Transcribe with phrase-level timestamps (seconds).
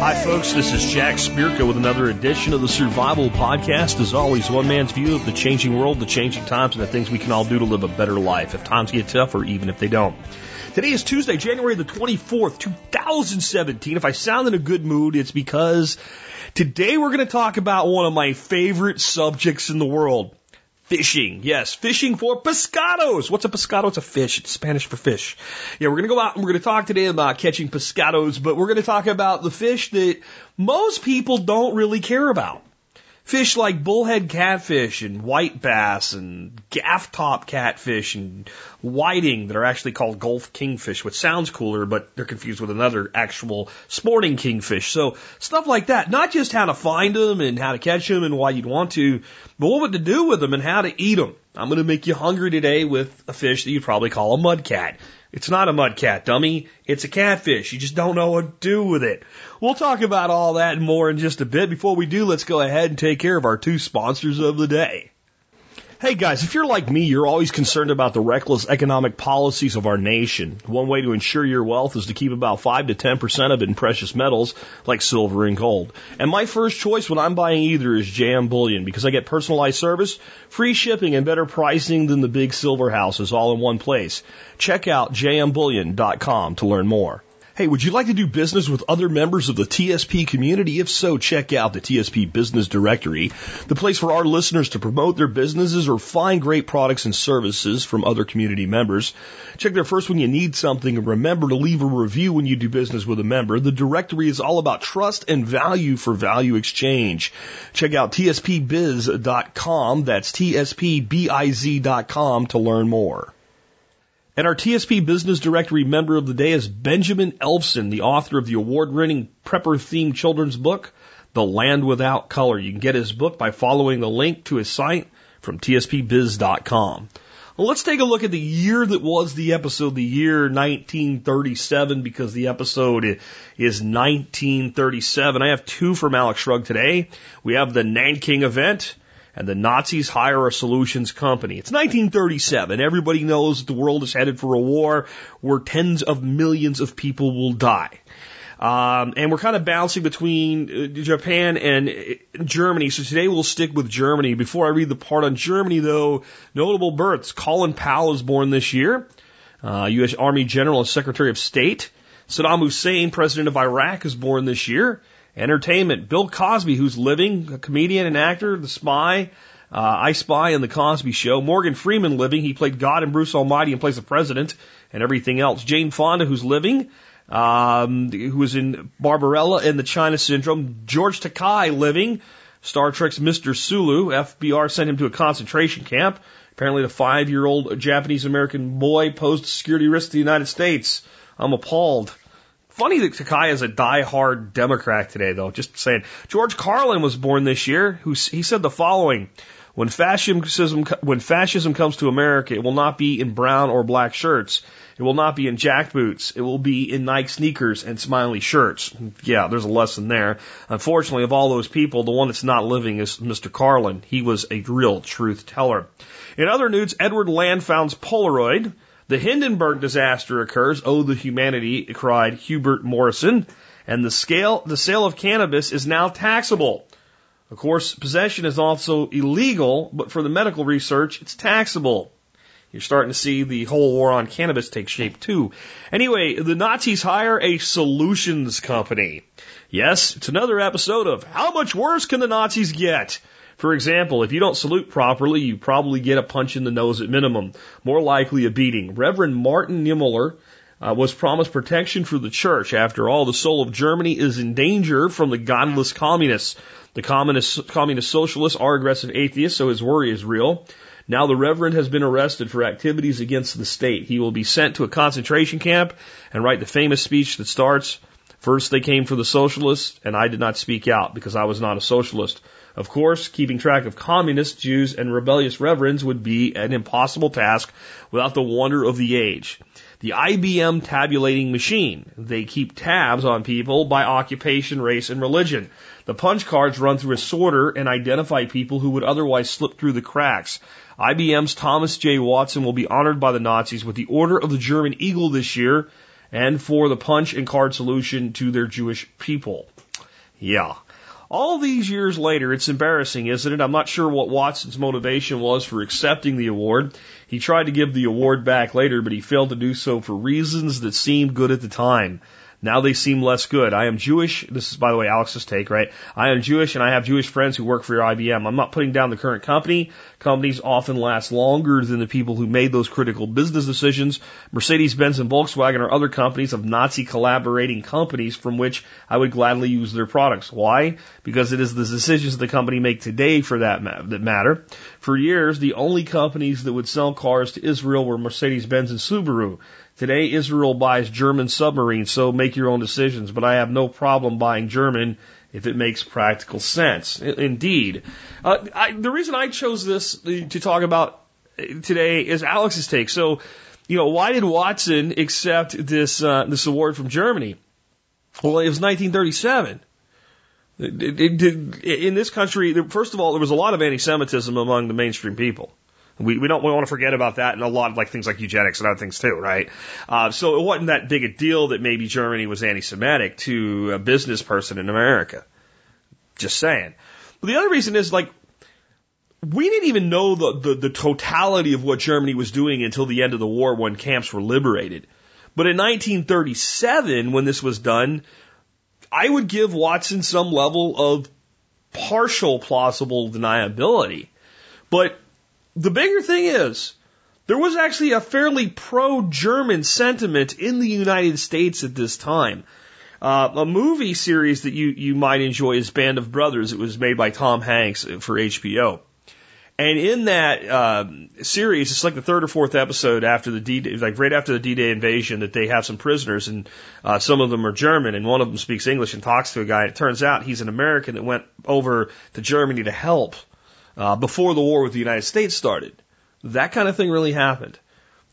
[0.00, 0.54] Hi, folks.
[0.54, 4.00] This is Jack Spirko with another edition of the Survival Podcast.
[4.00, 7.10] As always, one man's view of the changing world, the changing times, and the things
[7.10, 9.68] we can all do to live a better life if times get tough or even
[9.68, 10.16] if they don't.
[10.72, 13.98] Today is Tuesday, January the 24th, 2017.
[13.98, 15.98] If I sound in a good mood, it's because
[16.54, 20.34] today we're going to talk about one of my favorite subjects in the world.
[20.96, 21.40] Fishing.
[21.42, 23.28] Yes, fishing for pescados.
[23.28, 23.88] What's a pescado?
[23.88, 24.38] It's a fish.
[24.38, 25.36] It's Spanish for fish.
[25.80, 28.72] Yeah, we're to go out and we're to talk today about catching pescados, but we're
[28.74, 30.20] to talk about the fish that
[30.56, 32.62] most people don't really care about.
[33.24, 38.46] Fish like bullhead catfish and white bass and gaff top catfish and
[38.82, 43.10] whiting that are actually called Gulf kingfish, which sounds cooler, but they're confused with another
[43.14, 44.92] actual sporting kingfish.
[44.92, 46.10] So stuff like that.
[46.10, 48.92] Not just how to find them and how to catch them and why you'd want
[48.92, 49.22] to,
[49.58, 51.34] but what to do with them and how to eat them.
[51.56, 54.38] I'm going to make you hungry today with a fish that you'd probably call a
[54.38, 54.96] mudcat.
[55.34, 56.68] It's not a mud cat, dummy.
[56.86, 57.72] It's a catfish.
[57.72, 59.24] You just don't know what to do with it.
[59.60, 61.70] We'll talk about all that and more in just a bit.
[61.70, 64.68] Before we do, let's go ahead and take care of our two sponsors of the
[64.68, 65.10] day.
[66.00, 69.86] Hey guys, if you're like me, you're always concerned about the reckless economic policies of
[69.86, 70.58] our nation.
[70.66, 73.68] One way to ensure your wealth is to keep about 5 to 10% of it
[73.68, 74.56] in precious metals
[74.86, 75.92] like silver and gold.
[76.18, 79.78] And my first choice when I'm buying either is JM Bullion because I get personalized
[79.78, 84.24] service, free shipping, and better pricing than the big silver houses all in one place.
[84.58, 87.22] Check out jmbullion.com to learn more.
[87.56, 90.80] Hey, would you like to do business with other members of the TSP community?
[90.80, 93.30] If so, check out the TSP Business Directory,
[93.68, 97.84] the place for our listeners to promote their businesses or find great products and services
[97.84, 99.14] from other community members.
[99.56, 102.56] Check there first when you need something and remember to leave a review when you
[102.56, 103.60] do business with a member.
[103.60, 107.32] The directory is all about trust and value for value exchange.
[107.72, 110.02] Check out tspbiz.com.
[110.02, 110.86] That's tspbiz.com
[112.48, 113.32] to learn more.
[114.36, 118.46] And our TSP Business Directory member of the day is Benjamin Elfson, the author of
[118.46, 120.92] the award-winning prepper-themed children's book,
[121.34, 122.58] The Land Without Color.
[122.58, 125.08] You can get his book by following the link to his site
[125.40, 127.08] from tspbiz.com.
[127.56, 132.02] Well, let's take a look at the year that was the episode, the year 1937,
[132.02, 135.42] because the episode is 1937.
[135.42, 137.08] I have two from Alex Shrugged today.
[137.44, 138.96] We have the Nanking event
[139.36, 141.58] and the Nazis hire a solutions company.
[141.58, 142.80] It's 1937.
[142.80, 145.06] Everybody knows that the world is headed for a war
[145.40, 148.00] where tens of millions of people will die.
[148.58, 152.88] Um, and we're kind of bouncing between uh, Japan and uh, Germany.
[152.90, 154.34] So today we'll stick with Germany.
[154.34, 156.22] Before I read the part on Germany, though,
[156.54, 157.32] notable births.
[157.32, 159.08] Colin Powell is born this year.
[159.62, 160.14] Uh, U.S.
[160.14, 161.90] Army General and Secretary of State.
[162.28, 165.02] Saddam Hussein, President of Iraq, is born this year.
[165.36, 166.08] Entertainment.
[166.08, 169.30] Bill Cosby, who's living, a comedian and actor, The Spy,
[169.72, 171.40] uh, I Spy and The Cosby Show.
[171.40, 172.42] Morgan Freeman living.
[172.42, 174.54] He played God and Bruce Almighty and plays the president
[174.92, 175.64] and everything else.
[175.64, 176.90] Jane Fonda, who's living,
[177.28, 180.82] um, who was in Barbarella and the China Syndrome.
[180.86, 182.20] George Takei living.
[182.62, 183.56] Star Trek's Mr.
[183.56, 184.06] Sulu.
[184.06, 186.18] FDR sent him to a concentration camp.
[186.52, 191.02] Apparently the five-year-old Japanese American boy posed security risk to the United States.
[191.36, 192.14] I'm appalled.
[192.74, 195.52] Funny that Takei is a die-hard Democrat today, though.
[195.52, 196.02] Just saying.
[196.26, 198.00] George Carlin was born this year.
[198.02, 199.28] Who he said the following:
[199.74, 204.12] "When fascism when fascism comes to America, it will not be in brown or black
[204.12, 204.62] shirts.
[204.98, 206.32] It will not be in jack boots.
[206.32, 208.92] It will be in Nike sneakers and smiley shirts."
[209.22, 210.38] Yeah, there's a lesson there.
[210.68, 213.52] Unfortunately, of all those people, the one that's not living is Mr.
[213.52, 214.02] Carlin.
[214.08, 215.86] He was a real truth teller.
[216.36, 218.72] In other news, Edward Land founds Polaroid.
[219.06, 220.82] The Hindenburg disaster occurs.
[220.84, 223.46] Oh, the humanity, cried Herbert Morrison.
[223.86, 226.86] And the scale, the sale of cannabis is now taxable.
[227.50, 232.10] Of course, possession is also illegal, but for the medical research, it's taxable.
[232.72, 235.52] You're starting to see the whole war on cannabis take shape too.
[235.92, 239.22] Anyway, the Nazis hire a solutions company.
[239.70, 243.20] Yes, it's another episode of How Much Worse Can the Nazis Get?
[243.56, 247.00] For example, if you don't salute properly, you probably get a punch in the nose
[247.00, 247.52] at minimum,
[247.84, 248.94] more likely a beating.
[248.94, 250.36] Reverend Martin Niemöller
[250.80, 252.74] uh, was promised protection for the church.
[252.74, 256.56] After all, the soul of Germany is in danger from the godless communists.
[256.94, 260.66] The communist, communist socialists are aggressive atheists, so his worry is real.
[261.06, 264.04] Now the Reverend has been arrested for activities against the state.
[264.04, 265.92] He will be sent to a concentration camp
[266.32, 267.98] and write the famous speech that starts,
[268.44, 271.62] First they came for the socialists, and I did not speak out because I was
[271.62, 272.42] not a socialist.
[272.76, 277.72] Of course, keeping track of communists, Jews, and rebellious reverends would be an impossible task
[278.10, 279.60] without the wonder of the age.
[280.00, 282.10] The IBM tabulating machine.
[282.18, 285.70] They keep tabs on people by occupation, race, and religion.
[286.04, 289.92] The punch cards run through a sorter and identify people who would otherwise slip through
[289.92, 290.58] the cracks.
[290.98, 292.18] IBM's Thomas J.
[292.18, 295.56] Watson will be honored by the Nazis with the Order of the German Eagle this
[295.56, 295.88] year
[296.32, 299.68] and for the punch and card solution to their Jewish people.
[300.40, 300.74] Yeah.
[301.30, 303.60] All these years later, it's embarrassing, isn't it?
[303.60, 306.96] I'm not sure what Watson's motivation was for accepting the award.
[307.26, 310.14] He tried to give the award back later, but he failed to do so for
[310.14, 312.20] reasons that seemed good at the time.
[312.64, 313.74] Now they seem less good.
[313.74, 314.46] I am Jewish.
[314.50, 315.92] This is, by the way, Alex's take, right?
[316.16, 318.46] I am Jewish and I have Jewish friends who work for your IBM.
[318.46, 319.90] I'm not putting down the current company.
[320.18, 324.18] Companies often last longer than the people who made those critical business decisions.
[324.50, 329.68] Mercedes-Benz and Volkswagen are other companies of Nazi collaborating companies from which I would gladly
[329.68, 330.50] use their products.
[330.50, 330.96] Why?
[331.22, 334.64] Because it is the decisions the company make today for that, ma- that matter.
[335.00, 339.58] For years, the only companies that would sell cars to Israel were Mercedes-Benz and Subaru.
[339.96, 343.30] Today, Israel buys German submarines, so make your own decisions.
[343.30, 345.18] But I have no problem buying German
[345.52, 347.20] if it makes practical sense.
[347.22, 348.02] Indeed.
[348.44, 351.20] Uh, I, the reason I chose this to talk about
[351.56, 353.08] today is Alex's take.
[353.08, 353.40] So,
[353.86, 357.56] you know, why did Watson accept this uh, this award from Germany?
[358.42, 359.80] Well, it was 1937.
[360.76, 364.56] It, it, it, in this country, first of all, there was a lot of anti-Semitism
[364.56, 365.72] among the mainstream people.
[366.18, 368.26] We, we don't we want to forget about that and a lot of like things
[368.26, 369.68] like eugenics and other things too, right?
[370.08, 373.98] Uh, so it wasn't that big a deal that maybe Germany was anti-Semitic to a
[373.98, 375.44] business person in America.
[376.36, 376.94] Just saying.
[377.40, 378.30] But the other reason is like
[379.44, 383.22] we didn't even know the, the, the totality of what Germany was doing until the
[383.22, 385.06] end of the war when camps were liberated.
[385.56, 388.22] But in 1937, when this was done,
[389.10, 391.28] I would give Watson some level of
[391.92, 394.28] partial plausible deniability.
[394.90, 395.18] But
[395.76, 396.94] the bigger thing is,
[397.46, 402.64] there was actually a fairly pro-German sentiment in the United States at this time.
[403.20, 406.72] Uh, a movie series that you, you might enjoy is Band of Brothers.
[406.72, 409.00] It was made by Tom Hanks for HBO.
[409.76, 411.04] And in that uh,
[411.42, 414.52] series, it's like the third or fourth episode after the D, Day, like right after
[414.52, 416.68] the D-Day invasion, that they have some prisoners, and
[417.02, 419.62] uh, some of them are German, and one of them speaks English and talks to
[419.62, 419.86] a guy.
[419.86, 423.34] It turns out he's an American that went over to Germany to help
[423.96, 425.94] uh, before the war with the United States started.
[426.44, 427.78] That kind of thing really happened.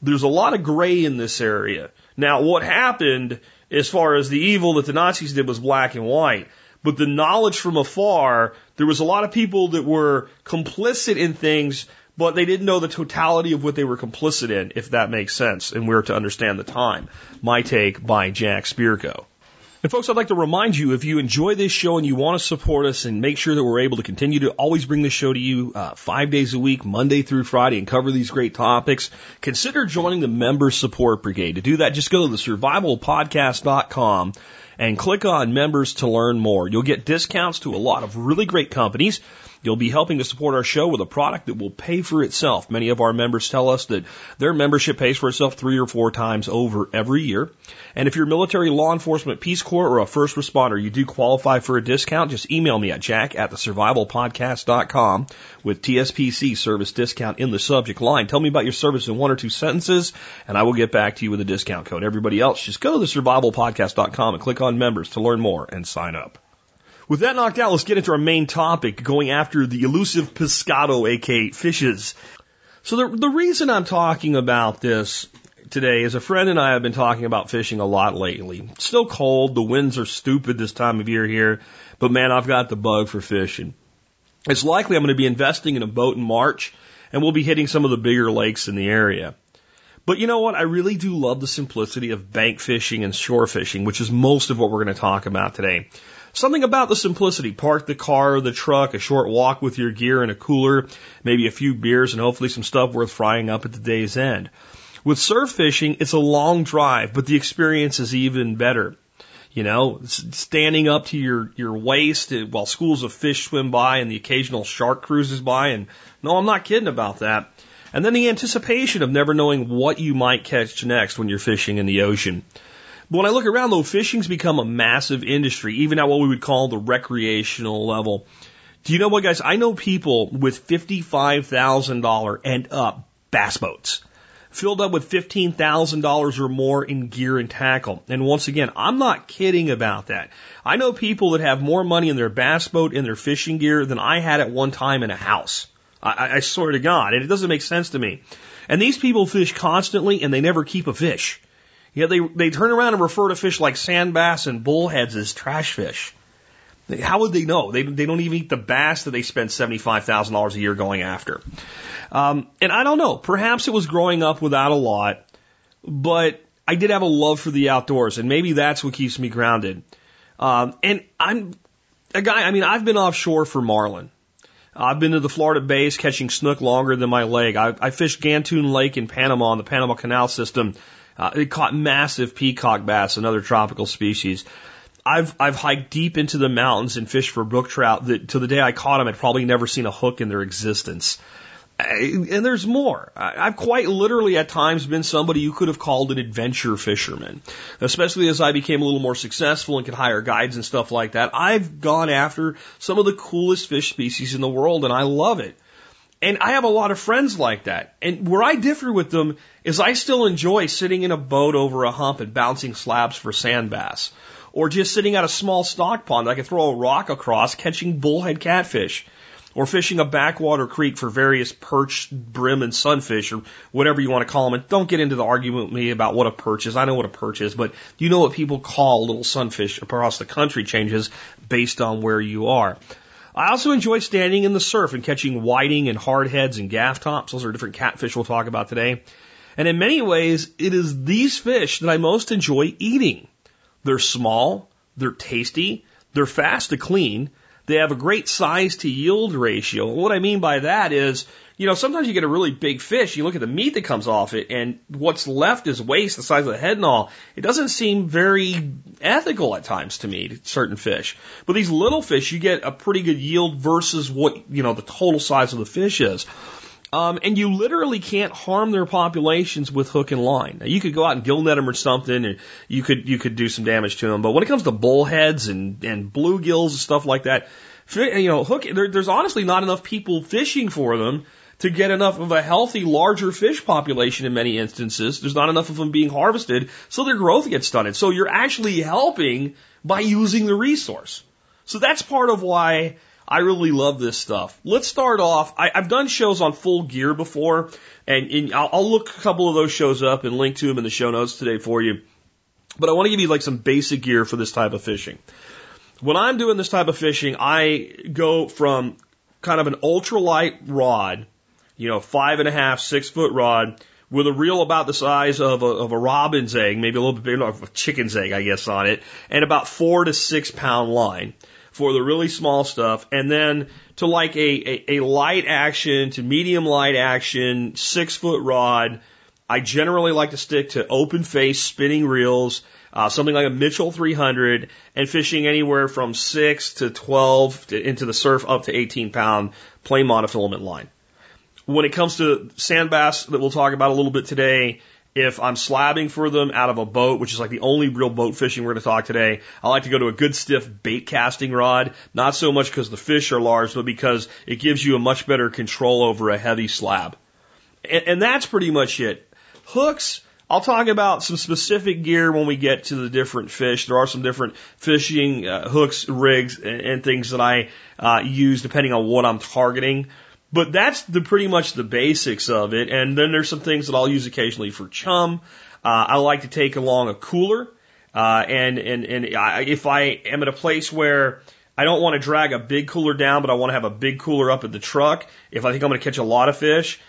[0.02, 1.92] There's a lot of gray in this area.
[2.18, 3.40] Now, what happened
[3.72, 6.48] as far as the evil that the Nazis did was black and white.
[6.84, 11.34] But the knowledge from afar, there was a lot of people that were complicit in
[11.34, 11.86] things,
[12.18, 15.36] but they didn't know the totality of what they were complicit in, if that makes
[15.36, 17.08] sense, and we're to understand the time.
[17.42, 19.25] My take by Jack Spirko.
[19.83, 22.39] And folks, I'd like to remind you if you enjoy this show and you want
[22.39, 25.12] to support us and make sure that we're able to continue to always bring this
[25.12, 28.54] show to you uh, five days a week, Monday through Friday, and cover these great
[28.54, 29.10] topics,
[29.42, 31.56] consider joining the Member Support Brigade.
[31.56, 34.33] To do that, just go to the survivalpodcast.com
[34.78, 36.68] and click on members to learn more.
[36.68, 39.19] You'll get discounts to a lot of really great companies.
[39.63, 42.72] You'll be helping to support our show with a product that will pay for itself.
[42.72, 44.06] Many of our members tell us that
[44.40, 47.52] their membership pays for itself three or four times over every year.
[47.96, 51.60] And if you're military, law enforcement, Peace Corps, or a first responder, you do qualify
[51.60, 52.31] for a discount.
[52.31, 55.28] Just email me at jack at the survivalpodcast.com
[55.63, 58.25] with TSPC service discount in the subject line.
[58.25, 60.13] Tell me about your service in one or two sentences,
[60.48, 62.04] and I will get back to you with a discount code.
[62.04, 65.86] Everybody else, just go to the survivalpodcast.com and click on members to learn more and
[65.86, 66.40] sign up.
[67.12, 71.06] With that knocked out, let's get into our main topic, going after the elusive pescado,
[71.12, 72.16] aka fishes.
[72.84, 75.27] So the, the reason I'm talking about this
[75.72, 78.65] today is a friend and I have been talking about fishing a lot lately.
[78.72, 81.60] It's still cold, the winds are stupid this time of year here,
[82.00, 83.74] but man, I've got the bug for fishing.
[84.48, 86.74] It's likely I'm going to be investing in a boat in March,
[87.12, 89.36] and we'll be hitting some of the bigger lakes in the area.
[90.06, 90.56] But you know what?
[90.56, 94.50] I really do love the simplicity of bank fishing and shore fishing, which is most
[94.50, 95.89] of what we're going to talk about today.
[96.33, 97.51] Something about the simplicity.
[97.51, 100.88] Park the car or the truck, a short walk with your gear and a cooler,
[101.23, 104.50] maybe a few beers and hopefully some stuff worth frying up at the day's end.
[105.03, 108.95] With surf fishing, it's a long drive, but the experience is even better.
[109.51, 113.97] You know, standing up to your, your waist eh, while schools of fish swim by
[113.97, 115.69] and the occasional shark cruises by.
[115.69, 115.88] And
[116.23, 117.51] no, I'm not kidding about that.
[117.91, 121.77] And then the anticipation of never knowing what you might catch next when you're fishing
[121.77, 122.43] in the ocean.
[123.12, 126.30] But when I look around though, fishing's become a massive industry, even at what we
[126.30, 128.25] would call the recreational level.
[128.86, 129.41] Do you know what guys?
[129.44, 134.01] I know people with $55,000 and up bass boats
[134.50, 138.03] filled up with $15,000 or more in gear and tackle.
[138.08, 140.30] And once again, I'm not kidding about that.
[140.65, 143.86] I know people that have more money in their bass boat and their fishing gear
[143.86, 145.68] than I had at one time in a house.
[146.03, 147.13] I, I swear to God.
[147.13, 148.24] And it doesn't make sense to me.
[148.68, 151.41] And these people fish constantly and they never keep a fish.
[151.93, 155.33] Yet they, they turn around and refer to fish like sand bass and bullheads as
[155.33, 156.13] trash fish.
[157.01, 157.71] How would they know?
[157.71, 161.41] They, they don't even eat the bass that they spend $75,000 a year going after.
[162.12, 163.17] Um, and I don't know.
[163.17, 165.25] Perhaps it was growing up without a lot,
[165.83, 169.29] but I did have a love for the outdoors, and maybe that's what keeps me
[169.29, 169.83] grounded.
[170.39, 171.53] Um, and I'm
[172.13, 174.12] a guy, I mean, I've been offshore for marlin.
[174.75, 177.55] I've been to the Florida bays catching snook longer than my leg.
[177.57, 180.75] I, I fished Gatun Lake in Panama on the Panama Canal system.
[181.22, 184.44] Uh, it caught massive peacock bass and other tropical species.
[185.06, 188.48] I've I've hiked deep into the mountains and fished for brook trout that to the
[188.48, 191.20] day I caught them, I'd probably never seen a hook in their existence.
[191.80, 193.12] And there's more.
[193.16, 197.42] I've quite literally at times been somebody you could have called an adventure fisherman,
[197.80, 201.13] especially as I became a little more successful and could hire guides and stuff like
[201.13, 201.32] that.
[201.34, 205.40] I've gone after some of the coolest fish species in the world and I love
[205.40, 205.58] it.
[206.22, 207.96] And I have a lot of friends like that.
[208.01, 211.84] And where I differ with them is I still enjoy sitting in a boat over
[211.84, 214.12] a hump and bouncing slabs for sand bass.
[214.54, 217.56] Or just sitting at a small stock pond that I can throw a rock across
[217.56, 219.06] catching bullhead catfish
[219.54, 224.25] or fishing a backwater creek for various perch, brim, and sunfish, or whatever you want
[224.25, 224.60] to call them.
[224.60, 226.78] And don't get into the argument with me about what a perch is.
[226.78, 230.20] I know what a perch is, but you know what people call little sunfish across
[230.20, 231.10] the country changes
[231.50, 232.78] based on where you are.
[233.41, 237.31] I also enjoy standing in the surf and catching whiting and hardheads and gaff tops.
[237.31, 239.01] Those are different catfish we'll talk about today.
[239.57, 243.27] And in many ways, it is these fish that I most enjoy eating.
[243.83, 247.31] They're small, they're tasty, they're fast to clean,
[247.65, 249.88] they have a great size to yield ratio.
[249.88, 251.25] what I mean by that is,
[251.62, 253.84] you know, sometimes you get a really big fish, you look at the meat that
[253.84, 257.12] comes off it, and what's left is waste the size of the head and all.
[257.36, 261.15] It doesn't seem very ethical at times to me, certain fish.
[261.46, 264.82] But these little fish, you get a pretty good yield versus what, you know, the
[264.82, 266.25] total size of the fish is.
[266.91, 270.58] Um, and you literally can't harm their populations with hook and line.
[270.62, 272.39] Now, you could go out and gill net them or something, and
[272.70, 274.24] you could you could do some damage to them.
[274.24, 277.50] But when it comes to bullheads and and bluegills and stuff like that,
[277.96, 281.27] you know, hook there, there's honestly not enough people fishing for them
[281.62, 285.22] to get enough of a healthy, larger fish population in many instances.
[285.22, 287.96] There's not enough of them being harvested, so their growth gets stunted.
[287.96, 291.24] So you're actually helping by using the resource.
[291.65, 294.60] So that's part of why I really love this stuff.
[294.63, 295.53] Let's start off.
[295.58, 297.70] I, have done shows on full gear before,
[298.08, 300.80] and, and I'll, I'll look a couple of those shows up and link to them
[300.80, 302.01] in the show notes today for you.
[302.80, 305.20] But I want to give you like some basic gear for this type of fishing.
[306.00, 308.98] When I'm doing this type of fishing, I go from
[309.41, 311.27] kind of an ultralight rod,
[311.81, 315.41] you know, five and a half, six foot rod with a reel about the size
[315.41, 318.43] of a, of a robin's egg, maybe a little bit bigger, a chicken's egg, I
[318.43, 321.33] guess, on it, and about four to six pound line
[321.71, 326.21] for the really small stuff, and then to like a, a, a light action to
[326.21, 329.01] medium light action, six foot rod.
[329.50, 332.61] I generally like to stick to open face spinning reels,
[332.93, 338.05] uh, something like a Mitchell 300, and fishing anywhere from 6 to 12 to, into
[338.05, 340.88] the surf up to 18 pound plain monofilament line.
[341.65, 344.82] When it comes to sand bass that we'll talk about a little bit today,
[345.13, 348.10] if I'm slabbing for them out of a boat, which is like the only real
[348.10, 350.70] boat fishing we're going to talk today, I like to go to a good stiff
[350.84, 351.94] bait casting rod.
[352.13, 355.27] Not so much because the fish are large, but because it gives you a much
[355.27, 357.18] better control over a heavy slab.
[357.84, 359.27] And, and that's pretty much it.
[359.65, 363.88] Hooks, I'll talk about some specific gear when we get to the different fish.
[363.88, 368.62] There are some different fishing uh, hooks, rigs, and, and, things that I uh, use
[368.62, 370.08] depending on what I'm targeting.
[370.53, 372.89] But that's the pretty much the basics of it.
[372.89, 375.41] And then there's some things that I'll use occasionally for chum.
[375.84, 377.70] Uh, I like to take along a cooler.
[378.13, 381.41] Uh, and, and, and I, if I am at a place where
[381.77, 383.89] I don't want to drag a big cooler down, but I want to have a
[383.89, 386.50] big cooler up at the truck, if I think I'm going to catch a lot
[386.50, 387.00] of fish,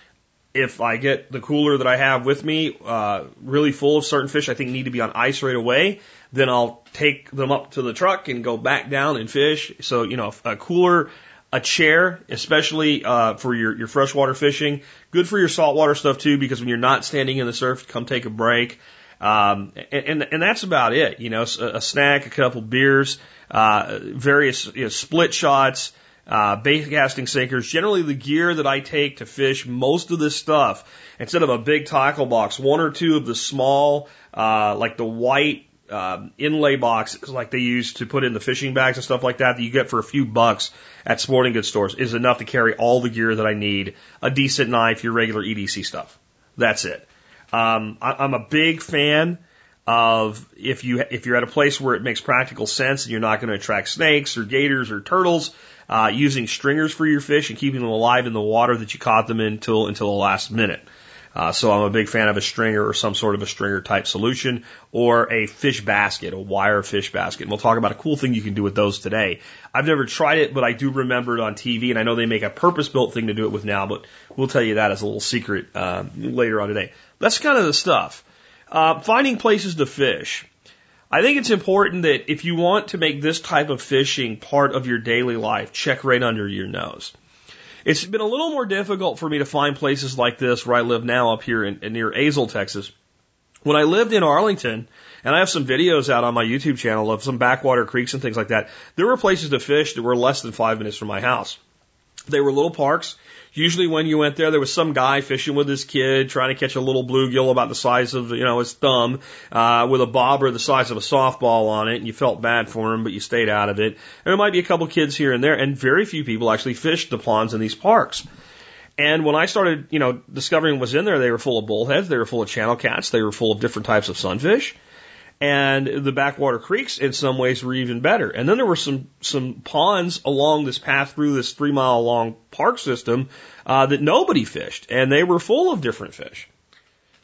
[0.54, 4.28] if I get the cooler that I have with me uh, really full of certain
[4.28, 6.00] fish I think need to be on ice right away,
[6.32, 9.72] then I'll take them up to the truck and go back down and fish.
[9.80, 11.10] So, you know, a cooler
[11.52, 14.80] a chair, especially uh, for your, your freshwater fishing.
[15.10, 18.06] Good for your saltwater stuff too, because when you're not standing in the surf, come
[18.06, 18.80] take a break.
[19.20, 21.20] Um, and, and, that's about it.
[21.20, 23.18] You know, a, a snack, a couple beers,
[23.52, 25.92] uh, various you know, split shots,
[26.26, 27.68] uh, bait casting sinkers.
[27.68, 30.84] Generally, the gear that I take to fish most of this stuff,
[31.20, 35.04] instead of a big tackle box, one or two of the small, uh, like the
[35.04, 39.22] white um, inlay boxes like they use to put in the fishing bags and stuff
[39.22, 40.70] like that that you get for a few bucks
[41.04, 44.30] at sporting goods stores is enough to carry all the gear that I need, a
[44.30, 46.18] decent knife, your regular EDC stuff.
[46.56, 47.06] That's it.
[47.52, 49.38] Um, I, I'm a big fan
[49.86, 53.20] of if you if you're at a place where it makes practical sense and you're
[53.20, 55.54] not going to attract snakes or gators or turtles,
[55.88, 59.00] uh, using stringers for your fish and keeping them alive in the water that you
[59.00, 60.80] caught them in until until the last minute.
[61.34, 63.80] Uh, so I'm a big fan of a stringer or some sort of a stringer
[63.80, 67.42] type solution or a fish basket, a wire fish basket.
[67.42, 69.40] And we'll talk about a cool thing you can do with those today.
[69.72, 72.26] I've never tried it, but I do remember it on TV and I know they
[72.26, 74.90] make a purpose built thing to do it with now, but we'll tell you that
[74.90, 76.92] as a little secret, uh, later on today.
[77.18, 78.24] That's kind of the stuff.
[78.70, 80.46] Uh, finding places to fish.
[81.10, 84.74] I think it's important that if you want to make this type of fishing part
[84.74, 87.12] of your daily life, check right under your nose.
[87.84, 90.82] It's been a little more difficult for me to find places like this where I
[90.82, 92.92] live now up here in, in near Azle, Texas.
[93.62, 94.88] When I lived in Arlington,
[95.24, 98.22] and I have some videos out on my YouTube channel of some backwater creeks and
[98.22, 101.08] things like that, there were places to fish that were less than five minutes from
[101.08, 101.58] my house.
[102.28, 103.16] They were little parks.
[103.54, 106.58] Usually when you went there, there was some guy fishing with his kid, trying to
[106.58, 110.06] catch a little bluegill about the size of, you know, his thumb, uh, with a
[110.06, 113.12] bobber the size of a softball on it, and you felt bad for him, but
[113.12, 113.92] you stayed out of it.
[113.92, 116.74] And there might be a couple kids here and there, and very few people actually
[116.74, 118.26] fished the ponds in these parks.
[118.96, 121.66] And when I started, you know, discovering what was in there, they were full of
[121.66, 124.74] bullheads, they were full of channel cats, they were full of different types of sunfish
[125.42, 128.30] and the backwater creeks in some ways were even better.
[128.30, 132.36] And then there were some some ponds along this path through this three mile long
[132.52, 133.28] park system
[133.66, 136.48] uh, that nobody fished, and they were full of different fish.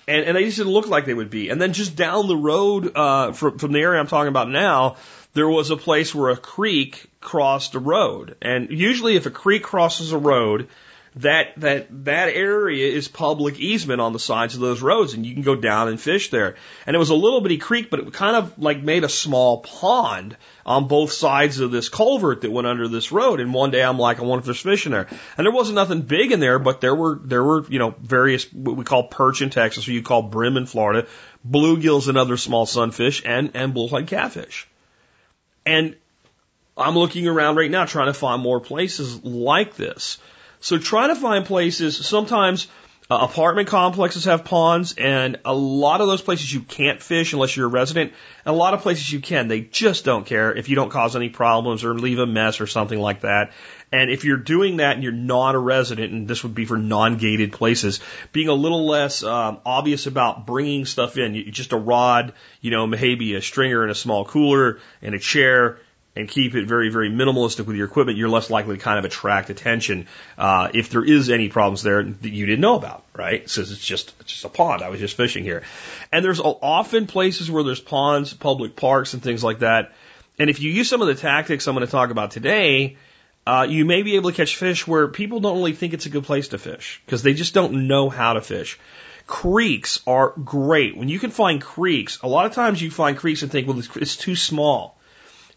[0.09, 1.51] And, and they just didn't look like they would be.
[1.51, 4.97] And then just down the road uh, from from the area I'm talking about now,
[5.35, 8.37] there was a place where a creek crossed a road.
[8.43, 10.67] And usually, if a creek crosses a road,
[11.19, 15.35] that that that area is public easement on the sides of those roads, and you
[15.35, 16.57] can go down and fish there.
[16.87, 19.61] And it was a little bitty creek, but it kind of like made a small
[19.61, 23.41] pond on both sides of this culvert that went under this road.
[23.41, 25.09] And one day I'm like, I wonder if there's fish in there.
[25.37, 28.45] And there wasn't nothing big in there, but there were there were you know various
[28.53, 31.09] what we call perch in Texas, or you call brim in Florida,
[31.49, 34.69] bluegills and other small sunfish, and and bullhead catfish.
[35.67, 35.97] And
[36.77, 40.19] I'm looking around right now trying to find more places like this.
[40.61, 42.05] So try to find places.
[42.07, 42.69] Sometimes
[43.11, 47.57] uh, apartment complexes have ponds, and a lot of those places you can't fish unless
[47.57, 48.13] you're a resident.
[48.45, 49.49] And a lot of places you can.
[49.49, 52.67] They just don't care if you don't cause any problems or leave a mess or
[52.67, 53.53] something like that.
[53.91, 56.77] And if you're doing that and you're not a resident, and this would be for
[56.77, 58.01] non-gated places,
[58.33, 62.87] being a little less um, obvious about bringing stuff in, just a rod, you know,
[62.87, 65.79] maybe a stringer and a small cooler and a chair
[66.19, 69.05] and keep it very, very minimalistic with your equipment, you're less likely to kind of
[69.05, 73.49] attract attention uh, if there is any problems there that you didn't know about, right?
[73.49, 74.83] Says it's just it's just a pond.
[74.83, 75.63] I was just fishing here,
[76.11, 79.93] and there's often places where there's ponds, public parks, and things like that.
[80.41, 82.97] And if you use some of the tactics I'm going to talk about today,
[83.47, 86.11] uh, you may be able to catch fish where people don't really think it's a
[86.11, 88.77] good place to fish because they just don't know how to fish.
[89.29, 90.97] Creeks are great.
[90.97, 93.79] When you can find creeks, a lot of times you find creeks and think, well,
[93.79, 94.98] it's too small.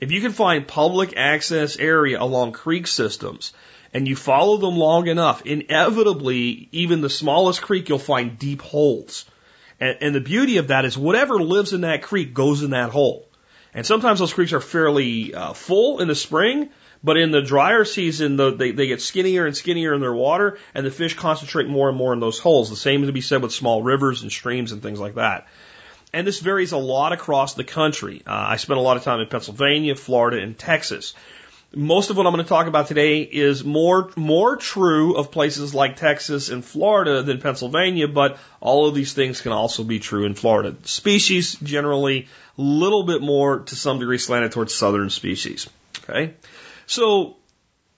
[0.02, 3.54] If you can find public access area along creek systems
[3.94, 9.26] and you follow them long enough, inevitably, even the smallest creek, you'll find deep holes.
[9.80, 12.90] And, and the beauty of that is whatever lives in that creek goes in that
[12.90, 13.30] hole.
[13.76, 16.70] And sometimes those creeks are fairly uh, full in the spring,
[17.04, 20.58] but in the drier season, the, they, they get skinnier and skinnier in their water,
[20.74, 22.72] and the fish concentrate more and more in those holes.
[22.72, 25.48] The same to be said with small rivers and streams and things like that.
[26.14, 28.22] And this varies a lot across the country.
[28.26, 31.14] Uh, I spent a lot of time in Pennsylvania, Florida, and Texas.
[31.74, 35.74] Most of what I'm going to talk about today is more more true of places
[35.74, 40.26] like Texas and Florida than Pennsylvania, but all of these things can also be true
[40.26, 40.76] in Florida.
[40.84, 45.70] Species generally a little bit more to some degree slanted towards southern species.
[46.04, 46.34] Okay?
[46.88, 47.38] So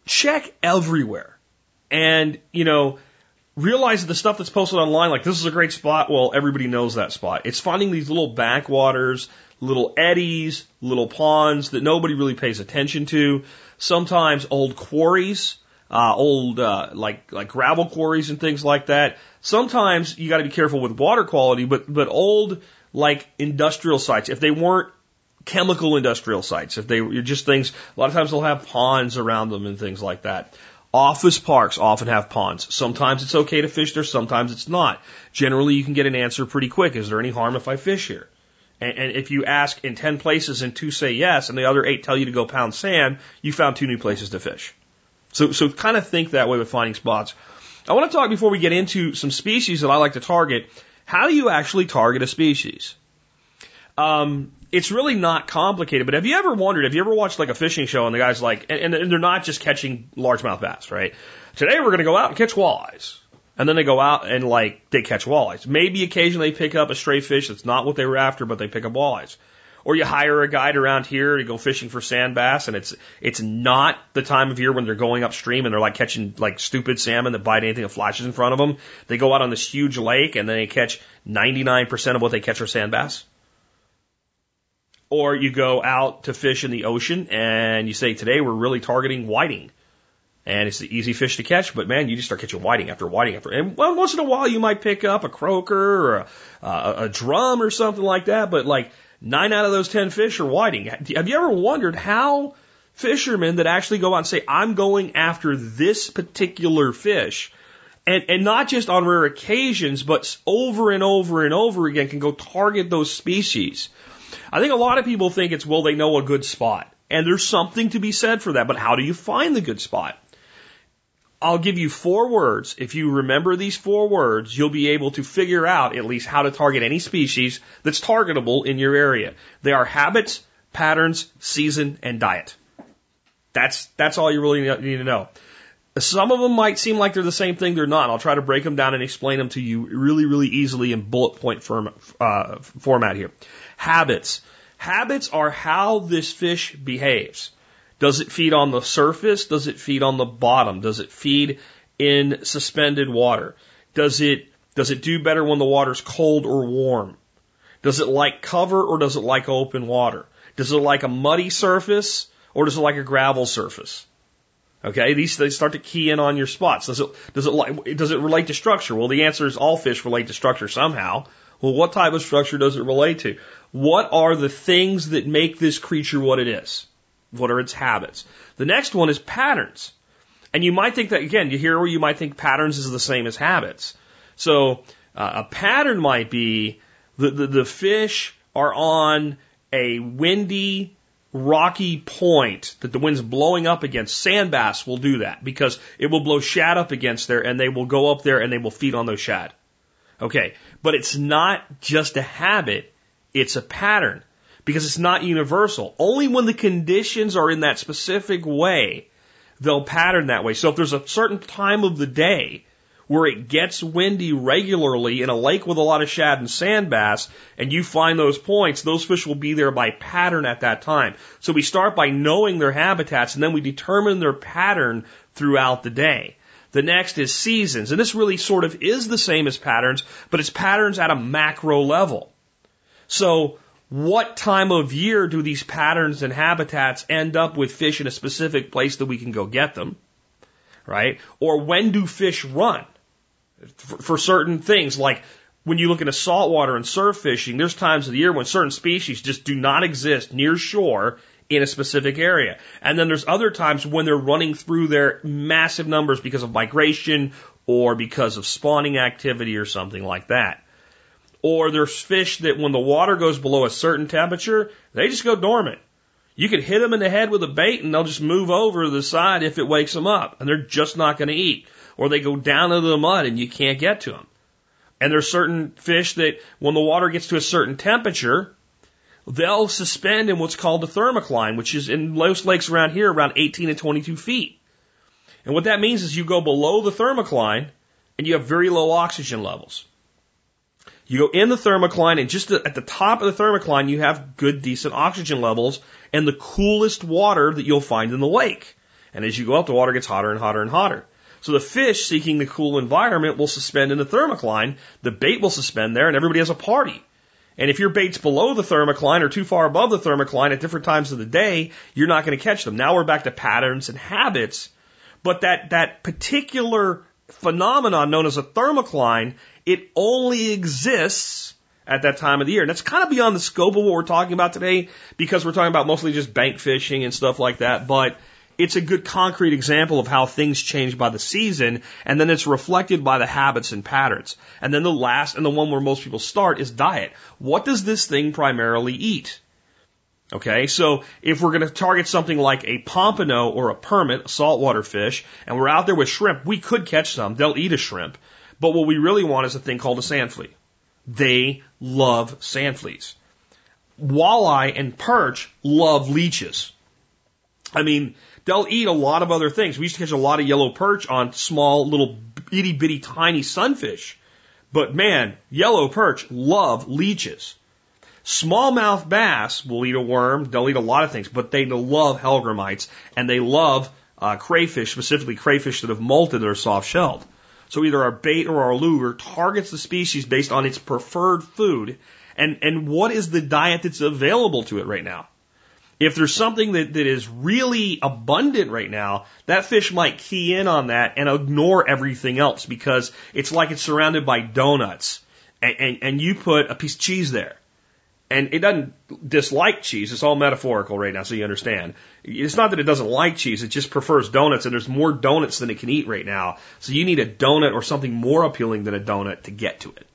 [0.05, 1.37] check everywhere.
[1.89, 2.99] And, you know,
[3.55, 6.67] realize that the stuff that's posted online, like this is a great spot, well, everybody
[6.67, 7.43] knows that spot.
[7.45, 13.43] It's finding these little backwaters, little eddies, little ponds that nobody really pays attention to.
[13.77, 15.57] Sometimes old quarries,
[15.91, 19.17] uh, old uh, like like gravel quarries and things like that.
[19.41, 22.63] Sometimes you got to be careful with water quality, but but old
[22.93, 24.91] like industrial sites, if they weren't
[25.45, 29.17] chemical industrial sites, if they were just things, a lot of times they'll have ponds
[29.17, 30.57] around them and things like that.
[30.93, 32.73] Office parks often have ponds.
[32.73, 35.01] Sometimes it's okay to fish there, sometimes it's not.
[35.31, 36.95] Generally, you can get an answer pretty quick.
[36.95, 38.29] Is there any harm if I fish here?
[38.79, 41.83] And, and if you ask in 10 places and two say yes, and the other
[41.83, 44.75] eight tell you to go pound sand, you found two new places to fish.
[45.31, 47.33] So, so kind of think that way with finding spots.
[47.87, 50.69] I want to talk before we get into some species that I like to target.
[51.05, 52.95] How do you actually target a species?
[53.97, 56.07] Um, it's really not complicated.
[56.07, 56.85] But have you ever wondered?
[56.85, 59.19] Have you ever watched like a fishing show and the guy's like, and, and they're
[59.19, 61.13] not just catching largemouth bass, right?
[61.55, 63.19] Today we're going to go out and catch walleyes.
[63.55, 65.67] And then they go out and like they catch walleyes.
[65.67, 68.57] Maybe occasionally they pick up a stray fish that's not what they were after, but
[68.57, 69.37] they pick up walleyes.
[69.85, 72.95] Or you hire a guide around here to go fishing for sand bass, and it's
[73.21, 76.59] it's not the time of year when they're going upstream and they're like catching like
[76.59, 78.77] stupid salmon that bite anything that flashes in front of them.
[79.07, 82.39] They go out on this huge lake and then they catch 99% of what they
[82.39, 83.25] catch are sand bass.
[85.13, 88.79] Or you go out to fish in the ocean and you say, today we're really
[88.79, 89.69] targeting whiting.
[90.43, 93.05] And it's the easy fish to catch, but man, you just start catching whiting after
[93.05, 93.51] whiting after.
[93.51, 96.27] And once in a while, you might pick up a croaker or a,
[96.63, 98.49] a, a drum or something like that.
[98.49, 100.85] But like nine out of those ten fish are whiting.
[100.85, 102.55] Have you ever wondered how
[102.95, 107.53] fishermen that actually go out and say, "I'm going after this particular fish,"
[108.07, 112.17] and and not just on rare occasions, but over and over and over again, can
[112.17, 113.89] go target those species.
[114.51, 116.93] I think a lot of people think it's well, they know a good spot.
[117.09, 119.79] And there's something to be said for that, but how do you find the good
[119.79, 120.17] spot?
[121.43, 122.75] I'll give you four words.
[122.77, 126.43] If you remember these four words, you'll be able to figure out at least how
[126.43, 129.33] to target any species that's targetable in your area.
[129.61, 130.41] They are habits,
[130.71, 132.55] patterns, season, and diet.
[133.51, 135.27] That's, that's all you really need to know.
[135.99, 137.75] Some of them might seem like they're the same thing.
[137.75, 138.09] They're not.
[138.09, 141.01] I'll try to break them down and explain them to you really, really easily in
[141.01, 143.31] bullet point firm, uh, format here.
[143.83, 144.39] Habits.
[144.77, 147.51] Habits are how this fish behaves.
[147.99, 149.47] Does it feed on the surface?
[149.47, 150.79] Does it feed on the bottom?
[150.79, 151.59] Does it feed
[151.99, 153.57] in suspended water?
[153.93, 157.17] Does it, does it do better when the water's cold or warm?
[157.81, 160.27] Does it like cover or does it like open water?
[160.55, 164.05] Does it like a muddy surface or does it like a gravel surface?
[164.85, 166.87] Okay, these they start to key in on your spots.
[166.87, 168.95] Does it does it like does it relate to structure?
[168.95, 171.25] Well, the answer is all fish relate to structure somehow.
[171.63, 173.37] Well, what type of structure does it relate to?
[173.73, 176.85] What are the things that make this creature what it is?
[177.31, 178.23] What are its habits?
[178.57, 179.91] The next one is patterns.
[180.53, 182.99] And you might think that, again, you hear where you might think patterns is the
[182.99, 183.95] same as habits.
[184.35, 184.83] So
[185.15, 186.81] uh, a pattern might be
[187.17, 189.37] the, the, the fish are on
[189.71, 190.95] a windy,
[191.31, 194.21] rocky point that the wind's blowing up against.
[194.21, 197.69] Sand bass will do that because it will blow shad up against there and they
[197.69, 199.51] will go up there and they will feed on those shad.
[200.21, 200.53] Okay.
[200.83, 202.92] But it's not just a habit.
[203.33, 204.23] It's a pattern
[204.65, 205.95] because it's not universal.
[205.99, 209.07] Only when the conditions are in that specific way,
[209.59, 210.53] they'll pattern that way.
[210.53, 212.65] So if there's a certain time of the day
[213.07, 216.89] where it gets windy regularly in a lake with a lot of shad and sand
[216.89, 220.81] bass, and you find those points, those fish will be there by pattern at that
[220.81, 221.15] time.
[221.39, 225.89] So we start by knowing their habitats and then we determine their pattern throughout the
[225.89, 226.37] day.
[226.71, 227.91] The next is seasons.
[227.91, 231.15] And this really sort of is the same as patterns, but it's patterns at a
[231.15, 232.32] macro level.
[233.07, 238.07] So what time of year do these patterns and habitats end up with fish in
[238.07, 239.95] a specific place that we can go get them?
[240.85, 241.19] Right?
[241.39, 242.85] Or when do fish run?
[243.77, 245.23] For, for certain things, like
[245.63, 248.71] when you look into saltwater and surf fishing, there's times of the year when certain
[248.71, 252.57] species just do not exist near shore in a specific area.
[252.81, 257.33] And then there's other times when they're running through their massive numbers because of migration
[257.65, 260.62] or because of spawning activity or something like that.
[261.43, 265.35] Or there's fish that when the water goes below a certain temperature, they just go
[265.35, 265.79] dormant.
[266.35, 268.85] You could hit them in the head with a bait and they'll just move over
[268.85, 271.67] to the side if it wakes them up and they're just not going to eat.
[271.97, 274.25] Or they go down into the mud and you can't get to them.
[274.99, 278.55] And there's certain fish that when the water gets to a certain temperature,
[279.27, 283.33] they'll suspend in what's called the thermocline, which is in most lakes around here around
[283.35, 284.59] 18 to 22 feet.
[285.45, 287.67] And what that means is you go below the thermocline
[288.17, 289.85] and you have very low oxygen levels.
[291.13, 294.35] You go in the thermocline, and just at the top of the thermocline, you have
[294.35, 295.79] good, decent oxygen levels
[296.11, 298.75] and the coolest water that you'll find in the lake.
[299.13, 301.05] And as you go up, the water gets hotter and hotter and hotter.
[301.41, 305.51] So the fish seeking the cool environment will suspend in the thermocline, the bait will
[305.51, 307.03] suspend there, and everybody has a party.
[307.59, 310.87] And if your bait's below the thermocline or too far above the thermocline at different
[310.87, 312.75] times of the day, you're not going to catch them.
[312.75, 314.69] Now we're back to patterns and habits.
[315.21, 317.03] But that, that particular
[317.43, 321.53] phenomenon known as a thermocline it only exists
[321.87, 322.63] at that time of the year.
[322.63, 325.51] And that's kind of beyond the scope of what we're talking about today because we're
[325.51, 327.87] talking about mostly just bank fishing and stuff like that.
[327.87, 328.17] But
[328.57, 332.47] it's a good concrete example of how things change by the season and then it's
[332.47, 334.37] reflected by the habits and patterns.
[334.61, 337.13] And then the last and the one where most people start is diet.
[337.39, 339.39] What does this thing primarily eat?
[340.33, 344.27] Okay, so if we're going to target something like a pompano or a permit, a
[344.27, 347.35] saltwater fish, and we're out there with shrimp, we could catch some.
[347.35, 348.17] They'll eat a shrimp.
[348.59, 350.49] But what we really want is a thing called a sand flea.
[351.05, 353.13] They love sand fleas.
[354.01, 356.71] Walleye and perch love leeches.
[357.71, 358.15] I mean,
[358.45, 359.77] they'll eat a lot of other things.
[359.77, 362.17] We used to catch a lot of yellow perch on small, little,
[362.51, 364.17] itty bitty, tiny sunfish.
[364.71, 367.55] But man, yellow perch love leeches.
[368.25, 370.45] Smallmouth bass will eat a worm.
[370.45, 374.91] They'll eat a lot of things, but they love hellgrammites and they love uh, crayfish,
[374.91, 377.25] specifically crayfish that have molted that are soft shelled.
[377.67, 381.97] So either our bait or our lure targets the species based on its preferred food
[382.37, 385.27] and, and what is the diet that's available to it right now.
[385.99, 390.67] If there's something that, that is really abundant right now, that fish might key in
[390.67, 395.21] on that and ignore everything else because it's like it's surrounded by donuts
[395.61, 397.57] and, and, and you put a piece of cheese there.
[398.33, 398.93] And it doesn't
[399.29, 400.11] dislike cheese.
[400.11, 401.93] It's all metaphorical right now, so you understand.
[402.23, 403.61] It's not that it doesn't like cheese.
[403.61, 406.57] It just prefers donuts, and there's more donuts than it can eat right now.
[406.79, 409.89] So you need a donut or something more appealing than a donut to get to
[409.89, 410.07] it.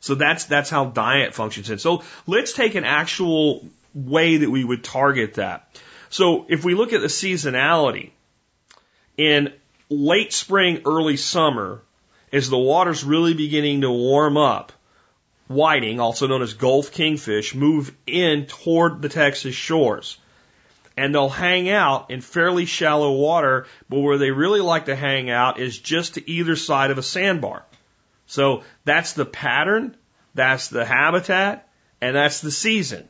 [0.00, 1.70] So that's that's how diet functions.
[1.70, 5.80] And so let's take an actual way that we would target that.
[6.10, 8.10] So if we look at the seasonality,
[9.16, 9.54] in
[9.88, 11.80] late spring, early summer,
[12.30, 14.72] as the water's really beginning to warm up,
[15.46, 20.18] whiting, also known as Gulf kingfish, move in toward the Texas shores.
[20.96, 25.28] And they'll hang out in fairly shallow water, but where they really like to hang
[25.28, 27.64] out is just to either side of a sandbar.
[28.26, 29.96] So that's the pattern,
[30.34, 31.68] that's the habitat,
[32.00, 33.08] and that's the season.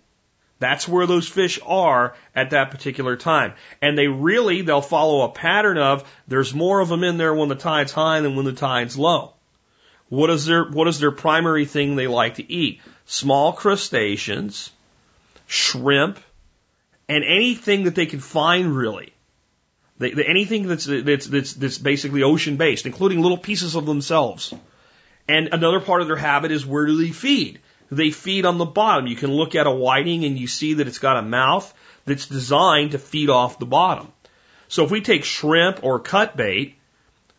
[0.61, 3.53] That's where those fish are at that particular time.
[3.83, 7.49] And they really, they'll follow a pattern of there's more of them in there when
[7.49, 9.34] the tide's high than when the tide's low.
[10.09, 12.81] What is their, what is their primary thing they like to eat?
[13.07, 14.71] Small crustaceans,
[15.47, 16.19] shrimp,
[17.09, 19.13] and anything that they can find really.
[19.99, 24.53] They, they, anything that's, that's, that's, that's basically ocean based, including little pieces of themselves.
[25.29, 27.61] And another part of their habit is where do they feed?
[27.91, 29.07] They feed on the bottom.
[29.07, 31.73] You can look at a whiting and you see that it's got a mouth
[32.05, 34.13] that's designed to feed off the bottom.
[34.69, 36.77] So if we take shrimp or cut bait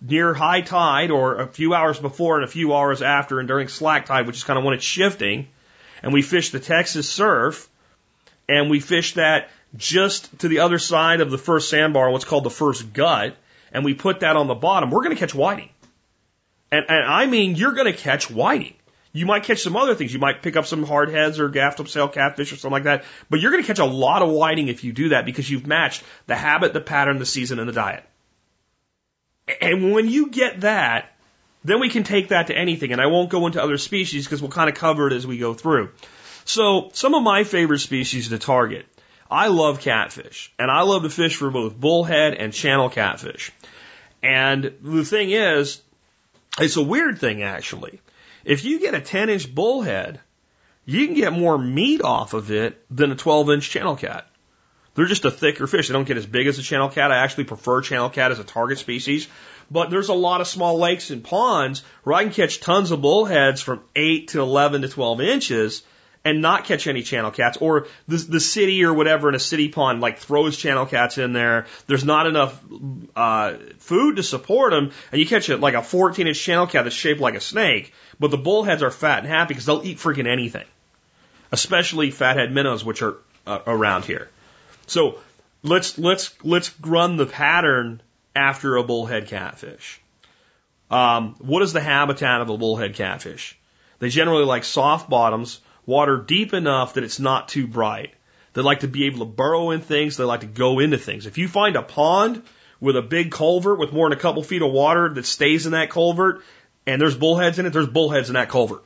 [0.01, 3.67] near high tide or a few hours before and a few hours after and during
[3.67, 5.47] slack tide, which is kind of when it's shifting,
[6.03, 7.69] and we fish the Texas surf
[8.47, 12.43] and we fish that just to the other side of the first sandbar, what's called
[12.43, 13.35] the first gut,
[13.71, 15.69] and we put that on the bottom, we're going to catch whiting.
[16.71, 18.75] And, and I mean, you're going to catch whiting.
[19.11, 20.13] You might catch some other things.
[20.13, 23.05] You might pick up some hardheads or gafftopsail catfish or something like that.
[23.29, 25.65] But you're going to catch a lot of whiting if you do that because you've
[25.65, 28.03] matched the habit, the pattern, the season, and the diet.
[29.61, 31.11] And when you get that,
[31.63, 32.91] then we can take that to anything.
[32.91, 35.37] And I won't go into other species because we'll kind of cover it as we
[35.37, 35.89] go through.
[36.45, 38.85] So some of my favorite species to target.
[39.29, 43.51] I love catfish and I love to fish for both bullhead and channel catfish.
[44.21, 45.81] And the thing is,
[46.59, 47.99] it's a weird thing actually.
[48.43, 50.19] If you get a 10 inch bullhead,
[50.85, 54.27] you can get more meat off of it than a 12 inch channel cat.
[54.95, 55.89] They're just a thicker fish.
[55.89, 57.11] They don't get as big as a channel cat.
[57.11, 59.27] I actually prefer channel cat as a target species.
[59.69, 63.01] But there's a lot of small lakes and ponds where I can catch tons of
[63.01, 65.83] bullheads from 8 to 11 to 12 inches
[66.23, 67.57] and not catch any channel cats.
[67.57, 71.33] Or the, the city or whatever in a city pond like throws channel cats in
[71.33, 71.65] there.
[71.87, 72.59] There's not enough
[73.15, 74.91] uh, food to support them.
[75.11, 77.93] And you catch it like a 14 inch channel cat that's shaped like a snake.
[78.19, 80.65] But the bullheads are fat and happy because they'll eat freaking anything.
[81.51, 84.29] Especially fathead minnows, which are uh, around here.
[84.87, 85.19] So
[85.63, 88.01] let's let's let's run the pattern
[88.35, 89.99] after a bullhead catfish.
[90.89, 93.57] Um, what is the habitat of a bullhead catfish?
[93.99, 98.13] They generally like soft bottoms, water deep enough that it's not too bright.
[98.53, 100.15] They like to be able to burrow in things.
[100.15, 101.25] They like to go into things.
[101.25, 102.43] If you find a pond
[102.79, 105.71] with a big culvert with more than a couple feet of water that stays in
[105.73, 106.43] that culvert,
[106.85, 108.83] and there's bullheads in it, there's bullheads in that culvert.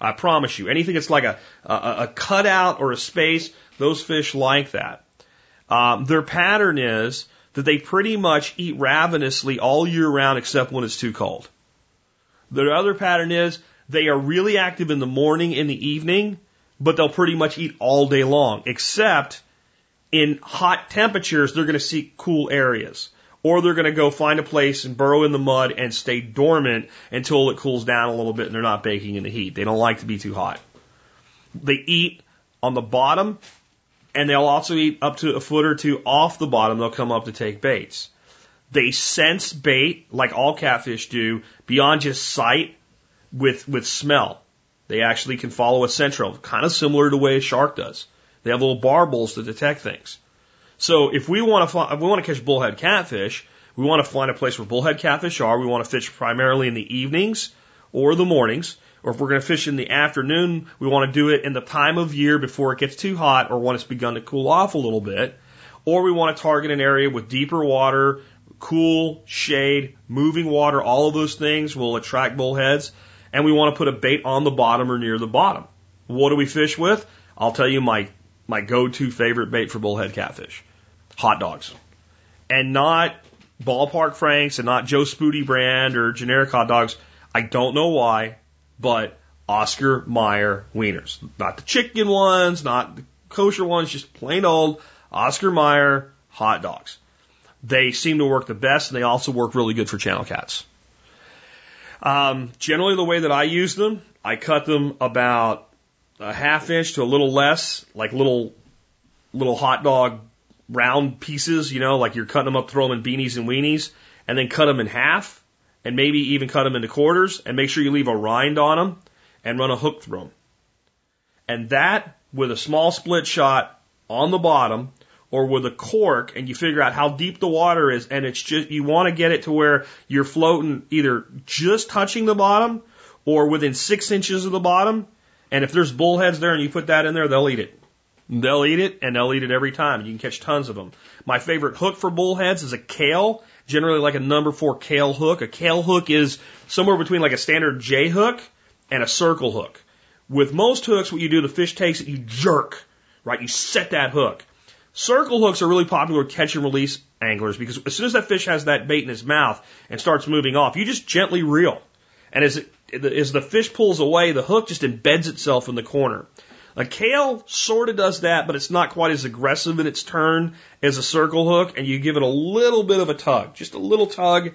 [0.00, 0.68] I promise you.
[0.68, 5.04] Anything that's like a, a, a cutout or a space, those fish like that.
[5.68, 10.84] Um, their pattern is that they pretty much eat ravenously all year round except when
[10.84, 11.48] it's too cold.
[12.50, 16.38] Their other pattern is they are really active in the morning and the evening,
[16.80, 19.42] but they'll pretty much eat all day long, except
[20.12, 23.10] in hot temperatures, they're going to seek cool areas.
[23.42, 26.20] Or they're going to go find a place and burrow in the mud and stay
[26.20, 29.54] dormant until it cools down a little bit and they're not baking in the heat.
[29.54, 30.58] They don't like to be too hot.
[31.54, 32.22] They eat
[32.60, 33.38] on the bottom
[34.16, 36.78] and they'll also eat up to a foot or two off the bottom.
[36.78, 38.08] They'll come up to take baits.
[38.72, 42.76] They sense bait like all catfish do beyond just sight
[43.32, 44.42] with, with smell.
[44.88, 48.06] They actually can follow a central, kind of similar to the way a shark does.
[48.42, 50.18] They have little barbels to detect things.
[50.78, 54.10] So if we want to, if we want to catch bullhead catfish, we want to
[54.10, 55.58] find a place where bullhead catfish are.
[55.58, 57.54] We want to fish primarily in the evenings
[57.92, 61.12] or the mornings or if we're going to fish in the afternoon, we want to
[61.12, 63.84] do it in the time of year before it gets too hot or when it's
[63.84, 65.38] begun to cool off a little bit.
[65.84, 68.22] Or we want to target an area with deeper water,
[68.58, 72.90] cool, shade, moving water, all of those things will attract bullheads.
[73.32, 75.66] And we want to put a bait on the bottom or near the bottom.
[76.08, 77.06] What do we fish with?
[77.38, 78.08] I'll tell you my,
[78.48, 80.64] my go-to favorite bait for bullhead catfish.
[81.16, 81.72] Hot dogs.
[82.50, 83.14] And not
[83.62, 86.96] ballpark franks and not Joe Spooty brand or generic hot dogs.
[87.32, 88.38] I don't know why
[88.78, 91.18] but Oscar Mayer wieners.
[91.38, 94.80] Not the chicken ones, not the kosher ones, just plain old
[95.12, 96.98] Oscar Mayer hot dogs.
[97.62, 100.64] They seem to work the best, and they also work really good for channel cats.
[102.02, 105.68] Um, generally, the way that I use them, I cut them about
[106.20, 108.52] a half inch to a little less, like little
[109.32, 110.20] little hot dog
[110.68, 113.90] round pieces, you know, like you're cutting them up, throw them in beanies and weenies,
[114.26, 115.42] and then cut them in half,
[115.86, 118.76] and maybe even cut them into quarters, and make sure you leave a rind on
[118.76, 118.98] them,
[119.44, 120.30] and run a hook through them.
[121.46, 124.90] And that, with a small split shot on the bottom,
[125.30, 128.40] or with a cork and you figure out how deep the water is and it's
[128.40, 132.82] just, you want to get it to where you're floating either just touching the bottom
[133.24, 135.06] or within six inches of the bottom.
[135.50, 137.78] And if there's bullheads there and you put that in there, they'll eat it.
[138.28, 140.04] They'll eat it and they'll eat it every time.
[140.04, 140.92] You can catch tons of them.
[141.24, 145.42] My favorite hook for bullheads is a Kahle, generally like a number four Kahle hook.
[145.42, 148.40] A Kahle hook is somewhere between like a standard J hook
[148.90, 149.82] and a circle hook.
[150.28, 152.82] With most hooks, what you do, the fish takes it, you jerk,
[153.24, 153.40] right?
[153.40, 154.44] You set that hook.
[154.92, 158.28] Circle hooks are really popular with catch and release anglers because as soon as that
[158.28, 161.80] fish has that bait in his mouth and starts moving off, you just gently reel.
[162.32, 165.82] And as, it, as the fish pulls away, the hook just embeds itself in the
[165.82, 166.26] corner.
[166.76, 170.54] A Kahle sort of does that, but it's not quite as aggressive in its turn
[170.82, 173.74] as a circle hook, and you give it a little bit of a tug, just
[173.74, 174.50] a little tug.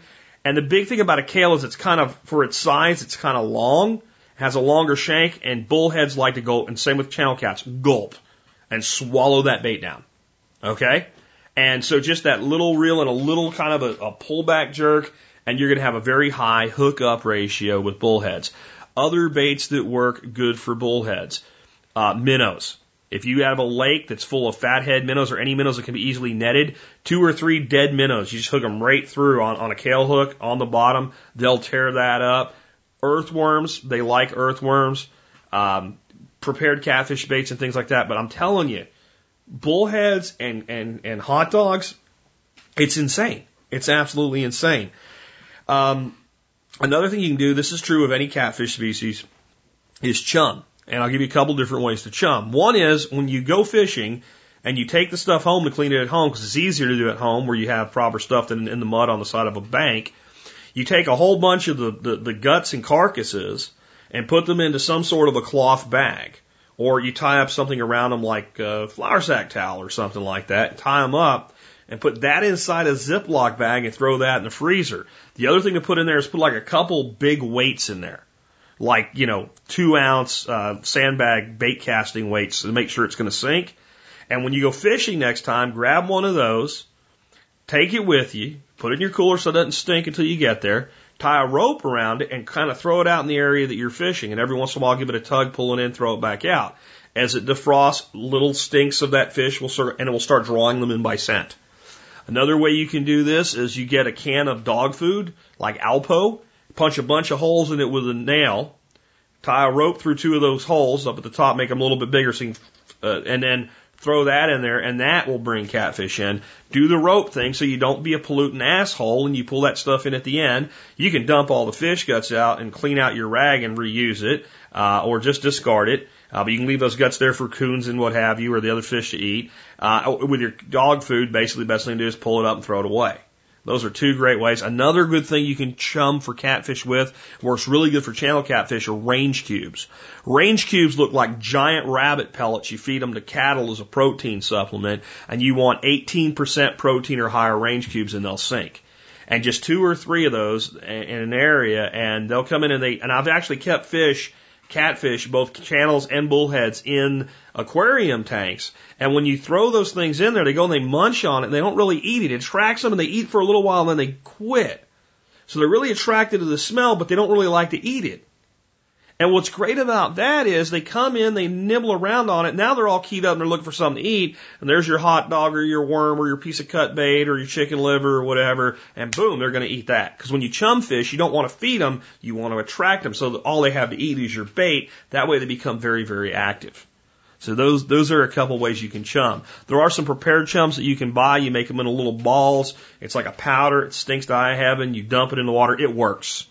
[0.45, 3.15] And the big thing about a Kahle is it's kind of, for its size, it's
[3.15, 4.01] kind of long,
[4.35, 8.15] has a longer shank, and bullheads like to go, and same with channel cats, gulp
[8.71, 10.03] and swallow that bait down.
[10.63, 11.07] Okay?
[11.55, 15.13] And so just that little reel and a little kind of a, a pullback jerk,
[15.45, 18.51] and you're going to have a very high hook up ratio with bullheads.
[18.95, 21.43] Other baits that work good for bullheads,
[21.95, 22.77] uh, minnows.
[23.09, 25.93] If you have a lake that's full of fathead minnows or any minnows that can
[25.93, 29.57] be easily netted, two or three dead minnows, you just hook them right through on,
[29.57, 31.11] on a Kahle hook on the bottom.
[31.35, 32.55] They'll tear that up.
[33.03, 35.07] Earthworms, they like earthworms.
[35.51, 35.97] Um,
[36.39, 38.07] prepared catfish baits and things like that.
[38.07, 38.87] But I'm telling you,
[39.47, 41.95] bullheads and, and, and hot dogs,
[42.77, 43.43] it's insane.
[43.69, 44.91] It's absolutely insane.
[45.67, 46.17] Um,
[46.79, 49.23] another thing you can do, this is true of any catfish species,
[50.01, 50.63] is chum.
[50.87, 52.51] And I'll give you a couple different ways to chum.
[52.51, 54.23] One is when you go fishing
[54.63, 56.97] and you take the stuff home to clean it at home because it's easier to
[56.97, 59.47] do at home where you have proper stuff than in the mud on the side
[59.47, 60.13] of a bank.
[60.73, 63.71] You take a whole bunch of the, the, the guts and carcasses
[64.09, 66.39] and put them into some sort of a cloth bag
[66.77, 70.47] or you tie up something around them like a flour sack towel or something like
[70.47, 71.53] that, tie them up
[71.87, 75.05] and put that inside a Ziploc bag and throw that in the freezer.
[75.35, 78.01] The other thing to put in there is put like a couple big weights in
[78.01, 78.23] there,
[78.81, 83.29] like, you know, two ounce uh, sandbag bait casting weights to make sure it's going
[83.29, 83.75] to sink.
[84.27, 86.85] And when you go fishing next time, grab one of those,
[87.67, 90.35] take it with you, put it in your cooler so it doesn't stink until you
[90.35, 90.89] get there,
[91.19, 93.75] tie a rope around it and kind of throw it out in the area that
[93.75, 94.31] you're fishing.
[94.31, 96.21] And every once in a while, give it a tug, pull it in, throw it
[96.21, 96.75] back out.
[97.15, 100.79] As it defrosts, little stinks of that fish will start, and it will start drawing
[100.79, 101.55] them in by scent.
[102.25, 105.79] Another way you can do this is you get a can of dog food, like
[105.79, 106.39] Alpo,
[106.75, 108.77] punch a bunch of holes in it with a nail,
[109.41, 111.83] tie a rope through two of those holes up at the top, make them a
[111.83, 112.63] little bit bigger, so you can,
[113.03, 116.41] uh, and then throw that in there, and that will bring catfish in.
[116.71, 119.77] Do the rope thing so you don't be a pollutant asshole and you pull that
[119.77, 120.69] stuff in at the end.
[120.97, 124.23] You can dump all the fish guts out and clean out your rag and reuse
[124.23, 126.09] it, uh, or just discard it.
[126.31, 128.61] Uh, but you can leave those guts there for coons and what have you, or
[128.61, 129.51] the other fish to eat.
[129.77, 132.57] Uh, with your dog food, basically the best thing to do is pull it up
[132.57, 133.17] and throw it away.
[133.63, 134.63] Those are two great ways.
[134.63, 138.87] Another good thing you can chum for catfish with, works really good for channel catfish,
[138.87, 139.87] are range cubes.
[140.25, 142.71] Range cubes look like giant rabbit pellets.
[142.71, 147.29] You feed them to cattle as a protein supplement, and you want 18% protein or
[147.29, 148.83] higher range cubes, and they'll sink.
[149.27, 152.81] And just two or three of those in an area, and they'll come in and
[152.81, 154.33] they, and I've actually kept fish
[154.71, 158.71] catfish, both channels and bullheads, in aquarium tanks.
[158.99, 161.47] And when you throw those things in there, they go and they munch on it
[161.47, 162.31] and they don't really eat it.
[162.31, 164.83] It attracts them and they eat for a little while and then they quit.
[165.45, 168.27] So they're really attracted to the smell, but they don't really like to eat it.
[169.21, 172.55] And what's great about that is they come in, they nibble around on it.
[172.55, 174.35] Now they're all keyed up and they're looking for something to eat.
[174.59, 177.37] And there's your hot dog or your worm or your piece of cut bait or
[177.37, 178.77] your chicken liver or whatever.
[178.95, 180.17] And boom, they're going to eat that.
[180.17, 182.01] Because when you chum fish, you don't want to feed them.
[182.19, 184.89] You want to attract them so that all they have to eat is your bait.
[185.11, 186.87] That way they become very, very active.
[187.37, 189.43] So those those are a couple ways you can chum.
[189.67, 191.37] There are some prepared chums that you can buy.
[191.37, 192.73] You make them in little balls.
[192.99, 193.83] It's like a powder.
[193.83, 194.95] It stinks to high heaven.
[194.95, 195.79] You dump it in the water.
[195.79, 196.47] It works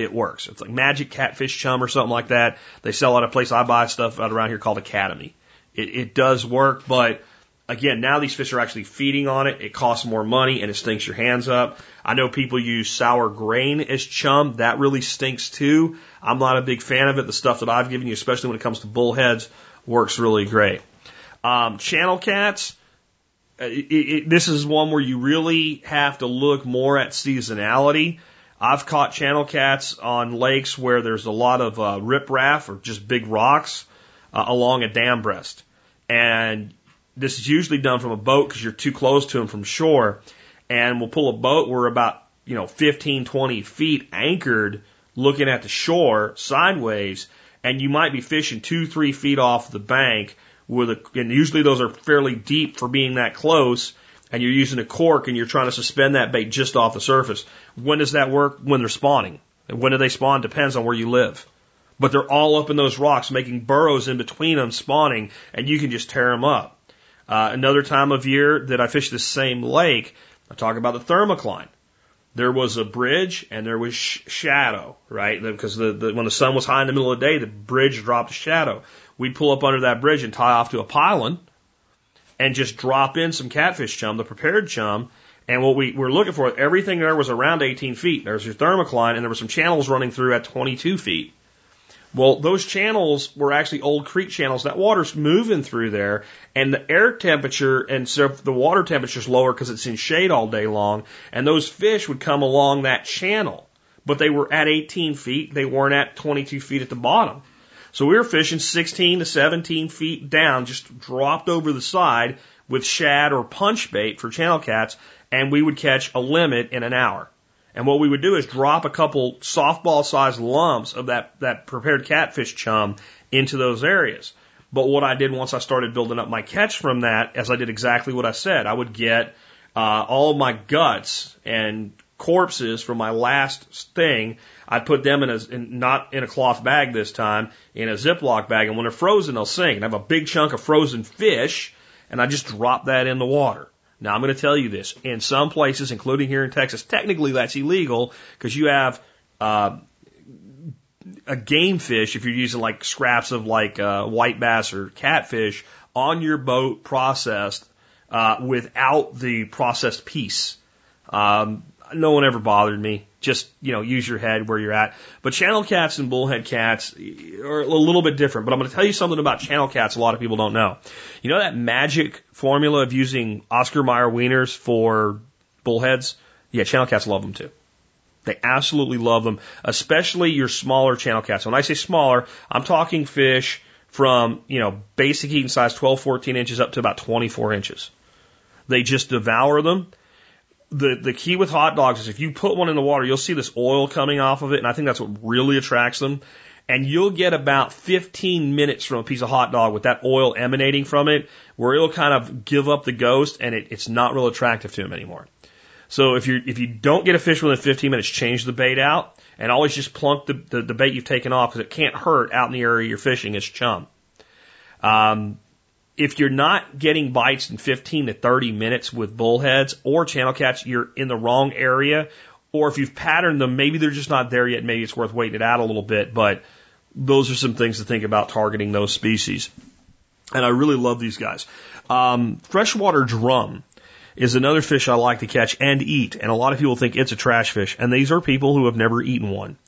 [0.00, 0.48] it works.
[0.48, 2.58] It's like Magic Catfish Chum or something like that.
[2.82, 5.34] They sell at a place I buy stuff out around here called Academy.
[5.74, 7.22] It, it does work, but
[7.70, 9.60] again, now these fish are actually feeding on it.
[9.60, 11.78] It costs more money and it stinks your hands up.
[12.04, 14.54] I know people use sour grain as chum.
[14.54, 15.96] That really stinks too.
[16.20, 17.26] I'm not a big fan of it.
[17.26, 19.48] The stuff that I've given you, especially when it comes to bullheads,
[19.86, 20.82] works really great.
[21.44, 22.76] Um, channel cats,
[23.58, 28.18] it, it, this is one where you really have to look more at seasonality.
[28.60, 33.08] I've caught channel cats on lakes where there's a lot of uh, riprap or just
[33.08, 33.86] big rocks
[34.34, 35.62] uh, along a dam breast.
[36.10, 36.74] And
[37.16, 40.20] this is usually done from a boat because you're too close to them from shore.
[40.68, 44.82] And we'll pull a boat, we're about, you know, 15, 20 feet anchored
[45.16, 47.28] looking at the shore sideways.
[47.64, 50.36] And you might be fishing two, three feet off the bank
[50.68, 53.94] with a, and usually those are fairly deep for being that close
[54.32, 57.00] and you're using a cork and you're trying to suspend that bait just off the
[57.00, 57.44] surface.
[57.76, 58.58] When does that work?
[58.62, 59.40] When they're spawning.
[59.68, 61.46] And when do they spawn depends on where you live.
[61.98, 65.78] But they're all up in those rocks, making burrows in between them, spawning, and you
[65.78, 66.78] can just tear them up.
[67.28, 70.16] Uh, another time of year that I fished the same lake,
[70.50, 71.68] I talk about the thermocline.
[72.34, 75.40] There was a bridge and there was sh- shadow, right?
[75.40, 77.46] Because the, the, when the sun was high in the middle of the day, the
[77.46, 78.82] bridge dropped a shadow.
[79.18, 81.38] We'd pull up under that bridge and tie off to a pylon
[82.38, 85.10] and just drop in some catfish chum, the prepared chum.
[85.50, 88.24] And what we were looking for, everything there was around 18 feet.
[88.24, 91.32] There was your thermocline, and there were some channels running through at 22 feet.
[92.14, 94.62] Well, those channels were actually old creek channels.
[94.62, 96.22] That water's moving through there,
[96.54, 100.46] and the air temperature and so the water temperature's lower because it's in shade all
[100.46, 103.68] day long, and those fish would come along that channel.
[104.06, 105.52] But they were at 18 feet.
[105.52, 107.42] They weren't at 22 feet at the bottom.
[107.90, 112.38] So we were fishing 16 to 17 feet down, just dropped over the side
[112.70, 114.96] with shad or punch bait for channel cats,
[115.30, 117.28] and we would catch a limit in an hour.
[117.74, 121.66] And what we would do is drop a couple softball sized lumps of that, that
[121.66, 122.96] prepared catfish chum
[123.30, 124.32] into those areas.
[124.72, 127.56] But what I did once I started building up my catch from that, as I
[127.56, 129.34] did exactly what I said, I would get
[129.74, 134.36] uh, all my guts and corpses from my last thing.
[134.68, 137.94] I'd put them in a, in, not in a cloth bag this time, in a
[137.94, 138.68] Ziploc bag.
[138.68, 139.76] And when they're frozen, they'll sink.
[139.76, 141.74] And I have a big chunk of frozen fish,
[142.10, 143.68] and I just drop that in the water.
[144.00, 144.94] Now I'm going to tell you this.
[145.04, 149.00] In some places, including here in Texas, technically that's illegal because you have
[149.40, 149.78] uh,
[151.26, 155.64] a game fish if you're using like scraps of like uh, white bass or catfish
[155.94, 157.68] on your boat processed
[158.10, 160.56] uh, without the processed piece.
[161.08, 163.06] Um, no one ever bothered me.
[163.20, 164.94] Just, you know, use your head where you're at.
[165.20, 168.46] But channel cats and bullhead cats are a little bit different.
[168.46, 170.54] But I'm going to tell you something about channel cats a lot of people don't
[170.54, 170.78] know.
[171.22, 175.20] You know that magic formula of using Oscar Mayer wieners for
[175.64, 176.16] bullheads?
[176.50, 177.50] Yeah, channel cats love them too.
[178.24, 181.46] They absolutely love them, especially your smaller channel cats.
[181.46, 186.36] When I say smaller, I'm talking fish from, you know, basic eating size 12, 14
[186.36, 187.90] inches up to about 24 inches.
[188.68, 189.88] They just devour them
[190.70, 193.16] the the key with hot dogs is if you put one in the water, you'll
[193.16, 196.20] see this oil coming off of it, and I think that's what really attracts them.
[196.68, 200.36] And you'll get about 15 minutes from a piece of hot dog with that oil
[200.36, 204.14] emanating from it, where it'll kind of give up the ghost, and it, it's not
[204.14, 205.26] real attractive to them anymore.
[205.88, 208.78] So if you if you don't get a fish within 15 minutes, change the bait
[208.78, 211.96] out, and always just plunk the, the, the bait you've taken off because it can't
[211.96, 213.34] hurt out in the area you're fishing.
[213.34, 213.88] It's chum.
[214.80, 215.40] Um,
[216.00, 220.64] if you're not getting bites in 15 to 30 minutes with bullheads or channel cats,
[220.64, 222.08] you're in the wrong area.
[222.52, 224.64] Or if you've patterned them, maybe they're just not there yet.
[224.64, 226.14] Maybe it's worth waiting it out a little bit.
[226.14, 226.42] But
[226.94, 229.50] those are some things to think about targeting those species.
[230.32, 231.46] And I really love these guys.
[231.90, 233.62] Um, freshwater drum
[234.16, 236.14] is another fish I like to catch and eat.
[236.14, 237.76] And a lot of people think it's a trash fish.
[237.78, 239.58] And these are people who have never eaten one.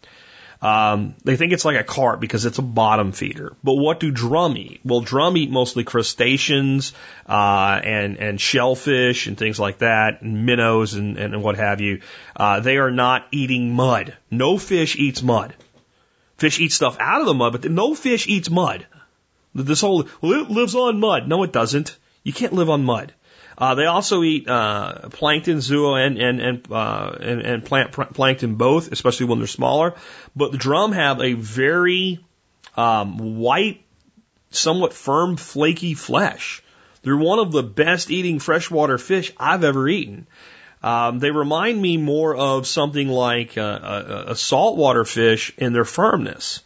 [0.62, 3.56] Um, they think it's like a carp because it's a bottom feeder.
[3.64, 4.80] But what do drum eat?
[4.84, 6.92] Well, drum eat mostly crustaceans
[7.28, 12.00] uh, and and shellfish and things like that, and minnows and, and what have you.
[12.36, 14.16] Uh, they are not eating mud.
[14.30, 15.52] No fish eats mud.
[16.36, 18.86] Fish eat stuff out of the mud, but no fish eats mud.
[19.54, 21.26] This whole well, it lives on mud.
[21.26, 21.96] No, it doesn't.
[22.22, 23.12] You can't live on mud.
[23.56, 28.54] Uh, they also eat uh, plankton, zooplankton, and and and, uh, and, and plant plankton
[28.56, 29.94] both, especially when they're smaller.
[30.34, 32.24] But the drum have a very
[32.76, 33.84] um, white,
[34.50, 36.62] somewhat firm, flaky flesh.
[37.02, 40.26] They're one of the best eating freshwater fish I've ever eaten.
[40.82, 45.84] Um, they remind me more of something like a, a, a saltwater fish in their
[45.84, 46.62] firmness.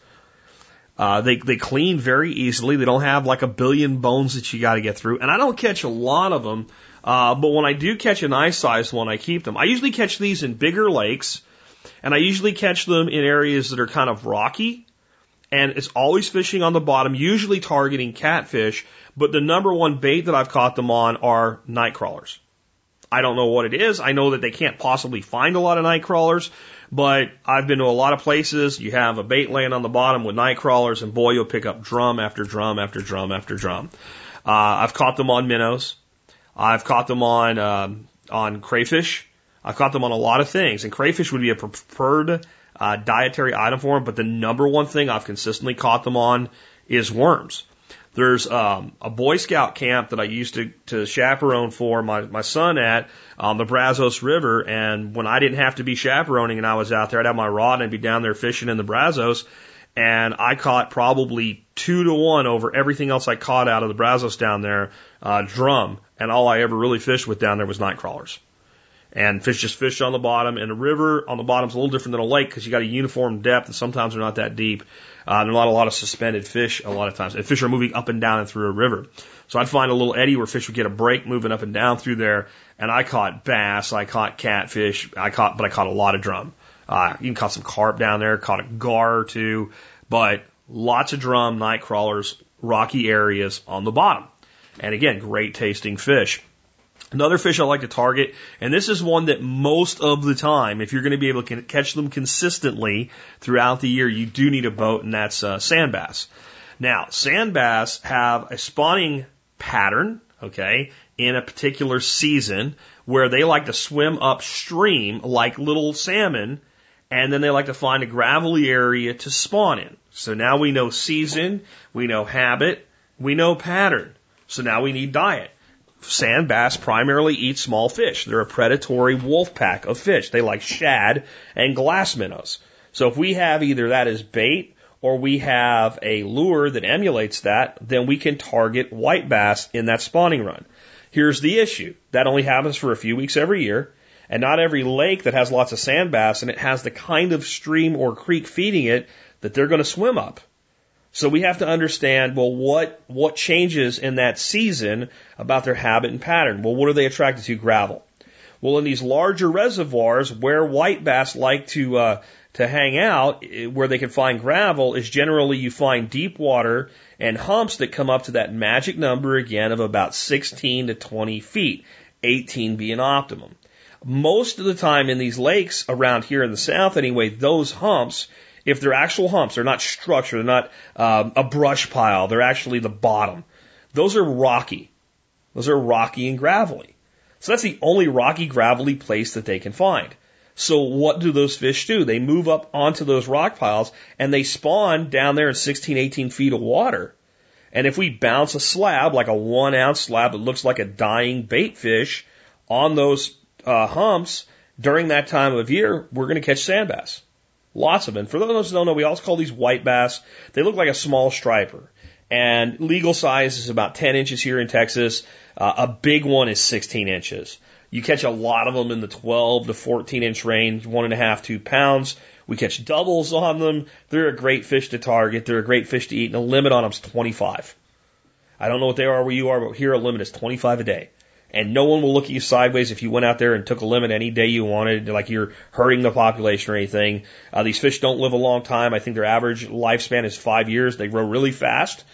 [0.99, 2.77] Uh, they they clean very easily.
[2.77, 5.19] They don't have like a billion bones that you got to get through.
[5.19, 6.69] And I don't catch a lot of them,
[7.05, 9.57] uh, but when I do catch an ice sized one, I keep them.
[9.57, 11.43] I usually catch these in bigger lakes,
[12.03, 14.87] and I usually catch them in areas that are kind of rocky.
[15.53, 18.85] And it's always fishing on the bottom, usually targeting catfish.
[19.17, 22.41] But the number one bait that I've caught them on are night crawlers.
[23.11, 24.01] I don't know what it is.
[24.01, 26.51] I know that they can't possibly find a lot of night crawlers,
[26.91, 28.81] but I've been to a lot of places.
[28.81, 31.67] You have a bait laying on the bottom with night crawlers, and boy, you'll pick
[31.67, 33.91] up drum after drum after drum after drum.
[34.45, 35.97] Uh, I've caught them on minnows.
[36.57, 39.27] I've caught them on um, on crayfish.
[39.65, 42.47] I've caught them on a lot of things, and crayfish would be a preferred
[42.79, 44.05] uh, dietary item for them.
[44.05, 46.49] But the number one thing I've consistently caught them on
[46.89, 47.65] is worms.
[48.17, 52.41] There's um, a Boy Scout camp that I used to, to chaperone for my, my
[52.41, 54.67] son at on the Brazos River.
[54.67, 57.37] And when I didn't have to be chaperoning and I was out there, I'd have
[57.37, 59.45] my rod and I'd be down there fishing in the Brazos.
[59.95, 63.95] And I caught probably two to one over everything else I caught out of the
[63.95, 64.93] Brazos down there,
[65.23, 65.99] uh, drum.
[66.19, 68.39] And all I ever really fished with down there was night crawlers.
[69.13, 70.57] And fish just fish on the bottom.
[70.57, 72.73] And the river on the bottom is a little different than a lake because you
[72.73, 74.85] got a uniform depth and sometimes they're not that deep.
[75.27, 77.35] Uh, there's not a lot of suspended fish a lot of times.
[77.35, 79.07] And fish are moving up and down and through a river.
[79.49, 81.75] So I'd find a little eddy where fish would get a break moving up and
[81.75, 82.49] down through there.
[82.79, 86.21] And I caught bass, I caught catfish, I caught, but I caught a lot of
[86.21, 86.55] drum.
[86.89, 89.73] Uh, even caught some carp down there, caught a gar or two,
[90.09, 94.25] but lots of drum, night crawlers, rocky areas on the bottom.
[94.79, 96.43] And again, great tasting fish.
[97.13, 100.81] Another fish I like to target, and this is one that most of the time,
[100.81, 104.51] if you're going to be able to catch them consistently throughout the year, you do
[104.51, 106.27] need a boat, and that's uh, sand bass.
[106.81, 109.25] Now, sand bass have a spawning
[109.57, 116.61] pattern, okay, in a particular season where they like to swim upstream like little salmon,
[117.09, 119.97] and then they like to find a gravelly area to spawn in.
[120.11, 122.85] So now we know season, we know habit,
[123.17, 124.17] we know pattern.
[124.49, 125.53] So now we need diet
[126.11, 128.25] sand bass primarily eat small fish.
[128.25, 130.31] They're a predatory wolf pack of fish.
[130.31, 132.59] They like shad and glass minnows.
[132.93, 137.41] So if we have either that as bait or we have a lure that emulates
[137.41, 140.65] that, then we can target white bass in that spawning run.
[141.11, 141.95] Here's the issue.
[142.13, 143.93] That only happens for a few weeks every year.
[144.29, 147.33] And not every lake that has lots of sand bass and it has the kind
[147.33, 149.09] of stream or creek feeding it
[149.41, 150.41] that they're going to swim up.
[151.17, 155.09] So we have to understand, well, what, what changes in that season
[155.39, 156.61] about their habit and pattern?
[156.61, 157.55] Well, what are they attracted to?
[157.55, 158.05] Gravel.
[158.61, 163.65] Well, in these larger reservoirs where white bass like to, uh, to hang out, eh,
[163.65, 168.11] where they can find gravel, is generally you find deep water and humps that come
[168.11, 171.87] up to that magic number again of about 16 to 20 feet,
[172.25, 173.55] 18 being optimum.
[174.05, 178.29] Most of the time in these lakes around here in the south anyway, those humps
[178.67, 182.81] if they're actual humps, they're not structure, they're not um, a brush pile, they're actually
[182.81, 183.45] the bottom.
[183.95, 184.91] Those are rocky.
[185.55, 186.97] Those are rocky and gravelly.
[187.41, 190.15] So that's the only rocky, gravelly place that they can find.
[190.55, 192.05] So what do those fish do?
[192.05, 196.31] They move up onto those rock piles and they spawn down there in 16, 18
[196.31, 197.15] feet of water.
[197.73, 200.85] And if we bounce a slab, like a one ounce slab that looks like a
[200.85, 202.27] dying bait fish
[202.69, 204.47] on those uh, humps
[204.81, 207.21] during that time of year, we're going to catch sand bass.
[207.77, 208.25] Lots of them.
[208.25, 210.23] For those who don't know, we also call these white bass.
[210.55, 211.91] They look like a small striper.
[212.31, 215.25] And legal size is about 10 inches here in Texas.
[215.59, 217.59] Uh, a big one is 16 inches.
[217.91, 221.13] You catch a lot of them in the 12 to 14 inch range, one and
[221.13, 222.17] a half, two pounds.
[222.47, 223.87] We catch doubles on them.
[224.09, 225.45] They're a great fish to target.
[225.45, 227.77] They're a great fish to eat, and the limit on them is 25.
[228.59, 230.81] I don't know what they are where you are, but here a limit is 25
[230.81, 231.11] a day
[231.51, 233.81] and no one will look at you sideways if you went out there and took
[233.81, 237.23] a limit any day you wanted, like you're hurting the population or anything.
[237.53, 238.95] Uh, these fish don't live a long time.
[238.95, 240.97] I think their average lifespan is five years.
[240.97, 242.05] They grow really fast.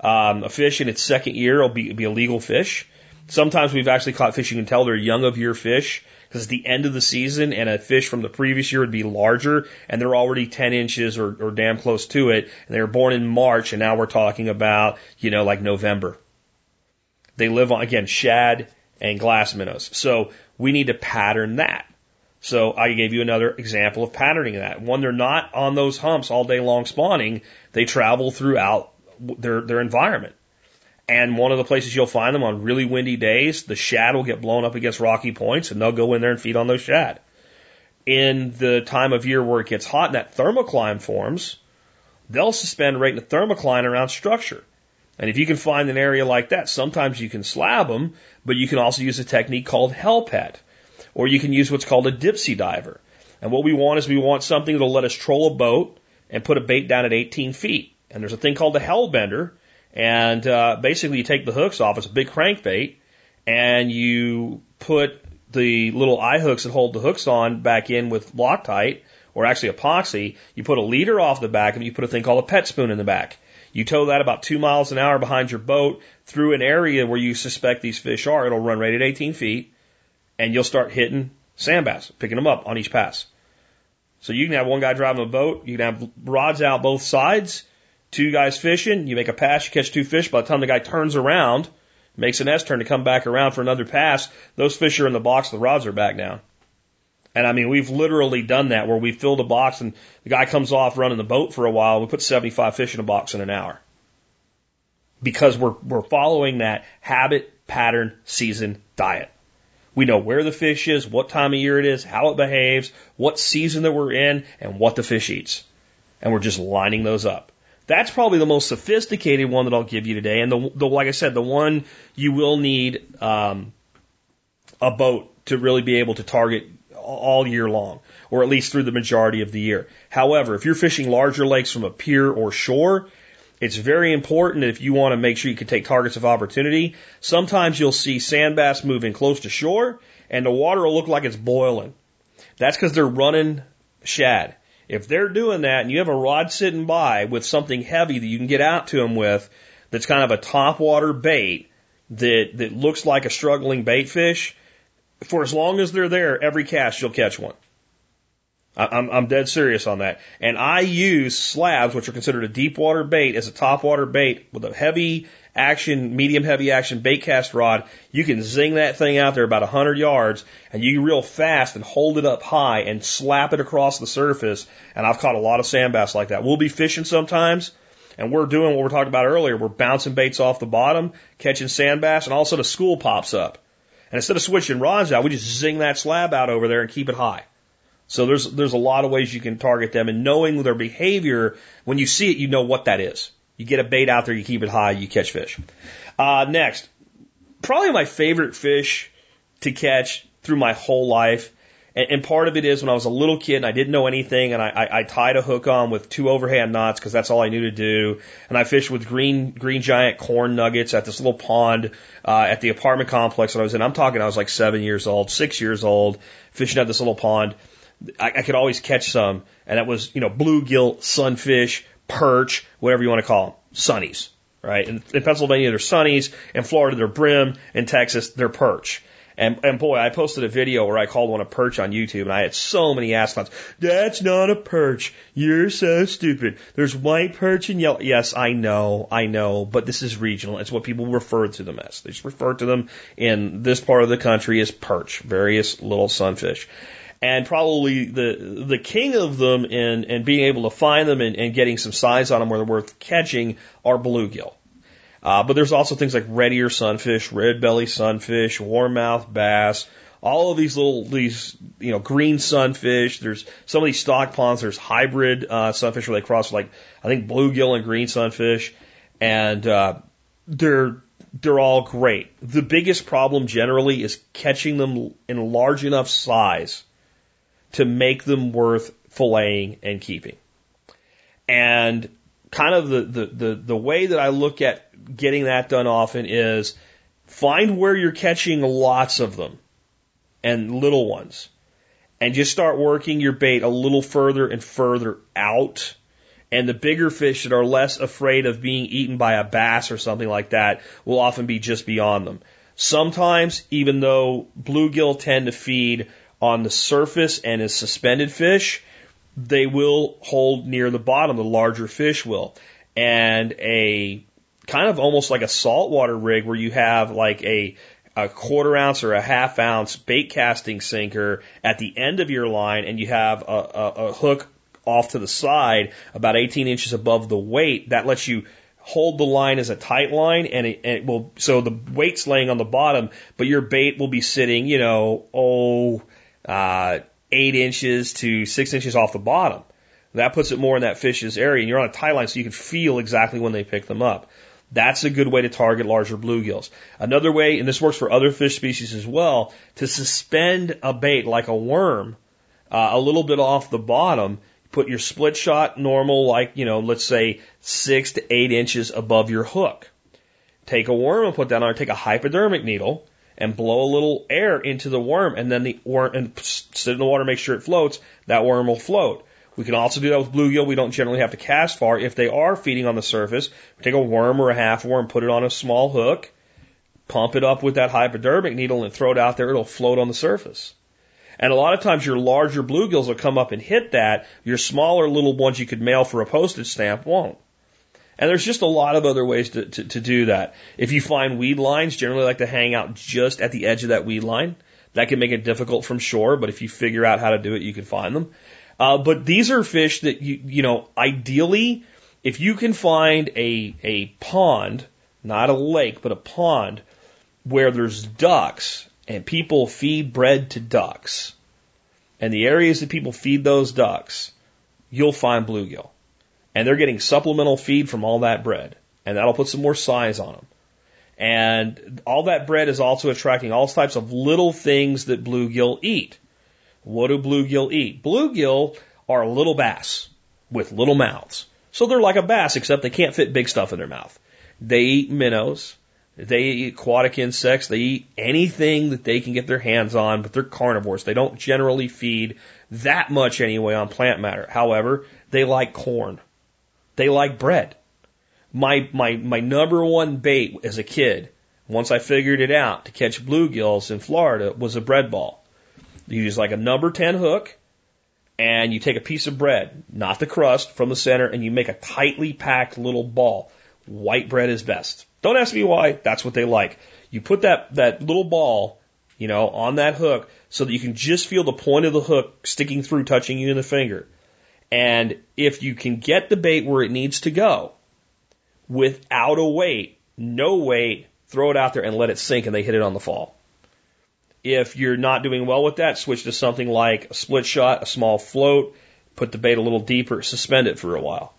[0.00, 2.88] Um, a fish in its second year will be, be a legal fish.
[3.28, 6.50] Sometimes we've actually caught fish you can tell they're young of year fish because it's
[6.50, 9.68] the end of the season and a fish from the previous year would be larger
[9.88, 12.44] and they're already 10 inches or, or damn close to it.
[12.44, 16.18] And they were born in March and now we're talking about, you know, like November.
[17.36, 18.68] They live on, again, shad
[19.02, 19.90] and glass minnows.
[19.92, 21.84] So we need to pattern that.
[22.40, 24.80] So I gave you another example of patterning that.
[24.80, 27.42] When they're not on those humps all day long spawning,
[27.72, 30.34] they travel throughout their, their environment.
[31.08, 34.22] And one of the places you'll find them on really windy days, the shad will
[34.22, 36.80] get blown up against rocky points and they'll go in there and feed on those
[36.80, 37.20] shad.
[38.06, 41.56] In the time of year where it gets hot and that thermocline forms,
[42.30, 44.64] they'll suspend right in the thermocline around structure.
[45.18, 48.56] And if you can find an area like that, sometimes you can slab them, but
[48.56, 50.60] you can also use a technique called hell pet,
[51.14, 53.00] or you can use what's called a dipsy diver.
[53.40, 55.98] And what we want is we want something that'll let us troll a boat
[56.30, 57.94] and put a bait down at 18 feet.
[58.10, 59.52] And there's a thing called a Hellbender,
[59.92, 61.98] and uh, basically you take the hooks off.
[61.98, 62.96] It's a big crankbait,
[63.46, 68.34] and you put the little eye hooks that hold the hooks on back in with
[68.34, 69.02] Loctite,
[69.34, 70.36] or actually epoxy.
[70.54, 72.66] You put a leader off the back, and you put a thing called a pet
[72.66, 73.38] spoon in the back.
[73.72, 77.18] You tow that about two miles an hour behind your boat through an area where
[77.18, 78.46] you suspect these fish are.
[78.46, 79.72] It'll run right at 18 feet
[80.38, 83.26] and you'll start hitting sand bass, picking them up on each pass.
[84.20, 85.66] So you can have one guy driving a boat.
[85.66, 87.64] You can have rods out both sides,
[88.10, 89.06] two guys fishing.
[89.06, 90.30] You make a pass, you catch two fish.
[90.30, 91.68] By the time the guy turns around,
[92.16, 94.28] makes an S turn to come back around for another pass.
[94.54, 96.40] Those fish are in the box, the rods are back down.
[97.34, 100.44] And I mean, we've literally done that where we filled a box and the guy
[100.44, 102.00] comes off running the boat for a while.
[102.00, 103.80] We put 75 fish in a box in an hour
[105.22, 109.30] because we're, we're following that habit, pattern, season, diet.
[109.94, 112.92] We know where the fish is, what time of year it is, how it behaves,
[113.16, 115.64] what season that we're in, and what the fish eats.
[116.20, 117.52] And we're just lining those up.
[117.86, 120.40] That's probably the most sophisticated one that I'll give you today.
[120.40, 123.72] And the, the like I said, the one you will need um,
[124.80, 126.68] a boat to really be able to target
[127.02, 128.00] all year long,
[128.30, 129.88] or at least through the majority of the year.
[130.08, 133.08] However, if you're fishing larger lakes from a pier or shore,
[133.60, 136.96] it's very important if you want to make sure you can take targets of opportunity.
[137.20, 141.24] Sometimes you'll see sand bass moving close to shore and the water will look like
[141.24, 141.94] it's boiling.
[142.56, 143.62] That's because they're running
[144.02, 144.56] shad.
[144.88, 148.26] If they're doing that and you have a rod sitting by with something heavy that
[148.26, 149.48] you can get out to them with
[149.90, 151.70] that's kind of a top water bait
[152.10, 154.56] that, that looks like a struggling bait fish,
[155.24, 157.54] for as long as they're there, every cast you'll catch one.
[158.74, 160.20] I'm, I'm dead serious on that.
[160.40, 164.06] And I use slabs, which are considered a deep water bait, as a top water
[164.06, 167.84] bait with a heavy action, medium heavy action bait cast rod.
[168.10, 171.84] You can zing that thing out there about 100 yards and you reel fast and
[171.84, 174.66] hold it up high and slap it across the surface.
[174.94, 176.42] And I've caught a lot of sand bass like that.
[176.42, 177.72] We'll be fishing sometimes
[178.16, 179.56] and we're doing what we're talking about earlier.
[179.56, 182.64] We're bouncing baits off the bottom, catching sand bass, and all of a sudden a
[182.64, 183.58] school pops up.
[184.12, 186.90] And instead of switching rods out, we just zing that slab out over there and
[186.90, 187.44] keep it high.
[188.06, 191.56] So there's there's a lot of ways you can target them, and knowing their behavior,
[191.84, 193.30] when you see it, you know what that is.
[193.56, 195.58] You get a bait out there, you keep it high, you catch fish.
[196.18, 196.88] Uh, next,
[197.62, 199.10] probably my favorite fish
[199.60, 201.50] to catch through my whole life.
[201.94, 203.92] And, and part of it is when I was a little kid and I didn't
[203.92, 207.12] know anything, and I, I, I tied a hook on with two overhand knots because
[207.12, 208.20] that's all I knew to do.
[208.48, 211.90] And I fished with green green giant corn nuggets at this little pond
[212.24, 213.82] uh, at the apartment complex that I was in.
[213.82, 216.18] I'm talking, I was like seven years old, six years old,
[216.52, 217.54] fishing at this little pond.
[218.18, 223.02] I, I could always catch some, and that was, you know, bluegill, sunfish, perch, whatever
[223.02, 224.28] you want to call them, sunnies,
[224.60, 224.88] right?
[224.88, 226.34] In, in Pennsylvania, they're sunnies.
[226.54, 227.54] In Florida, they're brim.
[227.74, 229.02] In Texas, they're perch.
[229.42, 232.22] And, and boy, I posted a video where I called one a perch on YouTube,
[232.22, 233.50] and I had so many comments.
[233.80, 235.12] That's not a perch.
[235.34, 236.58] You're so stupid.
[236.76, 237.98] There's white perch and yellow.
[237.98, 240.58] Yes, I know, I know, but this is regional.
[240.58, 242.02] It's what people refer to them as.
[242.02, 246.08] They just refer to them in this part of the country as perch, various little
[246.08, 246.68] sunfish
[247.20, 251.34] and probably the the king of them in and being able to find them and,
[251.34, 254.54] and getting some size on them where they're worth catching are bluegill.
[255.22, 259.88] Uh, but there's also things like red ear sunfish, red belly sunfish, warmouth bass,
[260.20, 263.20] all of these little these you know green sunfish.
[263.20, 264.62] There's some of these stock ponds.
[264.62, 266.70] There's hybrid uh, sunfish where they cross like
[267.04, 268.74] I think bluegill and green sunfish,
[269.20, 270.00] and uh,
[270.46, 271.02] they're
[271.32, 272.30] they're all great.
[272.40, 276.84] The biggest problem generally is catching them in large enough size
[277.72, 280.36] to make them worth filleting and keeping.
[281.48, 282.08] And
[282.50, 286.26] kind of the, the, the, the way that I look at getting that done often
[286.26, 286.76] is
[287.26, 289.58] find where you're catching lots of them
[290.42, 291.48] and little ones
[292.20, 295.96] and just start working your bait a little further and further out.
[296.52, 299.98] And the bigger fish that are less afraid of being eaten by a bass or
[299.98, 302.40] something like that will often be just beyond them.
[302.76, 306.08] Sometimes, even though bluegill tend to feed
[306.40, 308.82] on the surface and as suspended fish,
[309.36, 311.36] they will hold near the bottom.
[311.36, 312.54] The larger fish will.
[312.96, 314.24] And a
[314.66, 317.76] kind of almost like a saltwater rig where you have like a
[318.14, 322.46] a quarter ounce or a half ounce bait casting sinker at the end of your
[322.46, 324.46] line and you have a, a, a hook
[324.84, 328.44] off to the side about 18 inches above the weight that lets you
[328.78, 332.26] hold the line as a tight line and it, and it will so the weight's
[332.26, 336.02] laying on the bottom but your bait will be sitting you know oh
[336.44, 337.00] uh,
[337.30, 339.62] eight inches to six inches off the bottom.
[340.14, 342.38] That puts it more in that fish's area, and you're on a tie line so
[342.38, 344.30] you can feel exactly when they pick them up.
[344.72, 346.70] That's a good way to target larger bluegills.
[346.98, 351.26] Another way, and this works for other fish species as well, to suspend a bait
[351.26, 352.16] like a worm
[352.70, 354.38] uh, a little bit off the bottom.
[354.70, 359.28] Put your split shot normal, like, you know, let's say six to eight inches above
[359.28, 359.90] your hook.
[360.64, 363.06] Take a worm and put that on, take a hypodermic needle,
[363.36, 366.98] and blow a little air into the worm and then the worm and sit in
[366.98, 369.26] the water, make sure it floats, that worm will float.
[369.56, 370.66] We can also do that with bluegill.
[370.66, 371.98] We don't generally have to cast far.
[371.98, 373.50] If they are feeding on the surface,
[373.82, 376.30] take a worm or a half worm, put it on a small hook,
[377.06, 379.50] pump it up with that hypodermic needle and throw it out there.
[379.50, 380.74] It'll float on the surface.
[381.38, 384.26] And a lot of times your larger bluegills will come up and hit that.
[384.44, 387.36] Your smaller little ones you could mail for a postage stamp won't.
[388.18, 390.54] And there's just a lot of other ways to, to, to do that.
[390.78, 393.88] If you find weed lines, generally like to hang out just at the edge of
[393.88, 394.56] that weed line.
[394.94, 397.54] That can make it difficult from shore, but if you figure out how to do
[397.54, 398.30] it, you can find them.
[398.82, 401.84] Uh, but these are fish that you, you know, ideally,
[402.24, 404.84] if you can find a, a pond,
[405.22, 406.82] not a lake, but a pond
[407.44, 411.32] where there's ducks and people feed bread to ducks,
[412.18, 414.32] and the areas that people feed those ducks,
[414.90, 415.90] you'll find bluegill.
[416.52, 418.74] And they're getting supplemental feed from all that bread.
[419.06, 420.46] And that'll put some more size on them.
[421.16, 426.18] And all that bread is also attracting all types of little things that bluegill eat.
[426.84, 428.02] What do bluegill eat?
[428.02, 428.76] Bluegill
[429.08, 430.08] are little bass
[430.50, 431.46] with little mouths.
[431.70, 434.18] So they're like a bass, except they can't fit big stuff in their mouth.
[434.60, 435.76] They eat minnows.
[436.16, 437.68] They eat aquatic insects.
[437.68, 441.04] They eat anything that they can get their hands on, but they're carnivores.
[441.04, 442.38] They don't generally feed
[442.72, 444.46] that much anyway on plant matter.
[444.48, 446.20] However, they like corn.
[446.96, 447.76] They like bread.
[448.52, 451.30] My, my, my number one bait as a kid,
[451.66, 455.41] once I figured it out to catch bluegills in Florida, was a bread ball.
[456.06, 457.56] You use like a number 10 hook
[458.38, 461.50] and you take a piece of bread, not the crust, from the center and you
[461.50, 463.52] make a tightly packed little ball.
[463.86, 465.06] White bread is best.
[465.22, 465.92] Don't ask me why.
[465.92, 466.78] That's what they like.
[467.10, 468.80] You put that, that little ball,
[469.18, 472.00] you know, on that hook so that you can just feel the point of the
[472.00, 474.08] hook sticking through, touching you in the finger.
[474.70, 477.72] And if you can get the bait where it needs to go
[478.68, 482.62] without a weight, no weight, throw it out there and let it sink and they
[482.62, 483.36] hit it on the fall.
[484.44, 487.86] If you're not doing well with that, switch to something like a split shot, a
[487.86, 488.76] small float,
[489.14, 491.32] put the bait a little deeper, suspend it for a while.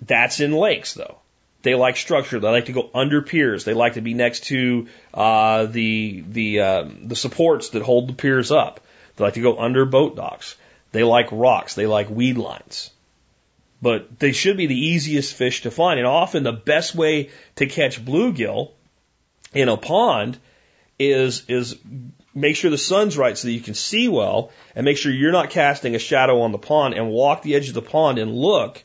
[0.00, 1.18] That's in lakes though.
[1.62, 2.38] They like structure.
[2.38, 3.64] They like to go under piers.
[3.64, 8.12] They like to be next to uh, the the um, the supports that hold the
[8.12, 8.80] piers up.
[9.16, 10.56] They like to go under boat docks.
[10.92, 11.74] They like rocks.
[11.74, 12.90] They like weed lines.
[13.80, 15.98] But they should be the easiest fish to find.
[15.98, 18.72] And often the best way to catch bluegill
[19.54, 20.38] in a pond
[20.98, 21.76] is, is
[22.34, 25.32] make sure the sun's right so that you can see well and make sure you're
[25.32, 28.34] not casting a shadow on the pond and walk the edge of the pond and
[28.34, 28.82] look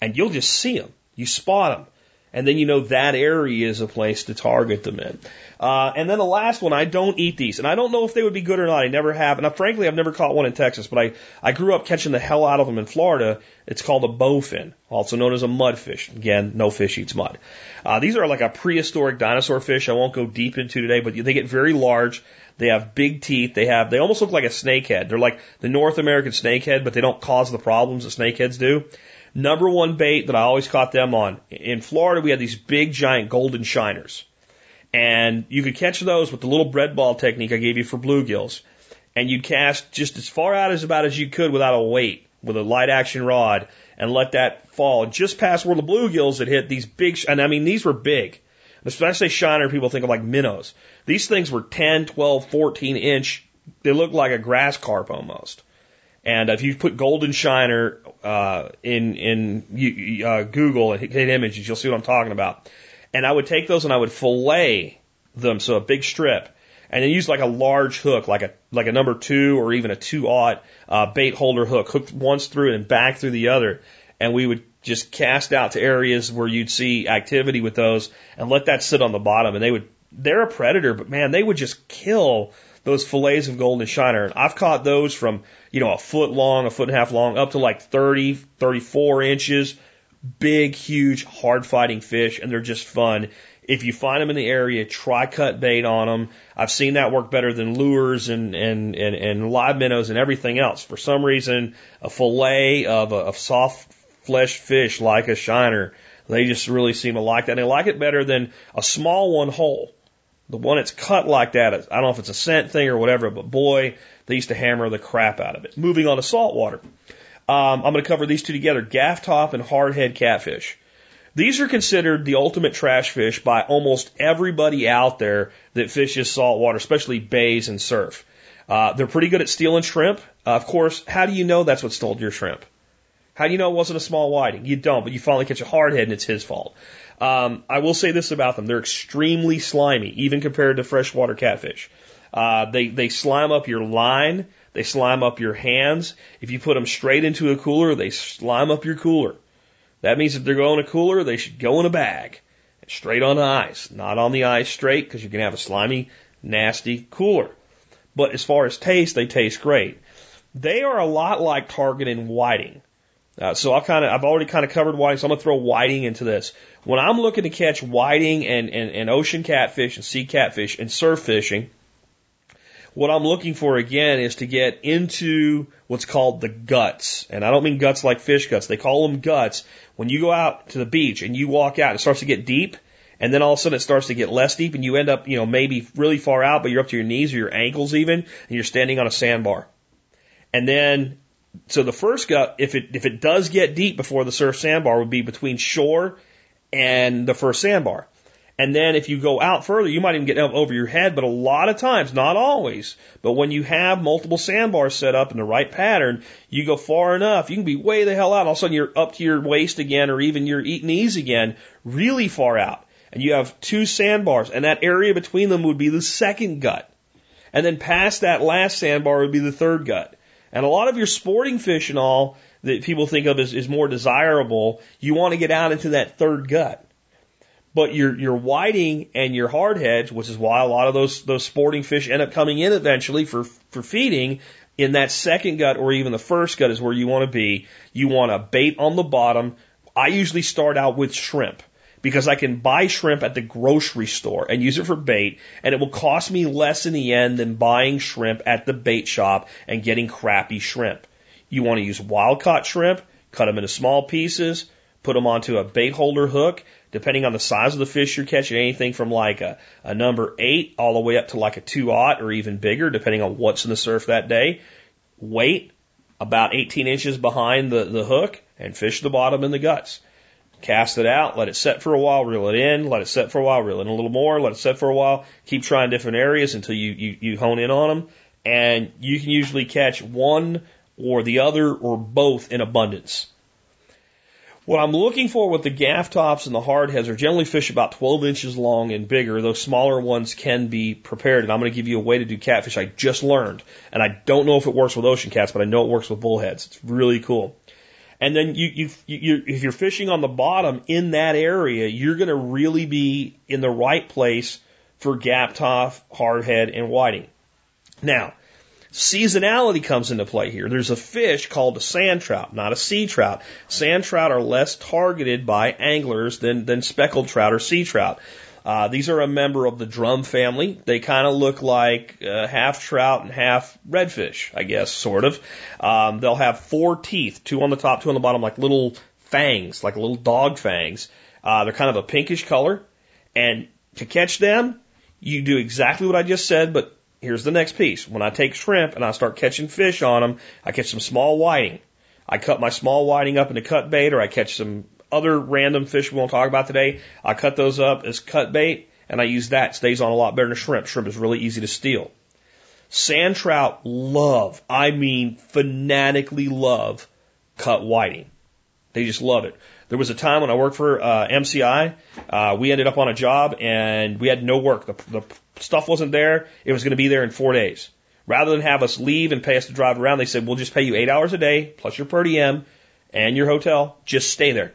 [0.00, 0.92] and you'll just see them.
[1.14, 1.86] You spot them
[2.32, 5.18] and then you know that area is a place to target them in.
[5.58, 8.12] Uh, and then the last one, I don't eat these, and I don't know if
[8.12, 8.84] they would be good or not.
[8.84, 11.52] I never have, and I, frankly, I've never caught one in Texas, but I I
[11.52, 13.40] grew up catching the hell out of them in Florida.
[13.66, 16.14] It's called a bowfin, also known as a mudfish.
[16.14, 17.38] Again, no fish eats mud.
[17.84, 19.88] Uh, these are like a prehistoric dinosaur fish.
[19.88, 22.22] I won't go deep into today, but they get very large.
[22.58, 23.54] They have big teeth.
[23.54, 25.08] They have they almost look like a snakehead.
[25.08, 28.84] They're like the North American snakehead, but they don't cause the problems that snakeheads do.
[29.34, 31.40] Number one bait that I always caught them on.
[31.50, 34.24] In Florida, we had these big giant golden shiners.
[34.92, 37.98] And you could catch those with the little bread ball technique I gave you for
[37.98, 38.62] bluegills.
[39.14, 42.26] And you'd cast just as far out as about as you could without a weight
[42.42, 43.68] with a light action rod
[43.98, 47.46] and let that fall just past where the bluegills had hit these big, and I
[47.46, 48.40] mean, these were big.
[48.82, 50.72] When I say shiner, people think of like minnows.
[51.06, 53.44] These things were 10, 12, 14 inch.
[53.82, 55.62] They looked like a grass carp almost.
[56.24, 61.76] And if you put golden shiner uh, in in uh, Google and hit images, you'll
[61.76, 62.68] see what I'm talking about.
[63.12, 65.00] And I would take those and I would fillet
[65.34, 66.48] them, so a big strip,
[66.90, 69.90] and then use like a large hook, like a like a number two or even
[69.90, 73.82] a two aught uh, bait holder hook, hooked once through and back through the other,
[74.18, 78.48] and we would just cast out to areas where you'd see activity with those and
[78.48, 81.42] let that sit on the bottom, and they would they're a predator, but man, they
[81.42, 82.52] would just kill
[82.84, 84.24] those fillets of golden shiner.
[84.24, 85.42] And I've caught those from,
[85.72, 88.34] you know, a foot long, a foot and a half long, up to like 30,
[88.34, 89.74] 34 inches.
[90.38, 93.28] Big, huge, hard fighting fish, and they're just fun.
[93.62, 96.28] If you find them in the area, try cut bait on them.
[96.56, 100.58] I've seen that work better than lures and, and, and, and live minnows and everything
[100.58, 100.84] else.
[100.84, 103.92] For some reason, a fillet of a of soft
[104.22, 105.94] fleshed fish like a shiner,
[106.28, 107.52] they just really seem to like that.
[107.52, 109.92] And they like it better than a small one whole.
[110.48, 112.96] The one that's cut like that, I don't know if it's a scent thing or
[112.96, 113.96] whatever, but boy,
[114.26, 115.76] they used to hammer the crap out of it.
[115.76, 116.80] Moving on to saltwater.
[117.48, 120.76] Um, I'm going to cover these two together, gaff top and hardhead catfish.
[121.36, 126.78] These are considered the ultimate trash fish by almost everybody out there that fishes saltwater,
[126.78, 128.24] especially bays and surf.
[128.68, 130.20] Uh, they're pretty good at stealing shrimp.
[130.46, 132.64] Uh, of course, how do you know that's what stole your shrimp?
[133.34, 134.64] How do you know it wasn't a small whiting?
[134.64, 136.74] You don't, but you finally catch a hardhead and it's his fault.
[137.20, 141.90] Um, I will say this about them: they're extremely slimy, even compared to freshwater catfish.
[142.32, 146.12] Uh, they they slime up your line, they slime up your hands.
[146.42, 149.36] If you put them straight into a cooler, they slime up your cooler.
[150.02, 152.42] That means if they're going in a cooler, they should go in a bag,
[152.86, 156.10] straight on the ice, not on the ice straight, because you can have a slimy,
[156.42, 157.48] nasty cooler.
[158.14, 159.98] But as far as taste, they taste great.
[160.54, 162.82] They are a lot like target and whiting.
[163.40, 165.56] Uh, so I'll kind of, I've already kind of covered whiting, so I'm to throw
[165.56, 166.52] whiting into this.
[166.84, 170.92] When I'm looking to catch whiting and, and, and ocean catfish and sea catfish and
[170.92, 171.70] surf fishing,
[172.96, 177.26] what I'm looking for again is to get into what's called the guts.
[177.28, 178.68] And I don't mean guts like fish guts.
[178.68, 179.64] They call them guts.
[179.96, 182.46] When you go out to the beach and you walk out, it starts to get
[182.46, 182.78] deep.
[183.20, 185.10] And then all of a sudden it starts to get less deep and you end
[185.10, 187.54] up, you know, maybe really far out, but you're up to your knees or your
[187.54, 189.68] ankles even, and you're standing on a sandbar.
[190.54, 191.18] And then,
[191.66, 195.00] so the first gut, if it, if it does get deep before the surf sandbar
[195.00, 196.18] would be between shore
[196.72, 198.08] and the first sandbar.
[198.58, 201.24] And then if you go out further, you might even get over your head, but
[201.24, 205.36] a lot of times, not always, but when you have multiple sandbars set up in
[205.36, 208.46] the right pattern, you go far enough, you can be way the hell out.
[208.46, 211.56] All of a sudden you're up to your waist again or even your knees again,
[211.84, 212.86] really far out.
[213.12, 216.90] And you have two sandbars and that area between them would be the second gut.
[217.52, 220.14] And then past that last sandbar would be the third gut.
[220.50, 223.68] And a lot of your sporting fish and all that people think of as, as
[223.68, 226.85] more desirable, you want to get out into that third gut.
[227.76, 231.44] But your your whiting and your hardheads, which is why a lot of those those
[231.44, 234.40] sporting fish end up coming in eventually for for feeding,
[234.78, 237.66] in that second gut or even the first gut is where you want to be.
[237.92, 239.56] You want a bait on the bottom.
[239.94, 241.62] I usually start out with shrimp
[242.00, 245.74] because I can buy shrimp at the grocery store and use it for bait, and
[245.74, 249.50] it will cost me less in the end than buying shrimp at the bait shop
[249.68, 251.06] and getting crappy shrimp.
[251.50, 253.02] You want to use wild caught shrimp,
[253.32, 254.64] cut them into small pieces,
[255.06, 258.26] put them onto a bait holder hook, depending on the size of the fish you're
[258.26, 261.60] catching, anything from like a, a number eight all the way up to like a
[261.60, 264.60] two aught or even bigger, depending on what's in the surf that day.
[265.18, 265.70] Weight
[266.20, 270.00] about 18 inches behind the, the hook and fish the bottom and the guts.
[270.60, 273.30] Cast it out, let it set for a while, reel it in, let it set
[273.30, 275.62] for a while, reel in a little more, let it set for a while, keep
[275.62, 278.08] trying different areas until you, you, you hone in on them.
[278.44, 280.62] And you can usually catch one
[280.96, 283.28] or the other or both in abundance.
[284.66, 287.92] What I'm looking for with the gaff tops and the hardheads are generally fish about
[287.92, 289.40] 12 inches long and bigger.
[289.40, 292.24] Those smaller ones can be prepared, and I'm going to give you a way to
[292.24, 293.62] do catfish I just learned.
[293.92, 296.10] And I don't know if it works with ocean cats, but I know it works
[296.10, 296.66] with bullheads.
[296.66, 297.56] It's really cool.
[298.20, 302.16] And then you, you, you, if you're fishing on the bottom in that area, you're
[302.16, 304.58] going to really be in the right place
[304.98, 307.28] for gaff top, hardhead, and whiting.
[308.02, 308.34] Now,
[308.96, 310.70] Seasonality comes into play here.
[310.70, 313.42] There's a fish called a sand trout, not a sea trout.
[313.68, 318.20] Sand trout are less targeted by anglers than, than speckled trout or sea trout.
[318.64, 320.80] Uh, these are a member of the drum family.
[320.86, 325.38] They kind of look like uh, half trout and half redfish, I guess, sort of.
[325.78, 328.96] Um, they'll have four teeth, two on the top, two on the bottom, like little
[329.18, 331.10] fangs, like little dog fangs.
[331.44, 332.82] Uh, they're kind of a pinkish color.
[333.34, 334.80] And to catch them,
[335.20, 336.95] you do exactly what I just said, but
[337.26, 338.08] here's the next piece.
[338.08, 341.38] When I take shrimp and I start catching fish on them, I catch some small
[341.38, 341.80] whiting.
[342.28, 345.86] I cut my small whiting up into cut bait, or I catch some other random
[345.86, 347.00] fish we won't talk about today.
[347.24, 349.70] I cut those up as cut bait, and I use that.
[349.70, 350.86] It stays on a lot better than shrimp.
[350.86, 352.10] Shrimp is really easy to steal.
[352.88, 357.06] Sand trout love, I mean fanatically love
[357.58, 358.30] cut whiting.
[358.92, 359.56] They just love it.
[359.88, 361.94] There was a time when I worked for uh, MCI.
[362.30, 364.86] Uh, we ended up on a job and we had no work.
[364.86, 365.22] The, the
[365.58, 366.48] stuff wasn't there.
[366.64, 367.90] It was going to be there in four days.
[368.26, 370.74] Rather than have us leave and pay us to drive around, they said, we'll just
[370.74, 372.66] pay you eight hours a day plus your per diem
[373.10, 373.98] and your hotel.
[374.04, 374.74] Just stay there.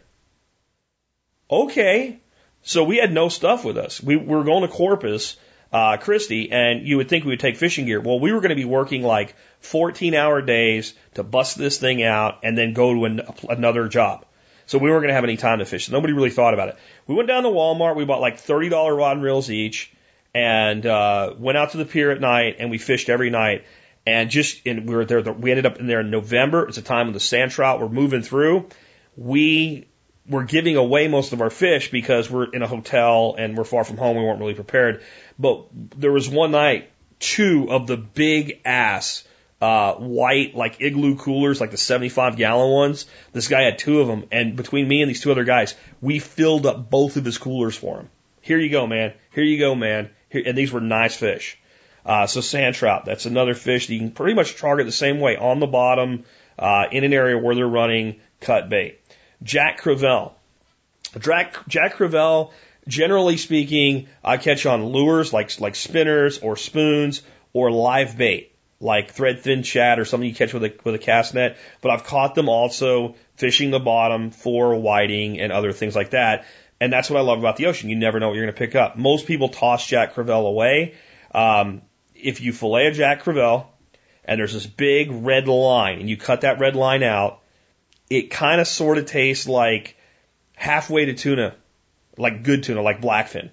[1.49, 2.19] Okay.
[2.63, 4.01] So we had no stuff with us.
[4.01, 5.35] We, we were going to Corpus,
[5.73, 7.99] uh, Christi, and you would think we would take fishing gear.
[7.99, 12.03] Well, we were going to be working like 14 hour days to bust this thing
[12.03, 14.25] out and then go to an, another job.
[14.65, 15.89] So we weren't going to have any time to fish.
[15.89, 16.77] Nobody really thought about it.
[17.05, 17.97] We went down to Walmart.
[17.97, 19.91] We bought like $30 rod and reels each
[20.33, 23.65] and uh, went out to the pier at night and we fished every night.
[24.05, 25.21] And just and we were there.
[25.21, 26.67] We ended up in there in November.
[26.67, 28.67] It's a time when the sand trout were moving through.
[29.15, 29.87] We
[30.27, 33.83] were giving away most of our fish because we're in a hotel and we're far
[33.83, 34.17] from home.
[34.17, 35.03] We weren't really prepared.
[35.37, 39.23] But there was one night, two of the big ass
[39.61, 43.05] uh, white like igloo coolers, like the 75 gallon ones.
[43.31, 46.17] This guy had two of them, and between me and these two other guys, we
[46.17, 48.09] filled up both of his coolers for him.
[48.41, 49.13] Here you go, man.
[49.33, 50.09] Here you go, man.
[50.33, 51.57] And these were nice fish.
[52.05, 55.19] Uh, so sand trout, that's another fish that you can pretty much target the same
[55.19, 56.25] way on the bottom,
[56.57, 58.99] uh, in an area where they're running cut bait.
[59.43, 60.33] Jack Crevalle.
[61.19, 62.51] Jack, Jack Crevalle,
[62.87, 67.21] generally speaking, I catch on lures like, like spinners or spoons
[67.53, 71.33] or live bait, like threadfin shad or something you catch with a, with a cast
[71.33, 71.57] net.
[71.81, 76.45] But I've caught them also fishing the bottom for whiting and other things like that.
[76.81, 77.91] And that's what I love about the ocean.
[77.91, 78.97] You never know what you're going to pick up.
[78.97, 80.95] Most people toss Jack Crevalle away.
[81.31, 81.83] Um,
[82.15, 83.67] if you fillet a Jack Crevalle
[84.25, 87.41] and there's this big red line and you cut that red line out,
[88.09, 89.95] it kind of sort of tastes like
[90.55, 91.55] halfway to tuna,
[92.17, 93.51] like good tuna, like blackfin,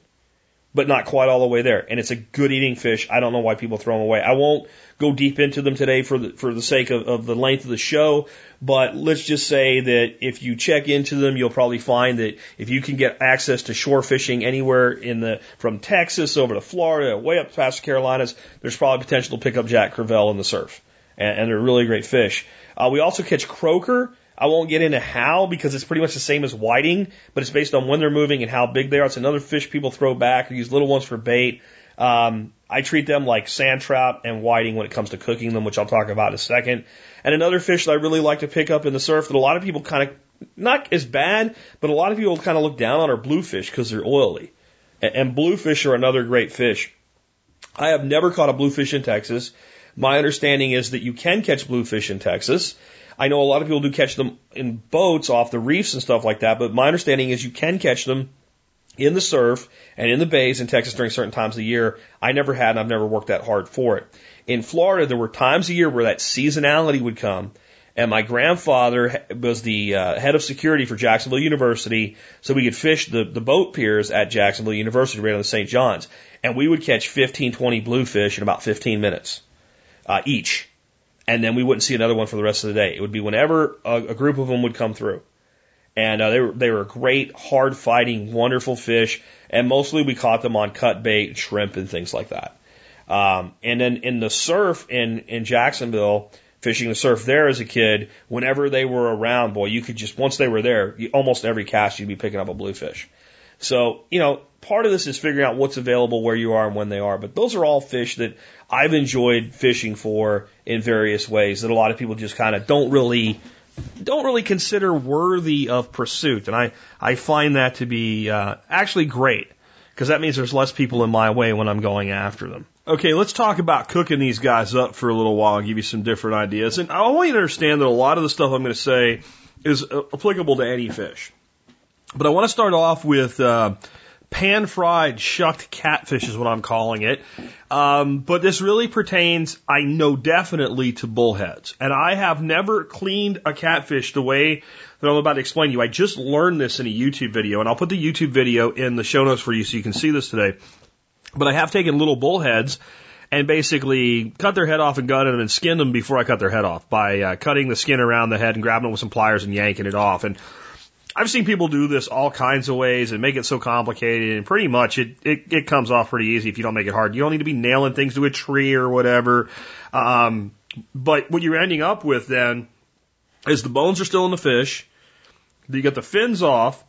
[0.79, 1.85] but not quite all the way there.
[1.91, 3.09] And it's a good eating fish.
[3.11, 4.20] I don't know why people throw them away.
[4.20, 7.35] I won't go deep into them today for the, for the sake of, of the
[7.35, 8.29] length of the show,
[8.62, 12.70] but let's just say that if you check into them, you'll probably find that if
[12.70, 17.18] you can get access to shore fishing anywhere in the, from Texas over to Florida,
[17.18, 20.45] way up past the Carolinas, there's probably potential to pick up Jack Crevalle in the
[20.45, 20.81] surf.
[21.16, 22.47] And, and they're really great fish.
[22.76, 26.20] Uh, we also catch croaker I won't get into how because it's pretty much the
[26.20, 29.07] same as whiting, but it's based on when they're moving and how big they are.
[29.07, 30.49] It's another fish people throw back.
[30.49, 31.61] They use little ones for bait.
[31.99, 35.64] Um, I treat them like sand trout and whiting when it comes to cooking them,
[35.64, 36.84] which I'll talk about in a second.
[37.24, 39.41] And another fish that I really like to pick up in the surf that a
[39.41, 40.16] lot of people kind of,
[40.57, 43.70] not as bad, but a lot of people kind of look down on are bluefish
[43.70, 44.53] because they're oily.
[45.03, 46.95] And, and bluefish are another great fish.
[47.74, 49.51] I have never caught a bluefish in Texas.
[49.97, 52.76] My understanding is that you can catch bluefish in Texas.
[53.19, 56.03] I know a lot of people do catch them in boats off the reefs and
[56.03, 58.31] stuff like that, but my understanding is you can catch them
[58.97, 61.99] in the surf and in the bays in Texas during certain times of the year.
[62.23, 64.07] I never had and I've never worked that hard for it.
[64.47, 67.53] In Florida, there were times a year where that seasonality would come.
[67.97, 72.77] And my grandfather was the uh, head of security for Jacksonville University, so we could
[72.77, 75.69] fish the, the boat piers at Jacksonville University right on the St.
[75.69, 76.07] John's.
[76.45, 79.43] And we would catch 15, 20 bluefish in about 15 minutes
[80.07, 80.69] uh, each
[81.29, 82.97] and then we wouldn't see another one for the rest of the day.
[82.97, 85.20] It would be whenever a, a group of them would come through.
[85.95, 89.20] And uh, they were they were great, hard fighting, wonderful fish,
[89.51, 92.57] and mostly we caught them on cut bait, shrimp, and things like that.
[93.09, 97.64] Um, and then in the surf in in Jacksonville, fishing the surf there as a
[97.64, 101.45] kid, whenever they were around, boy, you could just once they were there, you, almost
[101.45, 103.09] every cast you'd be picking up a bluefish.
[103.59, 106.76] So you know, part of this is figuring out what's available where you are and
[106.76, 107.18] when they are.
[107.18, 108.37] But those are all fish that
[108.70, 112.66] I've enjoyed fishing for in various ways that a lot of people just kind of
[112.66, 113.41] don't really
[114.03, 119.07] don't really consider worthy of pursuit, and I I find that to be uh, actually
[119.07, 119.51] great
[119.95, 122.66] because that means there's less people in my way when I'm going after them.
[122.87, 125.83] Okay, let's talk about cooking these guys up for a little while and give you
[125.83, 126.79] some different ideas.
[126.79, 128.81] And I want you to understand that a lot of the stuff I'm going to
[128.81, 129.23] say
[129.64, 131.33] is uh, applicable to any fish.
[132.14, 133.75] But I want to start off with uh,
[134.31, 137.22] pan fried shucked catfish is what I'm calling it.
[137.70, 141.74] Um, but this really pertains, I know definitely to bullheads.
[141.81, 144.62] And I have never cleaned a catfish the way
[145.01, 145.81] that I'm about to explain to you.
[145.81, 148.97] I just learned this in a YouTube video and I'll put the YouTube video in
[148.97, 150.59] the show notes for you so you can see this today.
[151.35, 152.79] But I have taken little bullheads
[153.31, 156.39] and basically cut their head off and gutted them and skinned them before I cut
[156.39, 159.01] their head off by uh, cutting the skin around the head and grabbing it with
[159.01, 160.24] some pliers and yanking it off.
[160.24, 160.39] And
[161.17, 164.47] I've seen people do this all kinds of ways and make it so complicated, and
[164.47, 167.15] pretty much it, it, it comes off pretty easy if you don't make it hard.
[167.15, 169.49] You don't need to be nailing things to a tree or whatever.
[169.93, 170.53] Um,
[170.95, 172.69] but what you're ending up with then
[173.47, 174.87] is the bones are still in the fish.
[175.69, 176.83] You get the fins off,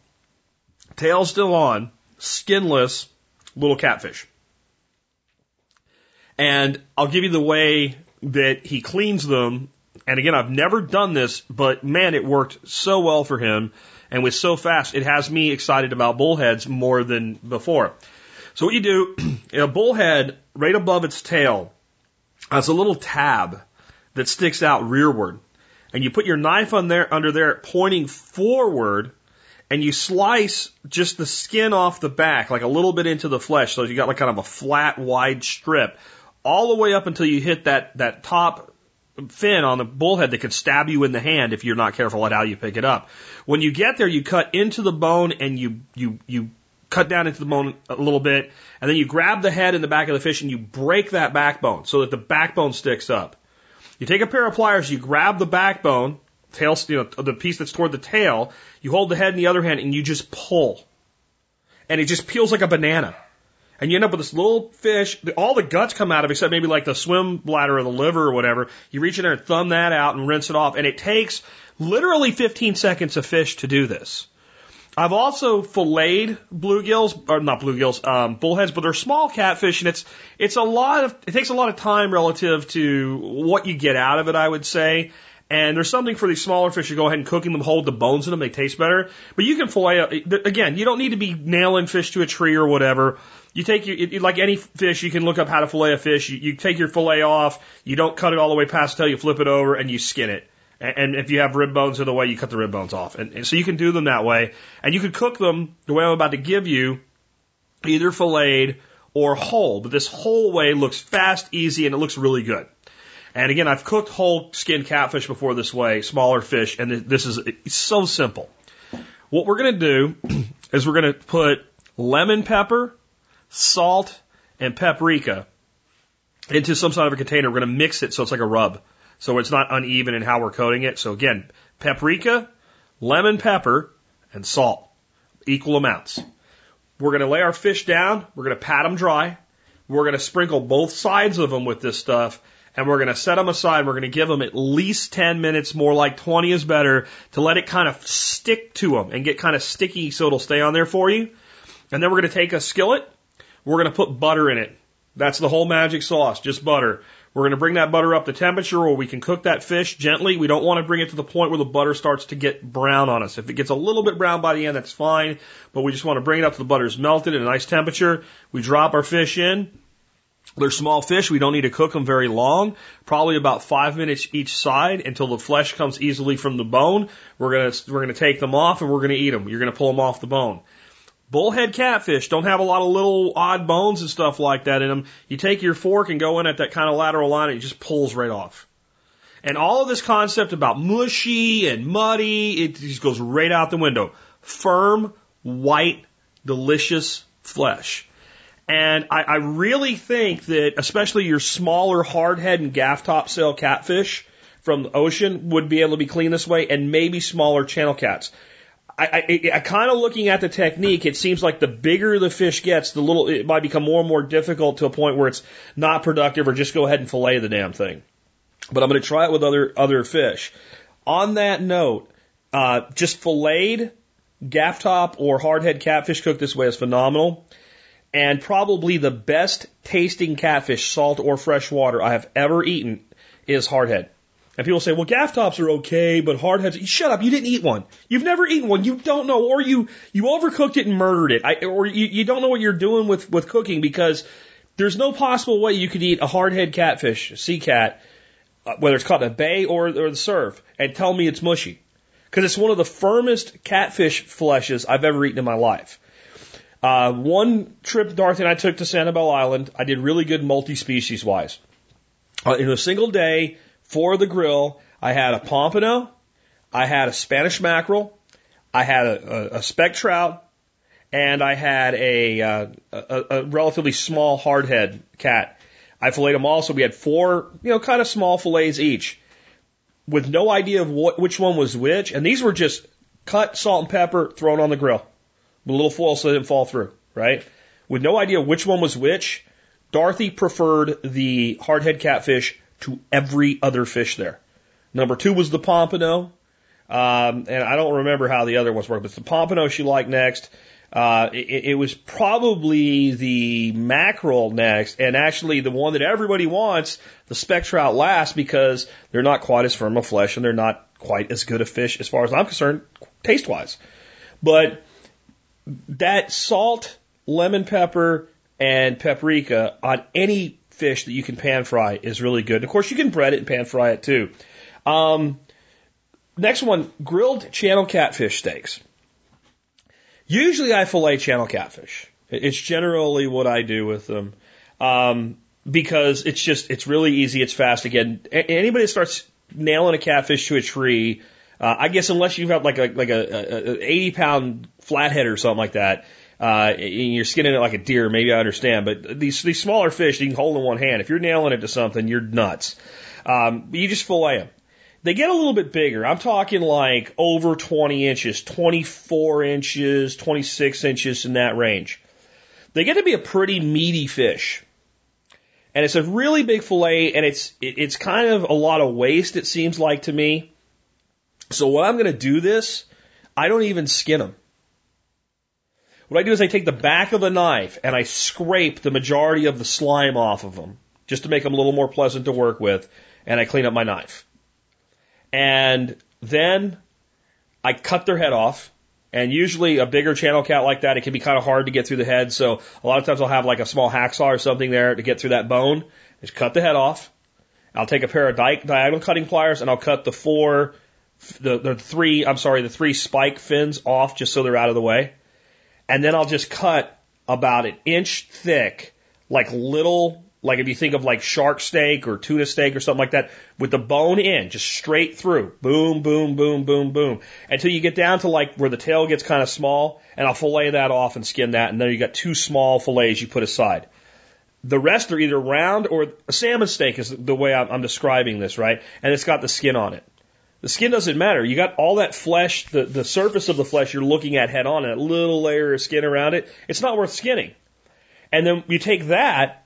[0.96, 3.08] tail still on, skinless
[3.56, 4.28] little catfish.
[6.38, 9.70] And I'll give you the way that he cleans them.
[10.08, 13.74] And again, I've never done this, but man, it worked so well for him
[14.12, 17.94] and was so fast, it has me excited about bullheads more than before.
[18.54, 19.16] So what you do,
[19.54, 21.72] a bullhead right above its tail
[22.52, 23.62] has a little tab
[24.16, 25.40] that sticks out rearward.
[25.94, 29.12] And you put your knife on there, under there, pointing forward,
[29.72, 33.40] and you slice just the skin off the back, like a little bit into the
[33.40, 33.74] flesh.
[33.74, 35.98] So you got like kind of a flat, wide strip,
[36.44, 38.74] all the way up until you hit that, that top
[39.28, 42.26] fin on the bullhead that could stab you in the hand if you're not careful
[42.26, 43.10] at how you pick it up.
[43.46, 46.50] When you get there, you cut into the bone and you, you, you
[46.90, 48.52] cut down into the bone a little bit,
[48.82, 51.12] and then you grab the head and the back of the fish and you break
[51.12, 53.36] that backbone so that the backbone sticks up.
[54.00, 56.20] You take a pair of pliers, you grab the backbone,
[56.54, 58.52] tail, you know, the piece that's toward the tail,
[58.82, 60.84] you hold the head in the other hand and you just pull.
[61.90, 63.16] And it just peels like a banana
[63.80, 65.22] and you end up with this little fish.
[65.38, 68.24] All the guts come out of, except maybe like the swim bladder or the liver
[68.24, 68.68] or whatever.
[68.92, 71.42] You reach in there and thumb that out and rinse it off, and it takes
[71.80, 74.28] literally 15 seconds of fish to do this.
[74.98, 80.04] I've also filleted bluegills, or not bluegills, um, bullheads, but they're small catfish, and it's
[80.38, 83.96] it's a lot of it takes a lot of time relative to what you get
[83.96, 84.36] out of it.
[84.36, 85.12] I would say.
[85.52, 86.90] And there's something for these smaller fish.
[86.90, 89.10] to go ahead and cooking them, hold the bones in them, they taste better.
[89.36, 90.24] But you can fillet.
[90.46, 93.18] Again, you don't need to be nailing fish to a tree or whatever.
[93.54, 96.30] You take your, like any fish, you can look up how to fillet a fish.
[96.30, 99.08] You, you take your fillet off, you don't cut it all the way past tail,
[99.08, 100.50] you flip it over and you skin it.
[100.80, 102.94] And, and if you have rib bones in the way, you cut the rib bones
[102.94, 103.16] off.
[103.16, 104.54] And, and so you can do them that way.
[104.84, 107.00] And you can cook them the way I'm about to give you,
[107.86, 108.78] either filleted
[109.14, 109.82] or whole.
[109.82, 112.68] But this whole way looks fast, easy, and it looks really good.
[113.36, 117.40] And again, I've cooked whole skin catfish before this way, smaller fish, and this is
[117.68, 118.50] so simple.
[119.30, 120.16] What we're going to do
[120.74, 121.60] is we're going to put
[121.96, 122.96] lemon pepper,
[123.50, 124.20] salt,
[124.60, 125.48] and paprika
[126.50, 127.50] into some sort of a container.
[127.50, 128.82] We're going to mix it so it's like a rub.
[129.20, 130.98] So it's not uneven in how we're coating it.
[130.98, 132.50] So again, paprika,
[133.02, 133.94] lemon pepper,
[134.34, 134.88] and salt.
[135.46, 136.22] Equal amounts.
[137.00, 138.26] We're going to lay our fish down.
[138.36, 139.38] We're going to pat them dry.
[139.88, 142.42] We're going to sprinkle both sides of them with this stuff
[142.76, 143.86] and we're going to set them aside.
[143.86, 147.42] We're going to give them at least 10 minutes, more like 20 is better, to
[147.42, 150.62] let it kind of stick to them and get kind of sticky so it'll stay
[150.62, 151.30] on there for you.
[151.92, 153.10] And then we're going to take a skillet.
[153.70, 154.76] We're going to put butter in it.
[155.16, 157.04] That's the whole magic sauce, just butter.
[157.36, 159.96] We're going to bring that butter up to temperature where we can cook that fish
[159.96, 160.38] gently.
[160.38, 162.64] We don't want to bring it to the point where the butter starts to get
[162.64, 163.38] brown on us.
[163.38, 165.38] If it gets a little bit brown by the end, that's fine.
[165.72, 167.68] But we just want to bring it up to the butter's melted at a nice
[167.68, 168.24] temperature.
[168.52, 169.70] We drop our fish in.
[170.58, 171.30] They're small fish.
[171.30, 172.76] We don't need to cook them very long.
[173.06, 177.10] Probably about five minutes each side until the flesh comes easily from the bone.
[177.38, 179.48] We're gonna we're gonna take them off and we're gonna eat them.
[179.48, 180.62] You're gonna pull them off the bone.
[181.32, 184.90] Bullhead catfish don't have a lot of little odd bones and stuff like that in
[184.90, 185.06] them.
[185.28, 187.62] You take your fork and go in at that kind of lateral line and it
[187.62, 188.68] just pulls right off.
[189.44, 193.78] And all of this concept about mushy and muddy, it just goes right out the
[193.78, 194.14] window.
[194.42, 195.14] Firm,
[195.44, 196.04] white,
[196.46, 198.08] delicious flesh.
[198.68, 204.28] And I, I really think that especially your smaller hardhead and gaff top sail catfish
[204.62, 207.96] from the ocean would be able to be cleaned this way and maybe smaller channel
[207.96, 208.32] cats.
[209.00, 212.30] I, I, I kind of looking at the technique, it seems like the bigger the
[212.30, 215.28] fish gets, the little it might become more and more difficult to a point where
[215.28, 215.44] it's
[215.76, 218.02] not productive or just go ahead and fillet the damn thing.
[218.72, 220.52] But I'm going to try it with other other fish.
[221.08, 222.12] On that note,
[222.52, 223.92] uh, just filleted
[224.48, 227.46] gaff top or hardhead catfish cooked this way is phenomenal
[228.14, 233.06] and probably the best tasting catfish, salt or freshwater, I have ever eaten
[233.46, 234.10] is hardhead.
[234.60, 237.64] And people say, well, gaff tops are okay, but hardheads, shut up, you didn't eat
[237.64, 237.86] one.
[238.10, 238.84] You've never eaten one.
[238.84, 241.46] You don't know, or you, you overcooked it and murdered it.
[241.46, 244.26] I, or you, you don't know what you're doing with, with cooking because
[244.76, 248.02] there's no possible way you could eat a hardhead catfish, sea cat,
[248.66, 251.42] uh, whether it's caught in a bay or, or the surf, and tell me it's
[251.42, 251.80] mushy.
[252.26, 256.02] Because it's one of the firmest catfish fleshes I've ever eaten in my life.
[256.84, 261.24] Uh, one trip Dorothy and I took to Sanibel Island, I did really good multi-species
[261.24, 261.60] wise.
[262.46, 263.58] Uh, in a single day
[263.90, 266.12] for the grill, I had a pompano,
[266.72, 268.18] I had a Spanish mackerel,
[268.72, 270.46] I had a, a, a speck trout,
[271.12, 275.60] and I had a, uh, a, a relatively small hardhead cat.
[276.00, 279.20] I filleted them all, so we had four, you know, kind of small fillets each,
[280.08, 282.86] with no idea of what, which one was which, and these were just
[283.26, 285.04] cut, salt and pepper, thrown on the grill
[285.66, 287.44] with a little foil so they didn't fall through, right?
[287.88, 289.44] With no idea which one was which,
[289.92, 294.40] Dorothy preferred the hardhead catfish to every other fish there.
[294.94, 296.32] Number two was the pompano.
[296.90, 300.10] Um, and I don't remember how the other ones worked, but the pompano she liked
[300.10, 300.50] next.
[300.92, 306.98] Uh, it, it was probably the mackerel next, and actually the one that everybody wants,
[307.28, 310.88] the speck trout last, because they're not quite as firm of flesh and they're not
[310.98, 312.82] quite as good a fish as far as I'm concerned,
[313.24, 313.78] taste wise.
[314.42, 314.84] But
[315.90, 318.28] that salt, lemon pepper,
[318.60, 322.58] and paprika on any fish that you can pan fry is really good.
[322.58, 324.32] And of course, you can bread it and pan fry it too.
[324.86, 325.40] Um,
[326.38, 328.80] next one, grilled channel catfish steaks.
[330.26, 332.08] Usually I fillet channel catfish.
[332.30, 334.34] It's generally what I do with them.
[334.80, 335.38] Um,
[335.70, 337.86] because it's just, it's really easy, it's fast.
[337.86, 341.22] Again, anybody that starts nailing a catfish to a tree,
[341.60, 345.26] uh, I guess unless you've got like a like a, a, a 80 pound flathead
[345.26, 346.06] or something like that,
[346.40, 348.86] uh, and you're skinning it like a deer, maybe I understand.
[348.86, 351.02] But these these smaller fish you can hold in one hand.
[351.02, 352.76] If you're nailing it to something, you're nuts.
[353.26, 354.50] Um, you just fillet them.
[355.04, 356.06] They get a little bit bigger.
[356.06, 362.02] I'm talking like over 20 inches, 24 inches, 26 inches in that range.
[362.74, 364.64] They get to be a pretty meaty fish.
[365.74, 369.38] And it's a really big fillet and it's, it's kind of a lot of waste,
[369.38, 370.54] it seems like to me.
[371.52, 372.86] So when I'm going to do this,
[373.38, 374.36] I don't even skin them.
[376.10, 378.92] What I do is I take the back of the knife and I scrape the
[378.92, 382.26] majority of the slime off of them just to make them a little more pleasant
[382.26, 382.88] to work with,
[383.26, 384.26] and I clean up my knife.
[385.32, 386.78] And then
[387.64, 388.72] I cut their head off.
[389.12, 391.72] And usually a bigger channel cat like that, it can be kind of hard to
[391.72, 392.32] get through the head.
[392.32, 395.02] So a lot of times I'll have like a small hacksaw or something there to
[395.02, 395.86] get through that bone.
[396.22, 397.12] Just cut the head off.
[397.74, 400.76] I'll take a pair of di- diagonal cutting pliers and I'll cut the four
[401.42, 404.76] the, the three, I'm sorry, the three spike fins off just so they're out of
[404.76, 405.14] the way.
[405.90, 406.98] And then I'll just cut
[407.28, 408.94] about an inch thick,
[409.30, 413.00] like little like if you think of like shark steak or tuna steak or something
[413.00, 417.72] like that, with the bone in, just straight through, boom, boom, boom, boom, boom, until
[417.72, 420.72] you get down to like where the tail gets kind of small, and I'll fillet
[420.72, 423.88] that off and skin that, and then you got two small fillets you put aside.
[424.64, 428.40] The rest are either round or a salmon steak is the way I'm, I'm describing
[428.40, 428.82] this, right?
[429.02, 430.04] And it's got the skin on it.
[430.62, 431.44] The skin doesn't matter.
[431.44, 434.66] You got all that flesh, the, the surface of the flesh you're looking at head
[434.66, 436.50] on, and a little layer of skin around it.
[436.68, 437.54] It's not worth skinning.
[438.32, 439.66] And then you take that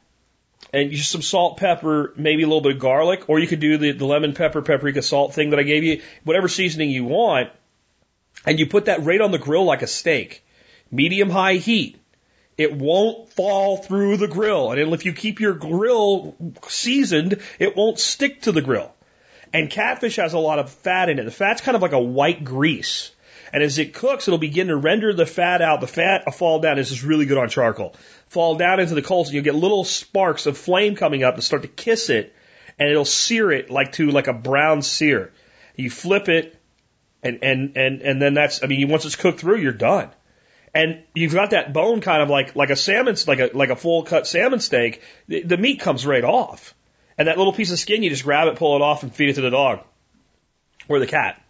[0.72, 3.78] and just some salt, pepper, maybe a little bit of garlic, or you could do
[3.78, 7.50] the, the lemon pepper, paprika salt thing that I gave you, whatever seasoning you want,
[8.46, 10.44] and you put that right on the grill like a steak.
[10.92, 12.00] Medium high heat.
[12.58, 14.72] It won't fall through the grill.
[14.72, 16.36] And if you keep your grill
[16.68, 18.93] seasoned, it won't stick to the grill.
[19.54, 21.26] And catfish has a lot of fat in it.
[21.26, 23.12] The fat's kind of like a white grease.
[23.54, 25.80] And as it cooks, it'll begin to render the fat out.
[25.80, 26.78] The fat will fall down.
[26.78, 27.96] This is really good on charcoal.
[28.30, 31.44] Fall down into the coals, and you'll get little sparks of flame coming up to
[31.44, 32.34] start to kiss it,
[32.80, 35.32] and it'll sear it like to like a brown sear.
[35.76, 36.60] You flip it,
[37.22, 38.64] and and and and then that's.
[38.64, 40.10] I mean, once it's cooked through, you're done.
[40.74, 43.76] And you've got that bone kind of like like a salmon, like a like a
[43.76, 45.04] full cut salmon steak.
[45.28, 46.74] The, the meat comes right off,
[47.18, 49.30] and that little piece of skin, you just grab it, pull it off, and feed
[49.30, 49.80] it to the dog
[50.88, 51.42] or the cat.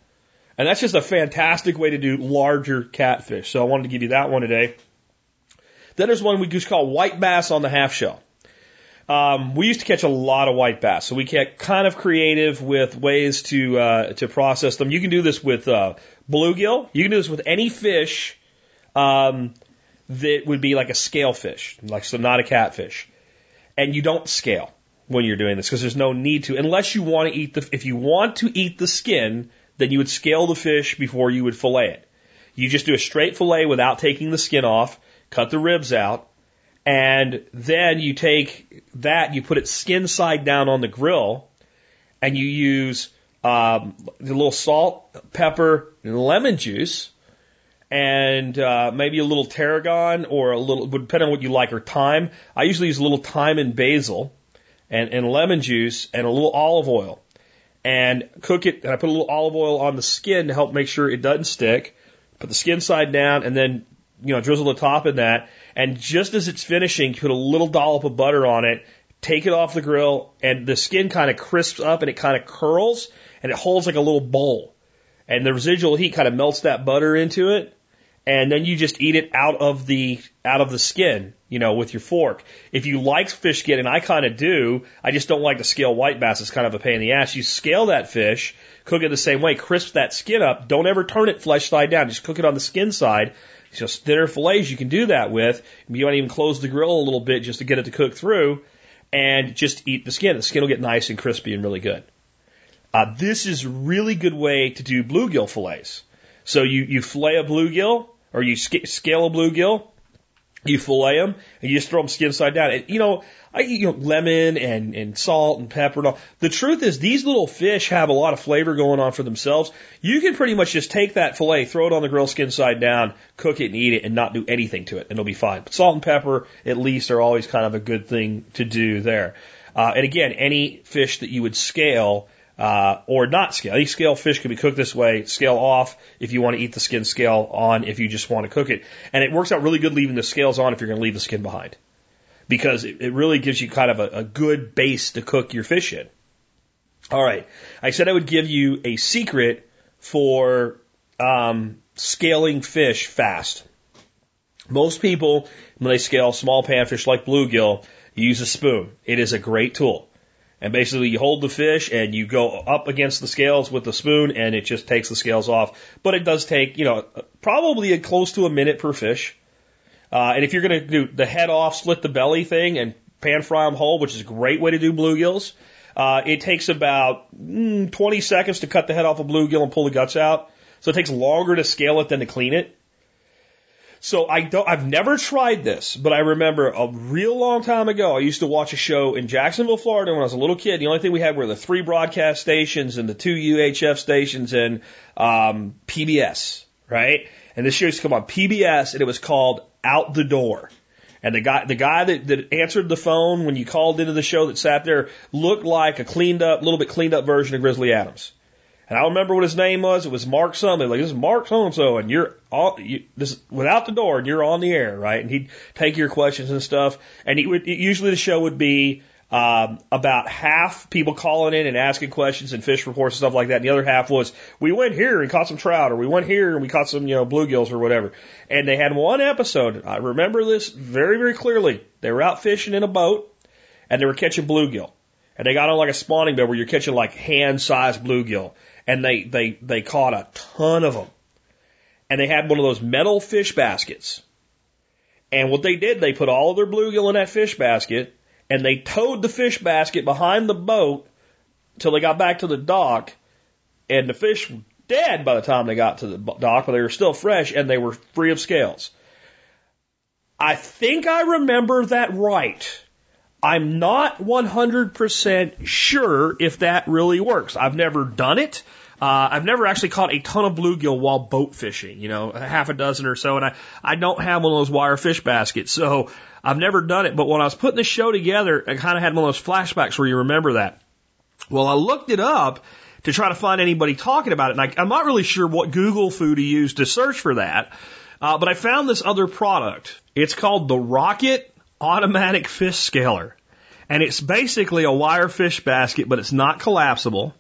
[0.58, 3.50] And that's just a fantastic way to do larger catfish.
[3.50, 4.76] So I wanted to give you that one today.
[5.96, 8.22] Then there's one we just call white bass on the half shell.
[9.08, 11.98] Um, we used to catch a lot of white bass, so we get kind of
[11.98, 14.92] creative with ways to uh, to process them.
[14.92, 15.96] You can do this with uh,
[16.32, 16.90] bluegill.
[16.94, 18.38] You can do this with any fish
[18.96, 19.54] um,
[20.08, 23.10] that would be like a scale fish, like so not a catfish,
[23.78, 24.72] and you don't scale
[25.08, 27.68] when you're doing this because there's no need to unless you want to eat the.
[27.72, 31.44] If you want to eat the skin, then you would scale the fish before you
[31.44, 32.10] would fillet it.
[32.56, 35.00] You just do a straight fillet without taking the skin off,
[35.30, 36.30] cut the ribs out,
[36.86, 41.48] and then you take that, you put it skin side down on the grill,
[42.22, 43.10] and you use
[43.44, 47.12] um, a little salt, pepper, and lemon juice,
[47.90, 51.80] and uh, maybe a little tarragon or a little, depending on what you like, or
[51.80, 52.32] thyme.
[52.56, 54.34] I usually use a little thyme and basil,
[54.94, 57.20] and, and lemon juice, and a little olive oil
[57.84, 58.84] and cook it.
[58.84, 61.22] And I put a little olive oil on the skin to help make sure it
[61.22, 61.98] doesn't stick.
[62.40, 63.86] Put the skin side down and then,
[64.24, 65.50] you know, drizzle the top in that.
[65.76, 68.86] And just as it's finishing, put a little dollop of butter on it,
[69.20, 72.38] take it off the grill, and the skin kind of crisps up and it kind
[72.38, 73.10] of curls
[73.42, 74.76] and it holds like a little bowl.
[75.28, 77.76] And the residual heat kind of melts that butter into it
[78.26, 81.74] and then you just eat it out of the out of the skin, you know,
[81.74, 82.44] with your fork.
[82.72, 85.64] If you like fish skin, and I kind of do, I just don't like to
[85.64, 86.40] scale white bass.
[86.40, 87.36] It's kind of a pain in the ass.
[87.36, 88.56] You scale that fish,
[88.86, 90.68] cook it the same way, crisp that skin up.
[90.68, 92.10] Don't ever turn it flesh side down.
[92.10, 93.34] Just cook it on the skin side.
[93.74, 95.62] Just thinner fillets you can do that with.
[95.90, 98.16] You might even close the grill a little bit just to get it to cook
[98.16, 98.62] through,
[99.12, 100.38] and just eat the skin.
[100.38, 102.04] The skin will get nice and crispy and really good.
[102.94, 106.04] Uh, this is really good way to do bluegill fillets.
[106.44, 109.88] So you, you fillet a bluegill, or you scale a bluegill,
[110.66, 112.72] you fillet them, and you just throw them skin side down.
[112.72, 113.24] And, you know,
[113.54, 116.20] I eat you know, lemon and, and salt and pepper and all.
[116.40, 119.72] The truth is, these little fish have a lot of flavor going on for themselves.
[120.02, 122.80] You can pretty much just take that fillet, throw it on the grill skin side
[122.80, 125.34] down, cook it and eat it, and not do anything to it, and it'll be
[125.34, 125.62] fine.
[125.64, 129.02] But salt and pepper, at least, are always kind of a good thing to do
[129.02, 129.36] there.
[129.76, 132.28] Uh, and again, any fish that you would scale,
[132.58, 133.74] uh, or not scale.
[133.74, 135.26] Any scale fish can be cooked this way.
[135.26, 137.04] Scale off if you want to eat the skin.
[137.06, 138.84] Scale on if you just want to cook it.
[139.12, 141.16] And it works out really good leaving the scales on if you're going to leave
[141.16, 141.76] the skin behind,
[142.48, 145.64] because it, it really gives you kind of a, a good base to cook your
[145.64, 146.08] fish in.
[147.12, 147.48] All right,
[147.82, 149.70] I said I would give you a secret
[150.00, 150.80] for
[151.20, 153.64] um, scaling fish fast.
[154.70, 157.86] Most people, when they scale small panfish like bluegill,
[158.16, 158.92] use a spoon.
[159.04, 160.08] It is a great tool.
[160.64, 163.92] And basically, you hold the fish and you go up against the scales with the
[163.92, 165.78] spoon, and it just takes the scales off.
[166.04, 167.06] But it does take, you know,
[167.42, 169.38] probably a close to a minute per fish.
[170.10, 172.94] Uh, and if you're going to do the head off, split the belly thing, and
[173.20, 175.52] pan fry them whole, which is a great way to do bluegills,
[175.98, 179.72] uh, it takes about mm, 20 seconds to cut the head off a bluegill and
[179.74, 180.50] pull the guts out.
[180.80, 182.74] So it takes longer to scale it than to clean it.
[184.06, 188.18] So I don't, I've never tried this, but I remember a real long time ago,
[188.18, 190.82] I used to watch a show in Jacksonville, Florida when I was a little kid.
[190.82, 194.52] The only thing we had were the three broadcast stations and the two UHF stations
[194.52, 194.82] and,
[195.16, 197.30] um, PBS, right?
[197.56, 200.70] And this show used to come on PBS and it was called Out the Door.
[201.24, 204.22] And the guy, the guy that, that answered the phone when you called into the
[204.22, 207.62] show that sat there looked like a cleaned up, little bit cleaned up version of
[207.62, 208.34] Grizzly Adams.
[208.94, 210.06] And I remember what his name was.
[210.06, 210.88] It was Mark something.
[210.88, 214.20] Like this is Mark so and so, and you're all you, this without the door,
[214.20, 215.20] and you're on the air, right?
[215.20, 217.00] And he'd take your questions and stuff.
[217.26, 219.02] And he would usually the show would be
[219.32, 223.48] Um, about half people calling in and asking questions and fish reports and stuff like
[223.48, 223.56] that.
[223.56, 226.28] And the other half was, we went here and caught some trout, or we went
[226.28, 228.12] here and we caught some, you know, bluegills or whatever.
[228.48, 229.88] And they had one episode.
[229.88, 231.82] I remember this very, very clearly.
[232.02, 233.34] They were out fishing in a boat
[233.90, 234.92] and they were catching bluegill.
[235.36, 238.54] And they got on like a spawning bed where you're catching like hand-sized bluegill.
[238.86, 241.08] And they, they, they caught a ton of them.
[242.10, 244.22] And they had one of those metal fish baskets.
[245.32, 248.16] And what they did, they put all of their bluegill in that fish basket
[248.50, 251.08] and they towed the fish basket behind the boat
[251.80, 253.12] till they got back to the dock,
[253.90, 256.82] and the fish were dead by the time they got to the dock, but they
[256.82, 258.92] were still fresh and they were free of scales.
[260.40, 262.83] I think I remember that right.
[263.44, 267.58] I'm not 100% sure if that really works.
[267.58, 268.64] I've never done it.
[269.02, 272.70] Uh, I've never actually caught a ton of bluegill while boat fishing, you know, half
[272.70, 275.74] a dozen or so, and I, I don't have one of those wire fish baskets,
[275.74, 276.10] so
[276.42, 279.04] I've never done it, but when I was putting the show together, I kind of
[279.04, 280.82] had one of those flashbacks where you remember that.
[281.50, 282.64] Well, I looked it up
[283.04, 285.72] to try to find anybody talking about it, and I, I'm not really sure what
[285.72, 287.74] Google fu to use to search for that,
[288.22, 290.00] uh, but I found this other product.
[290.16, 291.53] It's called the Rocket
[291.84, 293.36] Automatic Fish Scaler,
[293.90, 297.36] and it's basically a wire fish basket, but it's not collapsible.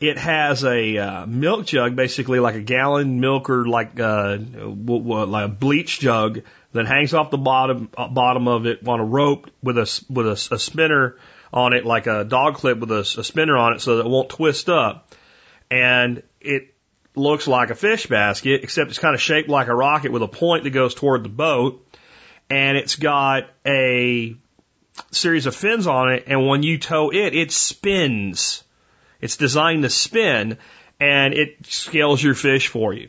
[0.00, 5.44] It has a uh, milk jug, basically like a gallon milk or like uh, like
[5.44, 6.40] a bleach jug
[6.72, 10.26] that hangs off the bottom uh, bottom of it on a rope with a with
[10.26, 11.16] a, a spinner
[11.52, 14.08] on it, like a dog clip with a, a spinner on it, so that it
[14.08, 15.14] won't twist up.
[15.70, 16.74] And it
[17.14, 20.28] looks like a fish basket, except it's kind of shaped like a rocket with a
[20.28, 21.83] point that goes toward the boat.
[22.50, 24.36] And it's got a
[25.10, 28.62] series of fins on it, and when you tow it, it spins.
[29.20, 30.58] It's designed to spin,
[31.00, 33.08] and it scales your fish for you.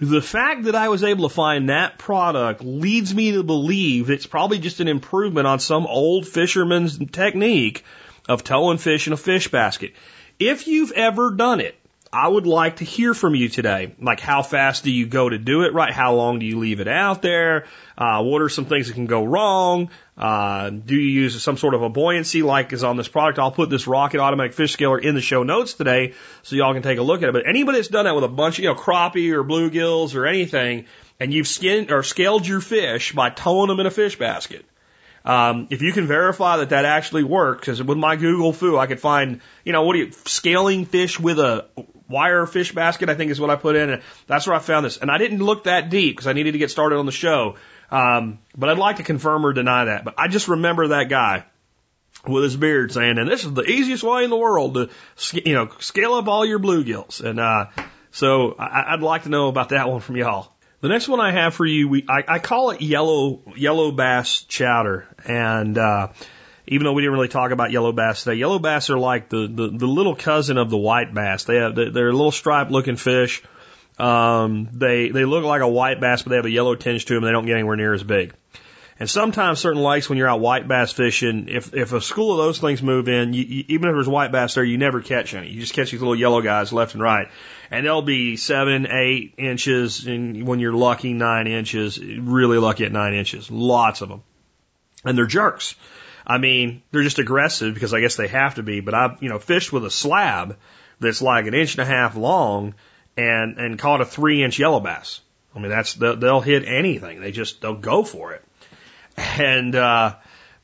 [0.00, 4.26] The fact that I was able to find that product leads me to believe it's
[4.26, 7.84] probably just an improvement on some old fisherman's technique
[8.28, 9.92] of towing fish in a fish basket.
[10.38, 11.76] If you've ever done it,
[12.14, 13.94] I would like to hear from you today.
[13.98, 15.94] Like, how fast do you go to do it right?
[15.94, 17.64] How long do you leave it out there?
[17.96, 19.88] Uh, what are some things that can go wrong?
[20.18, 23.38] Uh, do you use some sort of a buoyancy like is on this product?
[23.38, 26.12] I'll put this rocket automatic fish scaler in the show notes today
[26.42, 27.32] so y'all can take a look at it.
[27.32, 30.26] But anybody that's done that with a bunch of, you know, crappie or bluegills or
[30.26, 30.84] anything,
[31.18, 34.66] and you've skinned or scaled your fish by towing them in a fish basket,
[35.24, 38.86] um, if you can verify that that actually works, because with my Google fu, I
[38.86, 41.66] could find, you know, what are you, scaling fish with a
[42.12, 43.90] wire fish basket, I think is what I put in.
[43.90, 44.98] And that's where I found this.
[44.98, 47.56] And I didn't look that deep because I needed to get started on the show.
[47.90, 50.04] Um, but I'd like to confirm or deny that.
[50.04, 51.44] But I just remember that guy
[52.26, 54.90] with his beard saying, and this is the easiest way in the world to,
[55.44, 57.20] you know, scale up all your bluegills.
[57.22, 57.66] And, uh,
[58.12, 60.52] so I, I'd like to know about that one from y'all.
[60.80, 64.44] The next one I have for you, we, I, I call it yellow, yellow bass
[64.44, 65.06] chowder.
[65.24, 66.08] And, uh,
[66.66, 69.48] even though we didn't really talk about yellow bass today, yellow bass are like the,
[69.48, 71.44] the, the little cousin of the white bass.
[71.44, 73.42] They have, they're a little striped looking fish.
[73.98, 77.14] Um, they, they look like a white bass, but they have a yellow tinge to
[77.14, 77.24] them.
[77.24, 78.34] They don't get anywhere near as big.
[78.98, 82.38] And sometimes certain lakes, when you're out white bass fishing, if, if a school of
[82.38, 85.34] those things move in, you, you, even if there's white bass there, you never catch
[85.34, 85.48] any.
[85.48, 87.28] You just catch these little yellow guys left and right.
[87.70, 92.92] And they'll be seven, eight inches, and when you're lucky, nine inches, really lucky at
[92.92, 93.50] nine inches.
[93.50, 94.22] Lots of them.
[95.04, 95.74] And they're jerks.
[96.26, 99.28] I mean, they're just aggressive because I guess they have to be, but I've, you
[99.28, 100.56] know, fished with a slab
[101.00, 102.74] that's like an inch and a half long
[103.16, 105.20] and, and caught a three inch yellow bass.
[105.54, 107.20] I mean, that's, they'll, they'll hit anything.
[107.20, 108.44] They just, they'll go for it.
[109.16, 110.14] And, uh,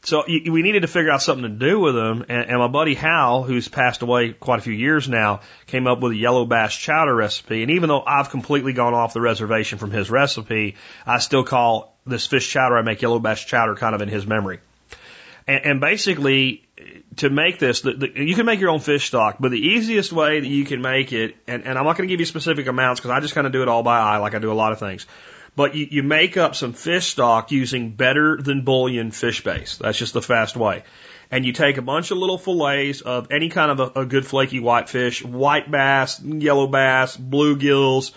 [0.03, 2.25] so we needed to figure out something to do with them.
[2.29, 6.01] And, and my buddy Hal, who's passed away quite a few years now, came up
[6.01, 7.63] with a yellow bass chowder recipe.
[7.63, 11.99] And even though I've completely gone off the reservation from his recipe, I still call
[12.07, 14.61] this fish chowder I make yellow bass chowder kind of in his memory.
[15.49, 16.69] And, and basically,
[17.17, 20.13] to make this, the, the, you can make your own fish stock, but the easiest
[20.13, 22.67] way that you can make it, and, and I'm not going to give you specific
[22.67, 24.55] amounts because I just kind of do it all by eye, like I do a
[24.55, 25.07] lot of things.
[25.57, 29.79] But you, you make up some fish stock using better than bouillon fish base.
[29.79, 30.85] That's just the fast way.
[31.31, 34.27] And you take a bunch of little fillets of any kind of a, a good
[34.27, 38.13] flaky white fish, white bass, yellow bass, bluegills.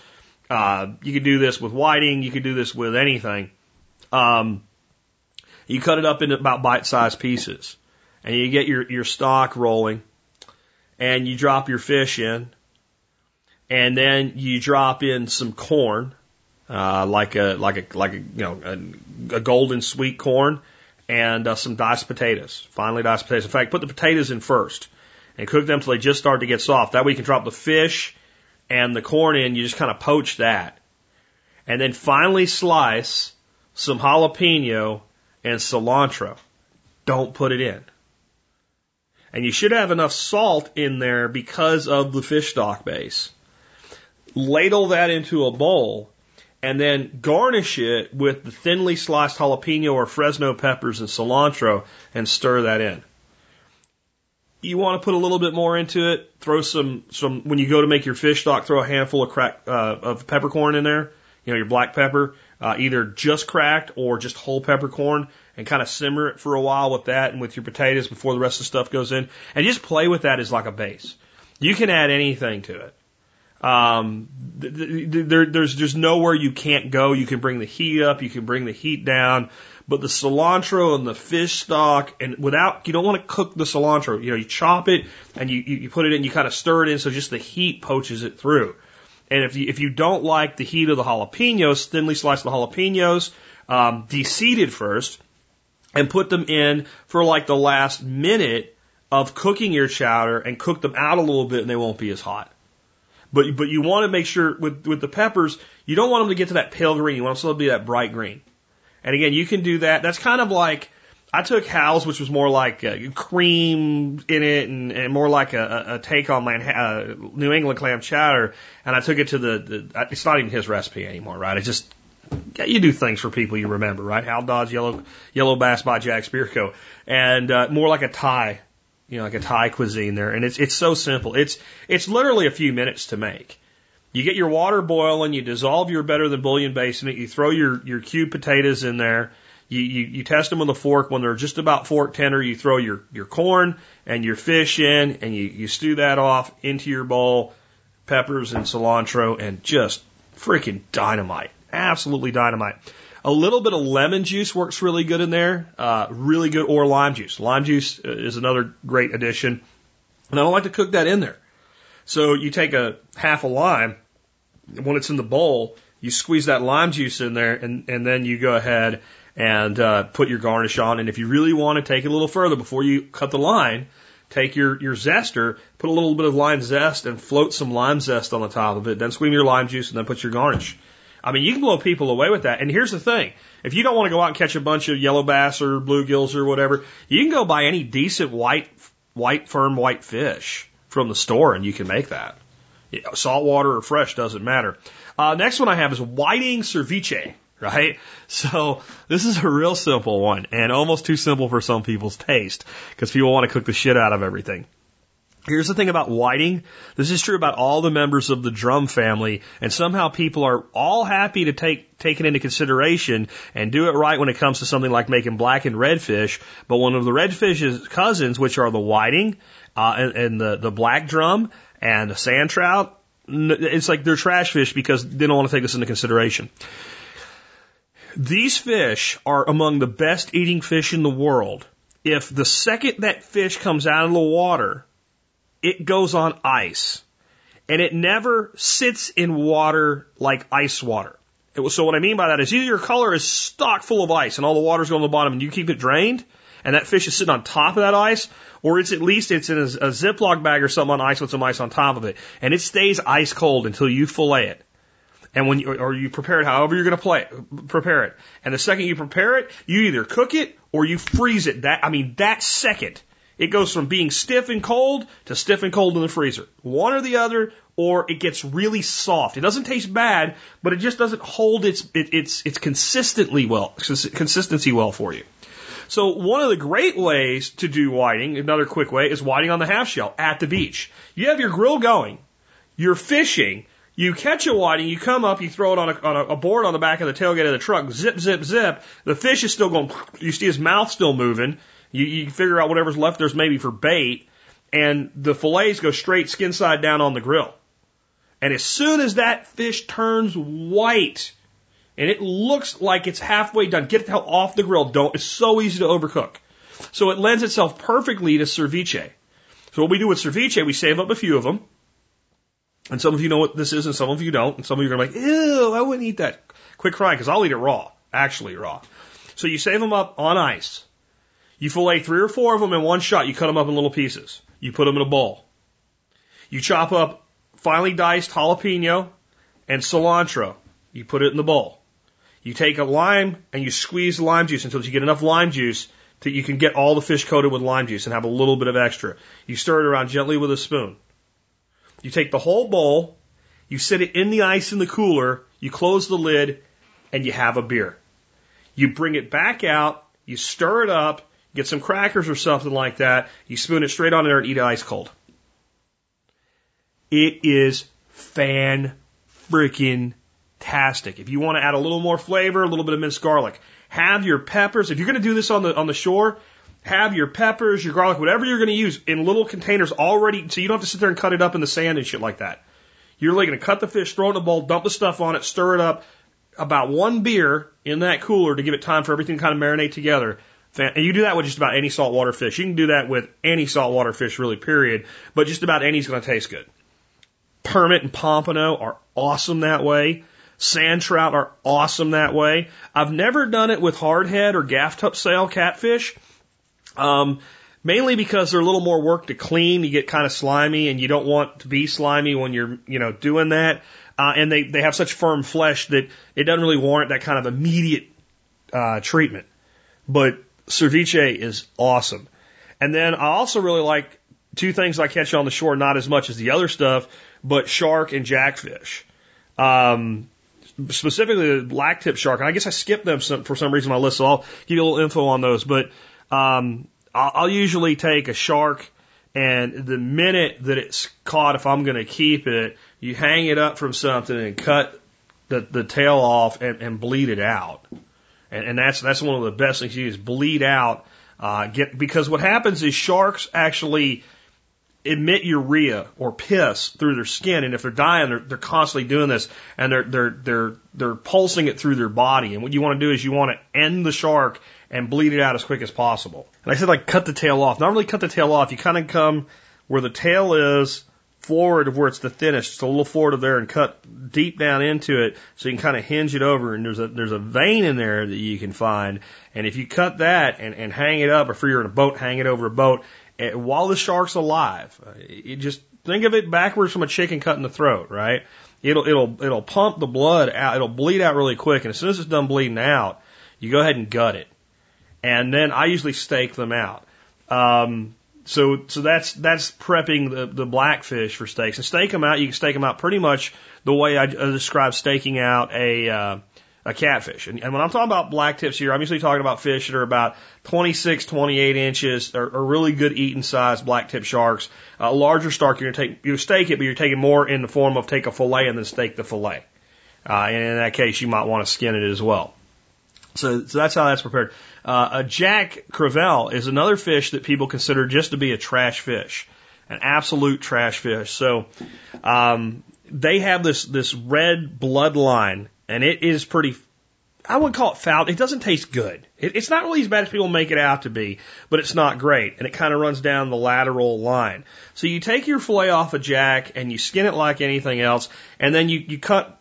[0.48, 2.22] Uh, you could do this with whiting.
[2.22, 3.50] You could do this with anything.
[4.12, 4.62] Um,
[5.66, 7.76] you cut it up into about bite-sized pieces,
[8.24, 10.02] and you get your your stock rolling,
[10.98, 12.48] and you drop your fish in,
[13.70, 16.14] and then you drop in some corn,
[16.68, 20.60] uh, like a like a like a you know a, a golden sweet corn
[21.08, 23.44] and uh, some diced potatoes, finely diced potatoes.
[23.44, 24.88] In fact, put the potatoes in first
[25.36, 26.92] and cook them till they just start to get soft.
[26.92, 28.14] That way you can drop the fish
[28.70, 29.54] and the corn in.
[29.54, 30.78] You just kind of poach that,
[31.66, 33.32] and then finally slice
[33.74, 35.02] some jalapeno
[35.44, 36.36] and cilantro.
[37.04, 37.84] Don't put it in.
[39.32, 43.30] And you should have enough salt in there because of the fish stock base.
[44.34, 46.10] Ladle that into a bowl
[46.62, 52.28] and then garnish it with the thinly sliced jalapeno or Fresno peppers and cilantro and
[52.28, 53.02] stir that in.
[54.60, 56.30] You want to put a little bit more into it.
[56.38, 59.30] Throw some, some, when you go to make your fish stock, throw a handful of
[59.30, 61.10] crack, uh, of peppercorn in there.
[61.44, 65.26] You know, your black pepper, uh, either just cracked or just whole peppercorn
[65.56, 68.34] and kind of simmer it for a while with that and with your potatoes before
[68.34, 69.28] the rest of the stuff goes in.
[69.54, 71.16] And just play with that as like a base.
[71.58, 72.94] You can add anything to it.
[73.62, 74.28] Um,
[74.58, 77.12] there, there's there's nowhere you can't go.
[77.12, 79.50] You can bring the heat up, you can bring the heat down,
[79.86, 83.62] but the cilantro and the fish stock, and without you don't want to cook the
[83.62, 84.22] cilantro.
[84.22, 85.06] You know, you chop it
[85.36, 87.38] and you you put it in, you kind of stir it in, so just the
[87.38, 88.74] heat poaches it through.
[89.32, 92.50] And if you if you don't like the heat of the jalapenos, thinly slice the
[92.50, 93.30] jalapenos,
[93.66, 95.18] um, deseeded first,
[95.94, 98.76] and put them in for like the last minute
[99.10, 102.10] of cooking your chowder, and cook them out a little bit, and they won't be
[102.10, 102.52] as hot.
[103.32, 105.56] But but you want to make sure with with the peppers,
[105.86, 107.16] you don't want them to get to that pale green.
[107.16, 108.42] You want them to be that bright green.
[109.02, 110.02] And again, you can do that.
[110.02, 110.90] That's kind of like
[111.32, 115.54] I took Hal's, which was more like uh, cream in it and, and more like
[115.54, 118.54] a, a take on my uh, New England clam chowder,
[118.84, 120.08] and I took it to the, the.
[120.10, 121.56] It's not even his recipe anymore, right?
[121.56, 121.92] It just
[122.66, 124.24] you do things for people you remember, right?
[124.24, 125.02] Hal Dodds Yellow
[125.32, 126.74] Yellow Bass by Jack Spirko,
[127.06, 128.60] and uh, more like a Thai
[129.12, 130.30] you know, like a Thai cuisine there.
[130.30, 131.34] And it's, it's so simple.
[131.34, 133.60] It's, it's literally a few minutes to make.
[134.10, 137.28] You get your water boiling, you dissolve your better than bouillon base in it, you
[137.28, 139.32] throw your, your cubed potatoes in there,
[139.72, 141.10] you, you, you test them with a fork.
[141.10, 145.18] When they're just about fork tender, you throw your, your corn and your fish in
[145.22, 147.54] and you, you stew that off into your bowl,
[148.06, 150.02] peppers and cilantro and just
[150.36, 151.50] freaking dynamite.
[151.72, 152.76] Absolutely dynamite.
[153.24, 155.72] A little bit of lemon juice works really good in there.
[155.78, 157.40] Uh, really good, or lime juice.
[157.40, 159.62] Lime juice uh, is another great addition.
[160.30, 161.38] And I don't like to cook that in there.
[162.04, 163.96] So you take a half a lime,
[164.82, 168.24] when it's in the bowl, you squeeze that lime juice in there, and, and then
[168.24, 169.00] you go ahead
[169.36, 171.00] and uh, put your garnish on.
[171.00, 173.38] And if you really want to take it a little further before you cut the
[173.38, 173.86] line,
[174.30, 178.00] take your, your zester, put a little bit of lime zest, and float some lime
[178.00, 178.98] zest on the top of it.
[178.98, 180.78] Then squeeze your lime juice, and then put your garnish.
[181.24, 182.60] I mean, you can blow people away with that.
[182.60, 183.32] And here's the thing.
[183.62, 185.80] If you don't want to go out and catch a bunch of yellow bass or
[185.80, 188.68] bluegills or whatever, you can go buy any decent white,
[189.14, 192.38] white, firm white fish from the store and you can make that.
[193.14, 194.76] Saltwater or fresh doesn't matter.
[195.18, 197.98] Uh, next one I have is whiting ceviche, right?
[198.26, 202.64] So this is a real simple one and almost too simple for some people's taste
[202.90, 204.66] because people want to cook the shit out of everything.
[205.44, 206.62] Here's the thing about whiting.
[206.94, 210.64] This is true about all the members of the drum family, and somehow people are
[210.72, 214.60] all happy to take take it into consideration and do it right when it comes
[214.60, 216.40] to something like making blackened redfish.
[216.68, 219.36] But one of the redfish's cousins, which are the whiting
[219.76, 224.52] uh, and, and the the black drum and the sand trout, it's like they're trash
[224.52, 226.50] fish because they don't want to take this into consideration.
[228.16, 231.66] These fish are among the best eating fish in the world.
[232.04, 234.84] If the second that fish comes out of the water,
[235.62, 237.02] it goes on ice.
[237.68, 241.18] And it never sits in water like ice water.
[241.56, 244.10] Was, so what I mean by that is either your color is stock full of
[244.10, 246.24] ice and all the water's going to the bottom and you keep it drained
[246.64, 248.28] and that fish is sitting on top of that ice,
[248.62, 251.30] or it's at least it's in a, a Ziploc bag or something on ice with
[251.30, 252.16] some ice on top of it.
[252.40, 254.64] And it stays ice cold until you fillet it.
[255.34, 257.26] And when you, or you prepare it however you're going to play,
[257.68, 258.16] prepare it.
[258.44, 261.62] And the second you prepare it, you either cook it or you freeze it.
[261.62, 263.00] That, I mean, that second
[263.38, 266.46] it goes from being stiff and cold to stiff and cold in the freezer.
[266.62, 269.36] One or the other, or it gets really soft.
[269.36, 273.70] It doesn't taste bad, but it just doesn't hold its it, its its consistently well
[273.70, 275.24] consistency well for you.
[275.88, 279.58] So one of the great ways to do whiting, another quick way, is whiting on
[279.58, 280.90] the half shell at the beach.
[281.14, 282.18] You have your grill going,
[282.76, 286.30] you're fishing, you catch a whiting, you come up, you throw it on a, on
[286.30, 288.82] a board on the back of the tailgate of the truck, zip, zip, zip.
[289.04, 291.58] The fish is still going, you see his mouth still moving.
[291.90, 294.28] You, you figure out whatever's left there's maybe for bait,
[294.72, 297.54] and the fillets go straight skin side down on the grill.
[298.40, 301.32] And as soon as that fish turns white,
[301.98, 304.86] and it looks like it's halfway done, get the hell off the grill.
[304.86, 305.14] Don't.
[305.14, 306.36] It's so easy to overcook.
[306.90, 309.10] So it lends itself perfectly to ceviche.
[309.72, 311.60] So what we do with ceviche, we save up a few of them.
[312.90, 314.56] And some of you know what this is, and some of you don't.
[314.56, 316.42] And some of you are like, ew, I wouldn't eat that.
[316.76, 318.82] Quick cry, because I'll eat it raw, actually raw.
[319.36, 320.84] So you save them up on ice.
[321.58, 323.28] You fillet three or four of them in one shot.
[323.28, 324.42] You cut them up in little pieces.
[324.58, 325.44] You put them in a bowl.
[326.50, 327.26] You chop up
[327.56, 329.08] finely diced jalapeno
[329.68, 330.56] and cilantro.
[330.92, 331.80] You put it in the bowl.
[332.42, 335.52] You take a lime and you squeeze the lime juice until you get enough lime
[335.52, 335.86] juice
[336.20, 338.56] that you can get all the fish coated with lime juice and have a little
[338.56, 339.16] bit of extra.
[339.46, 340.96] You stir it around gently with a spoon.
[342.02, 343.16] You take the whole bowl,
[343.68, 346.62] you sit it in the ice in the cooler, you close the lid,
[347.12, 347.96] and you have a beer.
[348.74, 351.22] You bring it back out, you stir it up,
[351.54, 354.56] get some crackers or something like that, you spoon it straight on there and eat
[354.56, 355.10] it ice cold.
[357.10, 358.92] It is fan
[359.50, 360.14] freaking
[360.58, 361.18] tastic.
[361.18, 363.60] If you want to add a little more flavor, a little bit of minced garlic,
[363.88, 364.90] have your peppers.
[364.90, 366.38] If you're going to do this on the on the shore,
[366.82, 370.60] have your peppers, your garlic, whatever you're going to use in little containers already, so
[370.60, 372.20] you don't have to sit there and cut it up in the sand and shit
[372.20, 372.64] like that.
[373.18, 375.20] You're really going to cut the fish, throw it in a bowl, dump the stuff
[375.20, 376.04] on it, stir it up.
[376.58, 379.60] About one beer in that cooler to give it time for everything to kind of
[379.60, 380.38] marinate together.
[380.78, 382.58] And you do that with just about any saltwater fish.
[382.58, 385.06] You can do that with any saltwater fish, really, period.
[385.34, 386.66] But just about any is going to taste good.
[387.62, 390.24] Permit and pompano are awesome that way.
[390.58, 392.68] Sand trout are awesome that way.
[392.94, 396.14] I've never done it with hardhead or gaff topsail catfish.
[396.96, 397.40] Um,
[397.84, 399.84] mainly because they're a little more work to clean.
[399.84, 402.98] You get kind of slimy and you don't want to be slimy when you're, you
[402.98, 403.82] know, doing that.
[404.18, 407.38] Uh, and they, they have such firm flesh that it doesn't really warrant that kind
[407.38, 408.08] of immediate,
[408.72, 409.46] uh, treatment.
[410.08, 412.28] But ceviche is awesome.
[412.80, 414.20] And then I also really like
[414.54, 417.08] two things I catch on the shore, not as much as the other stuff,
[417.42, 419.06] but shark and jackfish.
[419.56, 420.28] Um,
[420.88, 422.40] specifically the black tip shark.
[422.40, 424.44] And I guess I skipped them some, for some reason on my list, so I'll
[424.66, 425.64] give you a little info on those.
[425.64, 425.90] But
[426.32, 428.90] um, I'll, I'll usually take a shark,
[429.34, 433.58] and the minute that it's caught, if I'm going to keep it, you hang it
[433.58, 434.98] up from something and cut
[435.48, 437.84] the, the tail off and, and bleed it out.
[438.50, 440.16] And, and that's that's one of the best things you use.
[440.16, 441.06] Bleed out.
[441.38, 444.22] Uh, get because what happens is sharks actually
[445.04, 449.28] emit urea or piss through their skin, and if they're dying, they're, they're constantly doing
[449.28, 452.54] this, and they're they're they're they're pulsing it through their body.
[452.54, 454.60] And what you want to do is you want to end the shark
[454.92, 456.46] and bleed it out as quick as possible.
[456.62, 457.80] And I said like cut the tail off.
[457.80, 458.70] Not really cut the tail off.
[458.70, 459.46] You kind of come
[459.88, 461.04] where the tail is
[461.40, 464.58] forward of where it's the thinnest, just a little forward of there, and cut deep
[464.58, 466.74] down into it so you can kind of hinge it over.
[466.74, 469.20] And there's a there's a vein in there that you can find.
[469.54, 471.90] And if you cut that and, and hang it up, or if you're in a
[471.90, 473.02] boat, hang it over a boat,
[473.38, 477.40] and while the shark's alive, eh, you just think of it backwards from a chicken
[477.40, 478.42] cut in the throat, right?
[478.82, 480.76] It'll it'll it'll pump the blood out.
[480.76, 483.22] It'll bleed out really quick, and as soon as it's done bleeding out,
[483.58, 484.48] you go ahead and gut it,
[485.22, 487.04] and then I usually steak them out.
[487.48, 491.78] Um, so so that's that's prepping the the blackfish for steaks.
[491.78, 492.40] And steak them out.
[492.40, 493.54] You can steak them out pretty much
[493.84, 496.38] the way I, described steaking out a uh,
[496.84, 497.46] a catfish.
[497.46, 499.96] And, and when I'm talking about black tips here, I'm usually talking about fish that
[499.96, 500.34] are about
[500.64, 504.68] 26, 28 inches, or, or really good eating size black tip sharks.
[504.98, 507.68] A larger shark, you're gonna take you steak it, but you're taking more in the
[507.68, 509.64] form of take a fillet and then steak the fillet.
[510.28, 512.54] Uh, and in that case, you might want to skin it as well.
[513.34, 514.52] So, so that's how that's prepared.
[514.84, 519.00] Uh, a jack crevalle is another fish that people consider just to be a trash
[519.00, 519.48] fish,
[519.88, 521.30] an absolute trash fish.
[521.30, 521.66] So,
[522.24, 522.82] um,
[523.12, 526.74] they have this this red bloodline, and it is pretty.
[527.48, 528.28] I would call it foul.
[528.28, 529.26] It doesn't taste good.
[529.36, 531.38] It, it's not really as bad as people make it out to be,
[531.70, 534.64] but it's not great, and it kind of runs down the lateral line.
[534.94, 538.28] So you take your fillet off a jack and you skin it like anything else,
[538.58, 539.60] and then you you cut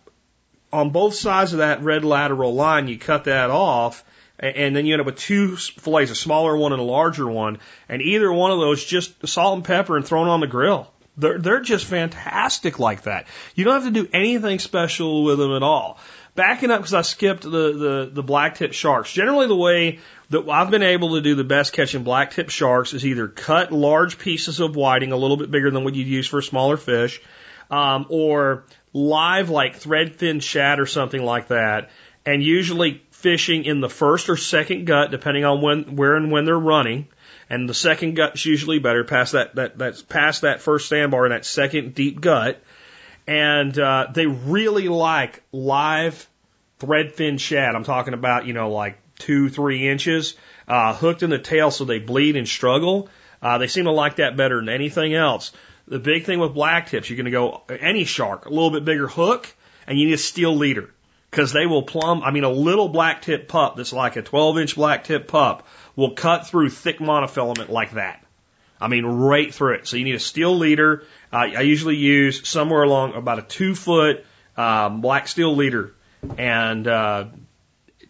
[0.71, 4.03] on both sides of that red lateral line, you cut that off,
[4.41, 7.59] and then you end up with two fillets, a smaller one and a larger one,
[7.87, 10.91] and either one of those just salt and pepper and thrown on the grill.
[11.17, 13.27] They're, they're just fantastic like that.
[13.53, 15.99] You don't have to do anything special with them at all.
[16.33, 19.11] Backing up because I skipped the, the, the black tip sharks.
[19.11, 19.99] Generally the way
[20.29, 23.73] that I've been able to do the best catching black tip sharks is either cut
[23.73, 26.77] large pieces of whiting, a little bit bigger than what you'd use for a smaller
[26.77, 27.21] fish,
[27.69, 28.63] um, or
[28.93, 31.89] live like threadfin shad or something like that,
[32.25, 36.45] and usually fishing in the first or second gut, depending on when, where and when
[36.45, 37.07] they're running.
[37.49, 41.33] And the second gut's usually better, past that, that, that's past that first sandbar and
[41.33, 42.61] that second deep gut.
[43.27, 46.27] And, uh, they really like live
[46.79, 47.75] threadfin shad.
[47.75, 50.35] I'm talking about, you know, like two, three inches,
[50.67, 53.09] uh, hooked in the tail so they bleed and struggle.
[53.41, 55.51] Uh, they seem to like that better than anything else.
[55.87, 58.85] The big thing with black tips, you're going to go any shark, a little bit
[58.85, 59.53] bigger hook,
[59.87, 60.91] and you need a steel leader
[61.31, 62.21] because they will plumb.
[62.23, 65.65] I mean, a little black tip pup that's like a 12 inch black tip pup
[65.95, 68.23] will cut through thick monofilament like that.
[68.79, 69.87] I mean, right through it.
[69.87, 71.03] So you need a steel leader.
[71.31, 74.25] Uh, I usually use somewhere along about a two foot
[74.57, 75.93] um, black steel leader,
[76.37, 77.25] and uh,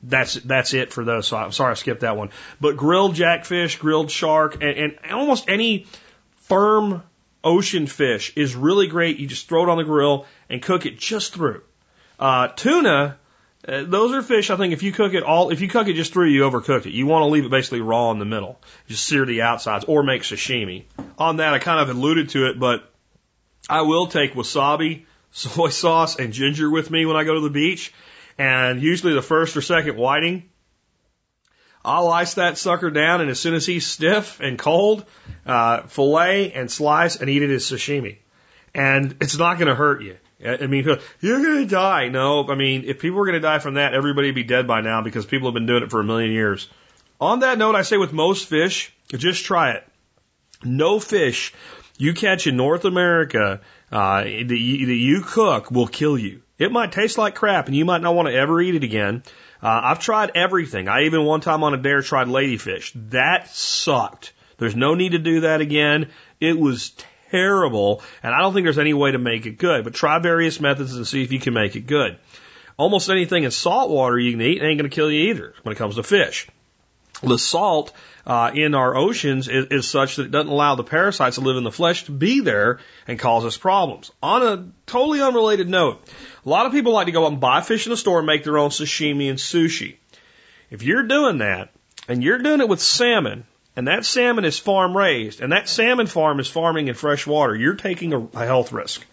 [0.01, 1.27] that's that's it for those.
[1.27, 2.29] So I'm sorry I skipped that one.
[2.59, 5.87] But grilled jackfish, grilled shark, and, and almost any
[6.37, 7.03] firm
[7.43, 9.17] ocean fish is really great.
[9.17, 11.61] You just throw it on the grill and cook it just through.
[12.21, 13.17] Uh, tuna
[13.67, 14.49] Uh, those are fish.
[14.49, 16.87] I think if you cook it all, if you cook it just through, you overcook
[16.87, 16.93] it.
[16.93, 18.59] You want to leave it basically raw in the middle.
[18.87, 20.85] Just sear the outsides or make sashimi.
[21.19, 22.91] On that, I kind of alluded to it, but
[23.69, 27.51] I will take wasabi, soy sauce, and ginger with me when I go to the
[27.51, 27.93] beach.
[28.37, 30.49] And usually the first or second whiting,
[31.85, 35.05] I'll ice that sucker down, and as soon as he's stiff and cold,
[35.45, 38.17] uh, fillet and slice and eat it as sashimi.
[38.73, 40.17] And it's not going to hurt you.
[40.43, 40.85] I mean,
[41.19, 42.07] you're going to die.
[42.07, 44.67] No, I mean, if people were going to die from that, everybody would be dead
[44.67, 46.67] by now because people have been doing it for a million years.
[47.19, 49.87] On that note, I say with most fish, just try it.
[50.63, 51.53] No fish
[52.01, 53.61] you catch in North America
[53.91, 56.41] uh, that, you, that you cook will kill you.
[56.57, 59.21] It might taste like crap and you might not want to ever eat it again.
[59.61, 60.87] Uh, I've tried everything.
[60.87, 62.91] I even one time on a dare tried ladyfish.
[63.11, 64.33] That sucked.
[64.57, 66.09] There's no need to do that again.
[66.39, 66.91] It was
[67.31, 69.83] terrible, and I don't think there's any way to make it good.
[69.83, 72.17] But try various methods and see if you can make it good.
[72.77, 75.73] Almost anything in salt water you can eat ain't going to kill you either when
[75.73, 76.47] it comes to fish.
[77.23, 77.93] The salt
[78.25, 81.57] uh, in our oceans is, is such that it doesn't allow the parasites that live
[81.57, 84.11] in the flesh to be there and cause us problems.
[84.23, 86.01] On a totally unrelated note,
[86.45, 88.27] a lot of people like to go out and buy fish in the store and
[88.27, 89.97] make their own sashimi and sushi.
[90.71, 91.71] If you're doing that,
[92.07, 93.45] and you're doing it with salmon,
[93.75, 97.55] and that salmon is farm raised, and that salmon farm is farming in fresh water,
[97.55, 99.05] you're taking a, a health risk.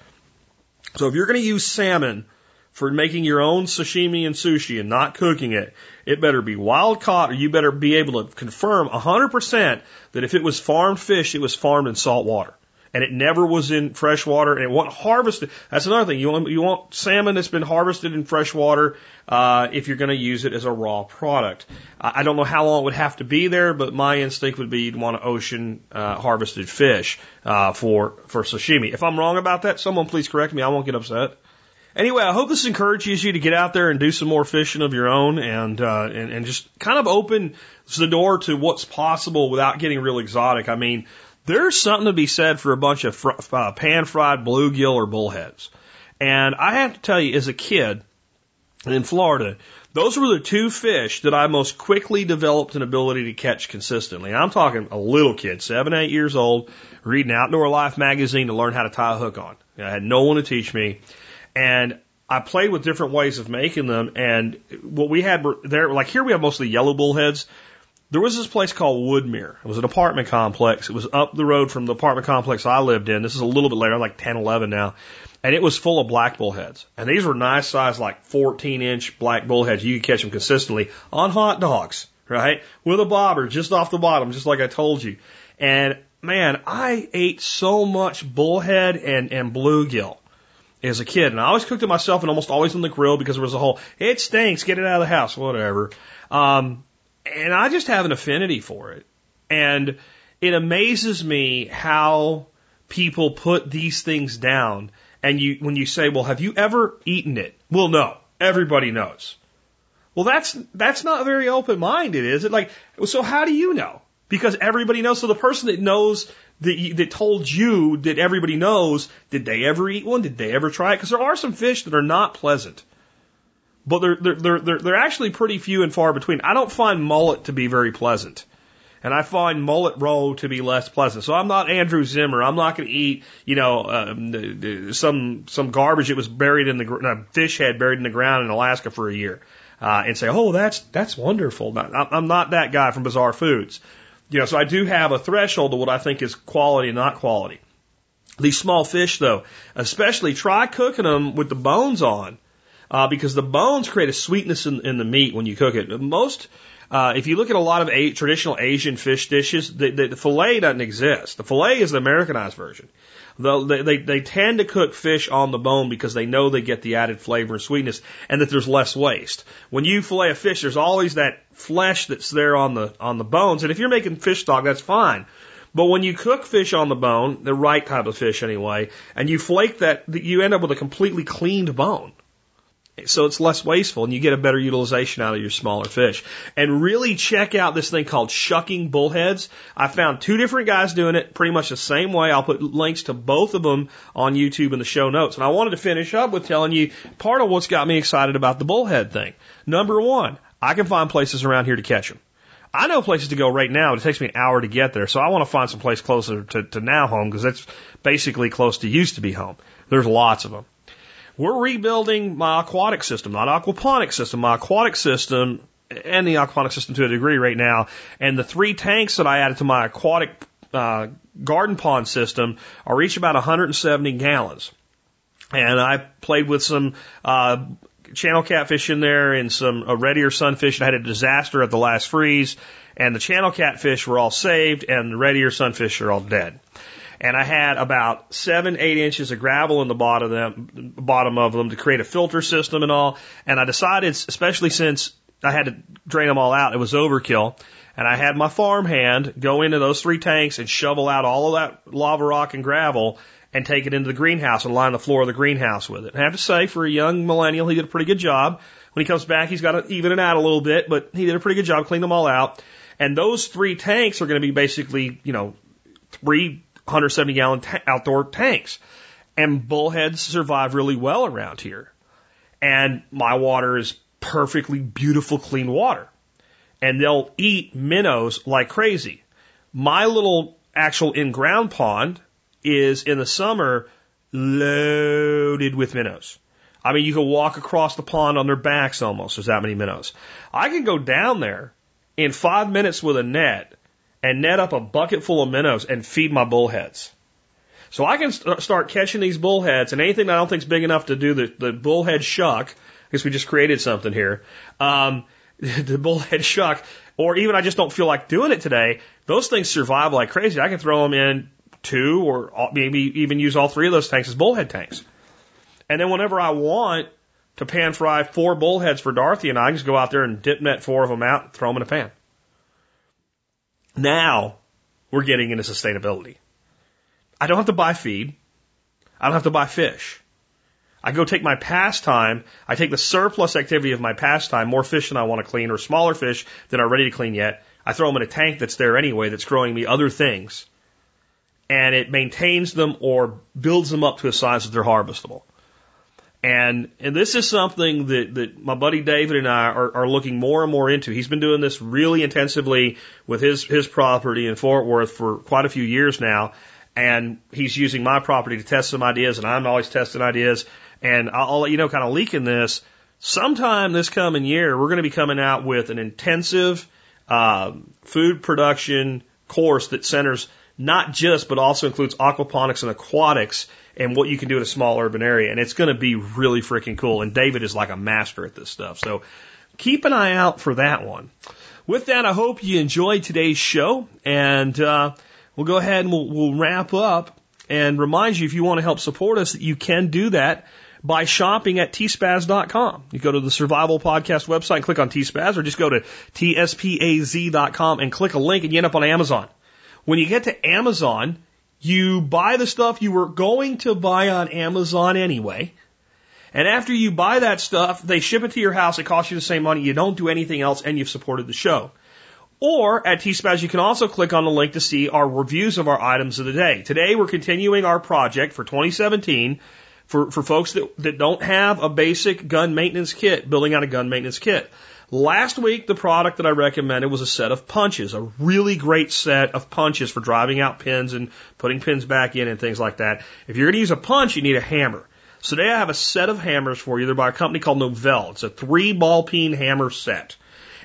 [0.96, 2.26] So if you're going to use salmon
[2.72, 5.74] for making your own sashimi and sushi and not cooking it,
[6.06, 9.80] it better be wild caught or you better be able to confirm 100%
[10.12, 12.54] that if it was farmed fish, it was farmed in salt water
[12.94, 15.50] and it never was in fresh water and it wasn't harvested.
[15.70, 16.20] That's another thing.
[16.20, 18.96] You want, you want salmon that's been harvested in fresh water
[19.28, 21.66] uh, if you're going to use it as a raw product.
[22.00, 24.70] I don't know how long it would have to be there, but my instinct would
[24.70, 28.94] be you'd want ocean uh, harvested fish uh, for for sashimi.
[28.94, 30.62] If I'm wrong about that, someone please correct me.
[30.62, 31.36] I won't get upset.
[31.98, 34.82] Anyway, I hope this encourages you to get out there and do some more fishing
[34.82, 37.54] of your own and, uh, and, and just kind of open
[37.96, 40.68] the door to what's possible without getting real exotic.
[40.68, 41.06] I mean,
[41.48, 45.06] there's something to be said for a bunch of fr- uh, pan fried bluegill or
[45.06, 45.70] bullheads.
[46.20, 48.02] And I have to tell you, as a kid
[48.86, 49.56] in Florida,
[49.94, 54.34] those were the two fish that I most quickly developed an ability to catch consistently.
[54.34, 56.70] I'm talking a little kid, seven, eight years old,
[57.02, 59.56] reading Outdoor Life magazine to learn how to tie a hook on.
[59.78, 61.00] I had no one to teach me.
[61.56, 61.98] And
[62.28, 64.12] I played with different ways of making them.
[64.16, 67.46] And what we had there, like here we have mostly yellow bullheads.
[68.10, 69.56] There was this place called Woodmere.
[69.62, 70.88] It was an apartment complex.
[70.88, 73.20] It was up the road from the apartment complex I lived in.
[73.20, 74.94] This is a little bit later, like 10, 11 now.
[75.42, 76.86] And it was full of black bullheads.
[76.96, 79.84] And these were nice size, like 14 inch black bullheads.
[79.84, 82.62] You could catch them consistently on hot dogs, right?
[82.82, 85.18] With a bobber just off the bottom, just like I told you.
[85.58, 90.16] And man, I ate so much bullhead and, and bluegill
[90.82, 91.32] as a kid.
[91.32, 93.54] And I always cooked it myself and almost always on the grill because there was
[93.54, 95.90] a whole, it stinks, get it out of the house, whatever.
[96.30, 96.84] Um,
[97.34, 99.06] and I just have an affinity for it.
[99.50, 99.98] And
[100.40, 102.46] it amazes me how
[102.88, 104.90] people put these things down.
[105.22, 107.58] And you, when you say, well, have you ever eaten it?
[107.70, 108.18] Well, no.
[108.40, 109.36] Everybody knows.
[110.14, 112.52] Well, that's, that's not very open minded, is it?
[112.52, 112.70] Like,
[113.04, 114.02] so how do you know?
[114.28, 115.20] Because everybody knows.
[115.20, 116.30] So the person that knows
[116.60, 120.22] that, that told you that everybody knows, did they ever eat one?
[120.22, 120.96] Did they ever try it?
[120.96, 122.82] Because there are some fish that are not pleasant
[123.88, 126.42] but they're, they're, they're, they're, actually pretty few and far between.
[126.42, 128.44] I don't find mullet to be very pleasant.
[129.02, 131.24] And I find mullet roe to be less pleasant.
[131.24, 132.44] So I'm not Andrew Zimmern.
[132.44, 136.78] I'm not going to eat, you know, uh, some some garbage that was buried in
[136.78, 139.40] the uh, fish head buried in the ground in Alaska for a year,
[139.80, 141.78] uh, and say, oh, that's that's wonderful.
[141.78, 143.80] I'm not that guy from Bizarre Foods,
[144.30, 144.46] you know.
[144.46, 147.60] So I do have a threshold of what I think is quality and not quality.
[148.40, 149.44] These small fish, though,
[149.76, 152.36] especially try cooking them with the bones on
[152.90, 155.88] uh, because the bones create a sweetness in, in the meat when you cook it.
[156.00, 156.48] Most,
[156.90, 160.08] uh, if you look at a lot of a, traditional Asian fish dishes, the, the,
[160.08, 161.36] the fillet doesn't exist.
[161.36, 162.88] The fillet is the Americanized version.
[163.38, 166.62] The, they, they, they tend to cook fish on the bone because they know they
[166.62, 169.44] get the added flavor and sweetness and that there's less waste.
[169.70, 173.24] When you fillet a fish, there's always that flesh that's there on the, on the
[173.24, 173.62] bones.
[173.62, 175.26] And if you're making fish stock, that's fine.
[175.74, 179.28] But when you cook fish on the bone, the right type of fish anyway, and
[179.28, 182.12] you flake that, you end up with a completely cleaned bone
[183.06, 186.24] so it's less wasteful and you get a better utilization out of your smaller fish.
[186.56, 189.48] And really check out this thing called shucking bullheads.
[189.76, 192.30] I found two different guys doing it pretty much the same way.
[192.30, 195.36] I'll put links to both of them on YouTube in the show notes.
[195.36, 198.36] And I wanted to finish up with telling you part of what's got me excited
[198.36, 199.34] about the bullhead thing.
[199.66, 202.18] Number one, I can find places around here to catch them.
[202.72, 203.92] I know places to go right now.
[203.92, 205.80] but It takes me an hour to get there, so I want to find some
[205.80, 207.66] place closer to, to now home because that's
[208.02, 209.56] basically close to used to be home.
[209.88, 210.64] There's lots of them.
[211.38, 216.96] We're rebuilding my aquatic system, not aquaponic system, my aquatic system and the aquaponic system
[216.96, 217.86] to a degree right now.
[218.18, 220.30] And the three tanks that I added to my aquatic
[220.74, 221.06] uh,
[221.42, 224.72] garden pond system are each about 170 gallons.
[225.52, 226.94] And I played with some
[227.24, 227.66] uh,
[228.14, 230.82] channel catfish in there and some uh, red ear sunfish.
[230.82, 232.56] I had a disaster at the last freeze,
[232.96, 236.58] and the channel catfish were all saved, and the red ear sunfish are all dead
[237.20, 241.38] and I had about seven, eight inches of gravel in the bottom of them, bottom
[241.38, 243.18] of them to create a filter system and all.
[243.46, 245.12] And I decided, especially since
[245.42, 245.76] I had to
[246.06, 247.58] drain them all out, it was overkill.
[247.96, 251.48] And I had my farm hand go into those three tanks and shovel out all
[251.48, 253.18] of that lava rock and gravel
[253.52, 256.14] and take it into the greenhouse and line the floor of the greenhouse with it.
[256.14, 258.60] And I have to say, for a young millennial, he did a pretty good job.
[258.92, 261.26] When he comes back, he's got to even it out a little bit, but he
[261.26, 262.62] did a pretty good job, cleaned them all out.
[262.98, 265.54] And those three tanks are going to be basically, you know,
[266.10, 268.78] three 170 gallon outdoor tanks.
[269.36, 271.92] And bullheads survive really well around here.
[272.60, 276.08] And my water is perfectly beautiful, clean water.
[276.82, 279.22] And they'll eat minnows like crazy.
[279.72, 282.20] My little actual in ground pond
[282.64, 283.88] is in the summer
[284.32, 286.38] loaded with minnows.
[286.84, 289.36] I mean, you can walk across the pond on their backs almost.
[289.36, 290.12] There's that many minnows.
[290.52, 291.72] I can go down there
[292.16, 293.74] in five minutes with a net
[294.22, 297.10] and net up a bucket full of minnows and feed my bullheads.
[297.90, 300.68] So I can st- start catching these bullheads and anything that I don't think is
[300.68, 302.74] big enough to do the, the bullhead shuck,
[303.08, 304.42] because we just created something here,
[304.78, 305.24] um,
[305.58, 306.84] the bullhead shuck,
[307.16, 310.60] or even I just don't feel like doing it today, those things survive like crazy.
[310.60, 311.50] I can throw them in
[311.82, 315.02] two or maybe even use all three of those tanks as bullhead tanks.
[315.88, 317.08] And then whenever I want
[317.56, 320.42] to pan fry four bullheads for Dorothy and I, I just go out there and
[320.42, 322.10] dip net four of them out and throw them in a pan.
[323.98, 324.56] Now
[325.10, 326.36] we're getting into sustainability.
[327.40, 328.34] I don't have to buy feed.
[329.20, 330.20] I don't have to buy fish.
[331.02, 335.08] I go take my pastime, I take the surplus activity of my pastime, more fish
[335.08, 337.64] than I want to clean or smaller fish that are ready to clean yet.
[337.86, 340.66] I throw them in a tank that's there anyway that's growing me other things.
[341.70, 345.42] And it maintains them or builds them up to a size that they're harvestable.
[346.42, 350.38] And and this is something that, that my buddy David and I are, are looking
[350.38, 351.10] more and more into.
[351.10, 352.96] He's been doing this really intensively
[353.26, 356.52] with his his property in Fort Worth for quite a few years now.
[356.94, 360.64] And he's using my property to test some ideas, and I'm always testing ideas.
[361.00, 362.82] And I'll, let you know, kind of leaking this.
[363.20, 366.88] Sometime this coming year, we're going to be coming out with an intensive
[367.28, 373.68] uh, food production course that centers not just, but also includes aquaponics and aquatics
[373.98, 375.50] and what you can do in a small urban area.
[375.50, 377.20] And it's going to be really freaking cool.
[377.22, 378.98] And David is like a master at this stuff.
[378.98, 379.22] So
[379.76, 381.30] keep an eye out for that one.
[381.86, 384.08] With that, I hope you enjoyed today's show.
[384.24, 385.14] And uh,
[385.56, 388.82] we'll go ahead and we'll, we'll wrap up and remind you if you want to
[388.82, 390.66] help support us that you can do that
[391.02, 393.04] by shopping at tspaz.com.
[393.12, 396.00] You go to the Survival Podcast website and click on tspaz or just go to
[396.34, 399.48] tspaz.com and click a link and you end up on Amazon.
[400.04, 401.38] When you get to Amazon,
[401.80, 405.72] you buy the stuff you were going to buy on Amazon anyway.
[406.52, 408.98] And after you buy that stuff, they ship it to your house.
[408.98, 409.82] It costs you the same money.
[409.82, 411.92] You don't do anything else and you've supported the show.
[412.60, 415.86] Or at T-Spaz, you can also click on the link to see our reviews of
[415.86, 416.82] our items of the day.
[416.82, 419.60] Today, we're continuing our project for 2017
[420.06, 423.86] for, for folks that, that don't have a basic gun maintenance kit, building out a
[423.86, 424.68] gun maintenance kit.
[425.10, 429.10] Last week, the product that I recommended was a set of punches, a really great
[429.10, 432.98] set of punches for driving out pins and putting pins back in and things like
[432.98, 433.22] that.
[433.46, 435.08] If you're going to use a punch, you need a hammer.
[435.40, 437.06] So today I have a set of hammers for you.
[437.06, 438.32] They're by a company called Novell.
[438.32, 440.36] It's a three ball peen hammer set.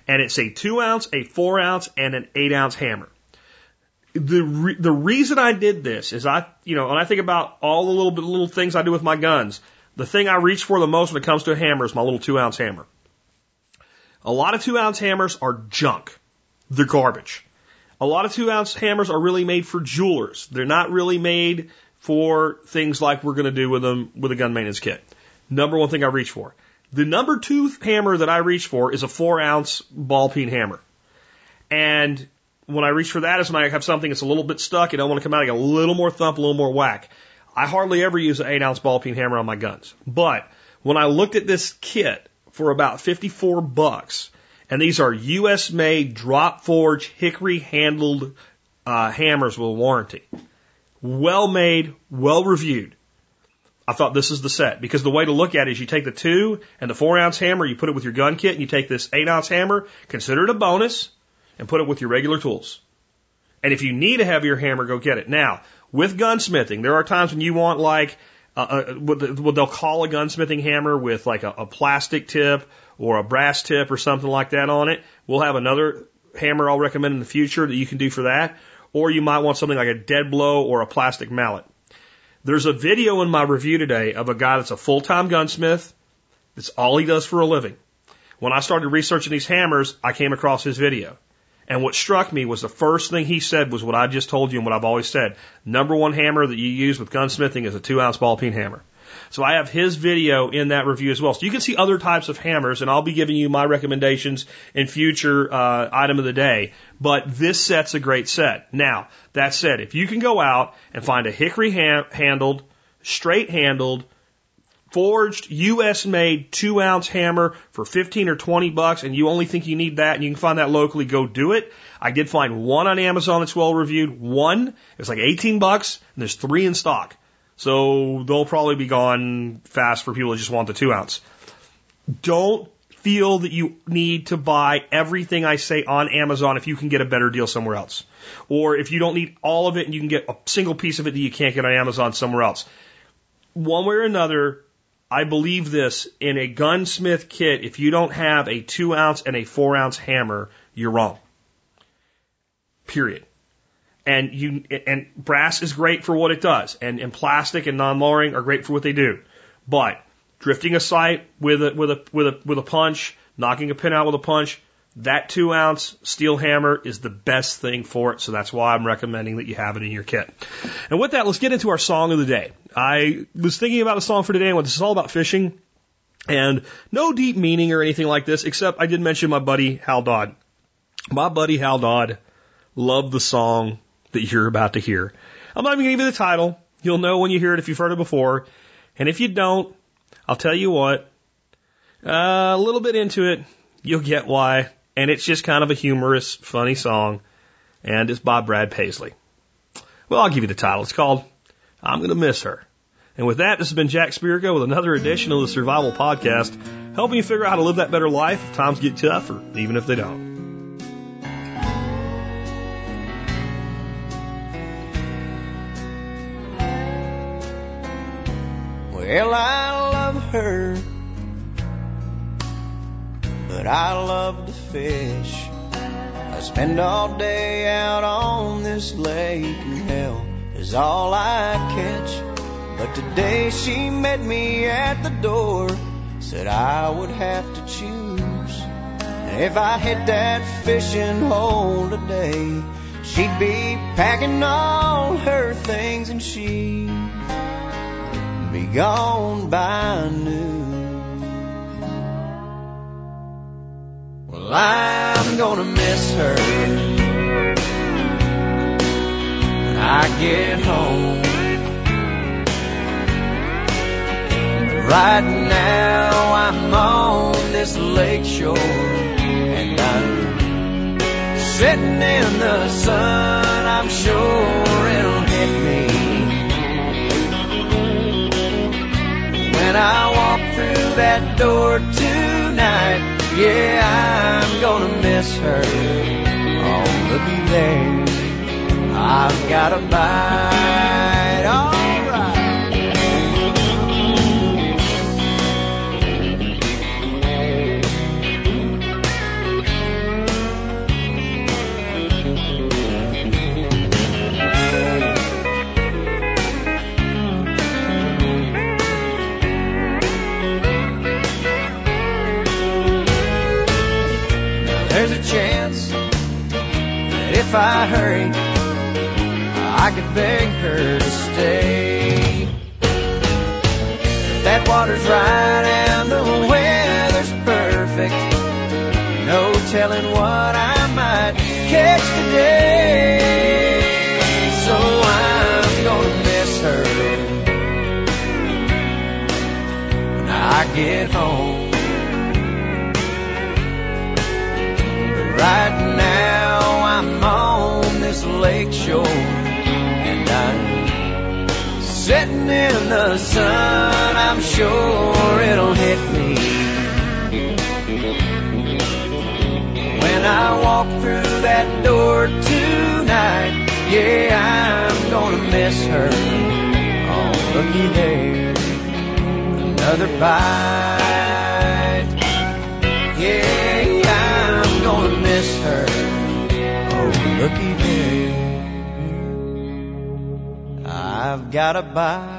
[0.07, 3.09] And it's a two ounce, a four ounce, and an eight ounce hammer.
[4.13, 7.57] The, re- the reason I did this is I, you know, when I think about
[7.61, 9.59] all the little little things I do with my guns,
[9.97, 12.03] the thing I reach for the most when it comes to a hammer is my
[12.03, 12.85] little two ounce hammer.
[14.25, 16.17] A lot of two ounce hammers are junk.
[16.69, 17.45] They're garbage.
[17.99, 20.47] A lot of two ounce hammers are really made for jewelers.
[20.47, 24.35] They're not really made for things like we're going to do with them with a
[24.35, 25.03] gun maintenance kit.
[25.49, 26.55] Number one thing I reach for.
[26.91, 30.79] The number two hammer that I reach for is a four ounce ball peen hammer.
[31.71, 32.27] And
[32.65, 34.93] when I reach for that is when I have something that's a little bit stuck
[34.93, 36.71] and I want to come out and get a little more thump, a little more
[36.71, 37.09] whack.
[37.55, 39.93] I hardly ever use an eight ounce ball peen hammer on my guns.
[40.07, 40.49] But
[40.81, 44.29] when I looked at this kit, for about 54 bucks.
[44.69, 48.35] And these are US made drop forge hickory handled
[48.85, 50.23] uh, hammers with warranty.
[51.01, 52.95] Well made, well reviewed.
[53.85, 55.85] I thought this is the set because the way to look at it is you
[55.85, 58.51] take the two and the four ounce hammer, you put it with your gun kit,
[58.51, 61.09] and you take this eight ounce hammer, consider it a bonus,
[61.59, 62.79] and put it with your regular tools.
[63.61, 65.27] And if you need a heavier hammer, go get it.
[65.27, 65.61] Now,
[65.91, 68.17] with gunsmithing, there are times when you want like
[68.55, 72.69] uh, uh, what, what they'll call a gunsmithing hammer with like a, a plastic tip
[72.97, 75.03] or a brass tip or something like that on it.
[75.25, 76.07] We'll have another
[76.39, 78.57] hammer I'll recommend in the future that you can do for that.
[78.91, 81.65] Or you might want something like a dead blow or a plastic mallet.
[82.43, 85.93] There's a video in my review today of a guy that's a full-time gunsmith.
[86.55, 87.77] That's all he does for a living.
[88.37, 91.17] When I started researching these hammers, I came across his video.
[91.73, 94.51] And what struck me was the first thing he said was what I just told
[94.51, 95.37] you and what I've always said.
[95.65, 98.83] Number one hammer that you use with gunsmithing is a two ounce ball peen hammer.
[99.31, 101.33] So I have his video in that review as well.
[101.33, 104.45] So you can see other types of hammers, and I'll be giving you my recommendations
[104.75, 106.73] in future uh, item of the day.
[107.01, 108.71] But this set's a great set.
[108.71, 112.61] Now that said, if you can go out and find a hickory ha- handled,
[113.01, 114.03] straight handled,
[114.93, 116.05] forged U.S.
[116.05, 119.97] made two ounce hammer for 15 or 20 bucks and you only think you need
[119.97, 121.73] that and you can find that locally, go do it.
[121.99, 124.21] I did find one on Amazon that's well reviewed.
[124.21, 127.17] One, it was like 18 bucks and there's three in stock.
[127.57, 131.21] So they'll probably be gone fast for people that just want the two ounce.
[132.21, 136.89] Don't feel that you need to buy everything I say on Amazon if you can
[136.89, 138.05] get a better deal somewhere else.
[138.47, 140.99] Or if you don't need all of it and you can get a single piece
[140.99, 142.69] of it that you can't get on Amazon somewhere else.
[143.53, 144.63] One way or another,
[145.13, 149.35] I believe this in a gunsmith kit, if you don't have a two ounce and
[149.35, 151.19] a four ounce hammer, you're wrong.
[152.87, 153.23] Period.
[154.07, 158.33] And you, and brass is great for what it does, and, and plastic and non-lowering
[158.33, 159.19] are great for what they do.
[159.67, 160.01] But
[160.39, 163.93] drifting a sight with a, with a, with a, with a punch, knocking a pin
[163.93, 164.59] out with a punch,
[164.97, 168.21] that two ounce steel hammer is the best thing for it.
[168.21, 170.31] So that's why I'm recommending that you have it in your kit.
[170.89, 172.51] And with that, let's get into our song of the day.
[172.75, 175.59] I was thinking about a song for today and this is all about fishing
[176.27, 180.03] and no deep meaning or anything like this, except I did mention my buddy Hal
[180.03, 180.35] Dodd.
[181.11, 182.19] My buddy Hal Dodd
[182.75, 183.79] loved the song
[184.11, 185.13] that you're about to hear.
[185.55, 186.59] I'm not even going to give you the title.
[186.81, 188.45] You'll know when you hear it if you've heard it before.
[188.97, 189.75] And if you don't,
[190.27, 191.11] I'll tell you what,
[192.05, 193.43] uh, a little bit into it,
[193.81, 197.21] you'll get why and it's just kind of a humorous, funny song,
[197.83, 199.13] and it's by Brad Paisley.
[200.09, 200.83] Well, I'll give you the title.
[200.83, 201.23] It's called
[201.81, 202.65] I'm Gonna Miss Her.
[203.17, 206.55] And with that, this has been Jack Spirko with another edition of the Survival Podcast,
[206.95, 209.41] helping you figure out how to live that better life if times get tough or
[209.57, 210.33] even if they don't.
[218.93, 219.52] Well, I
[223.63, 225.47] but I love to fish.
[225.71, 230.25] I spend all day out on this lake, and hell
[230.55, 232.11] is all I catch.
[232.77, 235.69] But today she met me at the door,
[236.19, 238.59] said I would have to choose.
[238.59, 242.61] And if I hit that fishing hole today,
[243.03, 246.87] she'd be packing all her things and she'd
[248.51, 250.72] be gone by noon.
[254.55, 256.35] I'm gonna miss her
[259.65, 261.23] when I get home.
[264.87, 270.99] Right now I'm on this lake shore and I'm
[271.39, 273.65] sitting in the sun.
[273.65, 275.87] I'm sure it'll hit me
[279.51, 283.12] when I walk through that door tonight.
[283.35, 285.61] Yeah, I'm gonna miss her.
[285.65, 288.05] Oh, looky there.
[288.95, 291.45] I've got a bite.
[291.47, 291.82] Alright.
[317.53, 318.31] If I hurry,
[319.85, 322.47] I could beg her to stay.
[324.43, 328.15] That water's right and the weather's perfect,
[329.27, 331.35] no telling what I might
[331.69, 333.21] catch today.
[334.65, 337.21] So I'm gonna miss her when
[340.27, 341.71] I get home.
[345.37, 345.82] Right I'm on
[348.65, 354.15] this lake shore and I'm sitting in the sun.
[354.15, 356.35] I'm sure it'll hit me
[359.99, 363.69] when I walk through that door tonight.
[363.89, 366.09] Yeah, I'm gonna miss her.
[367.15, 368.53] Oh, looky there.
[369.73, 371.03] another bite.
[373.19, 375.85] Yeah, I'm gonna miss her.
[376.95, 377.11] Oh,
[377.41, 377.72] looky
[381.33, 382.32] I've got a bite.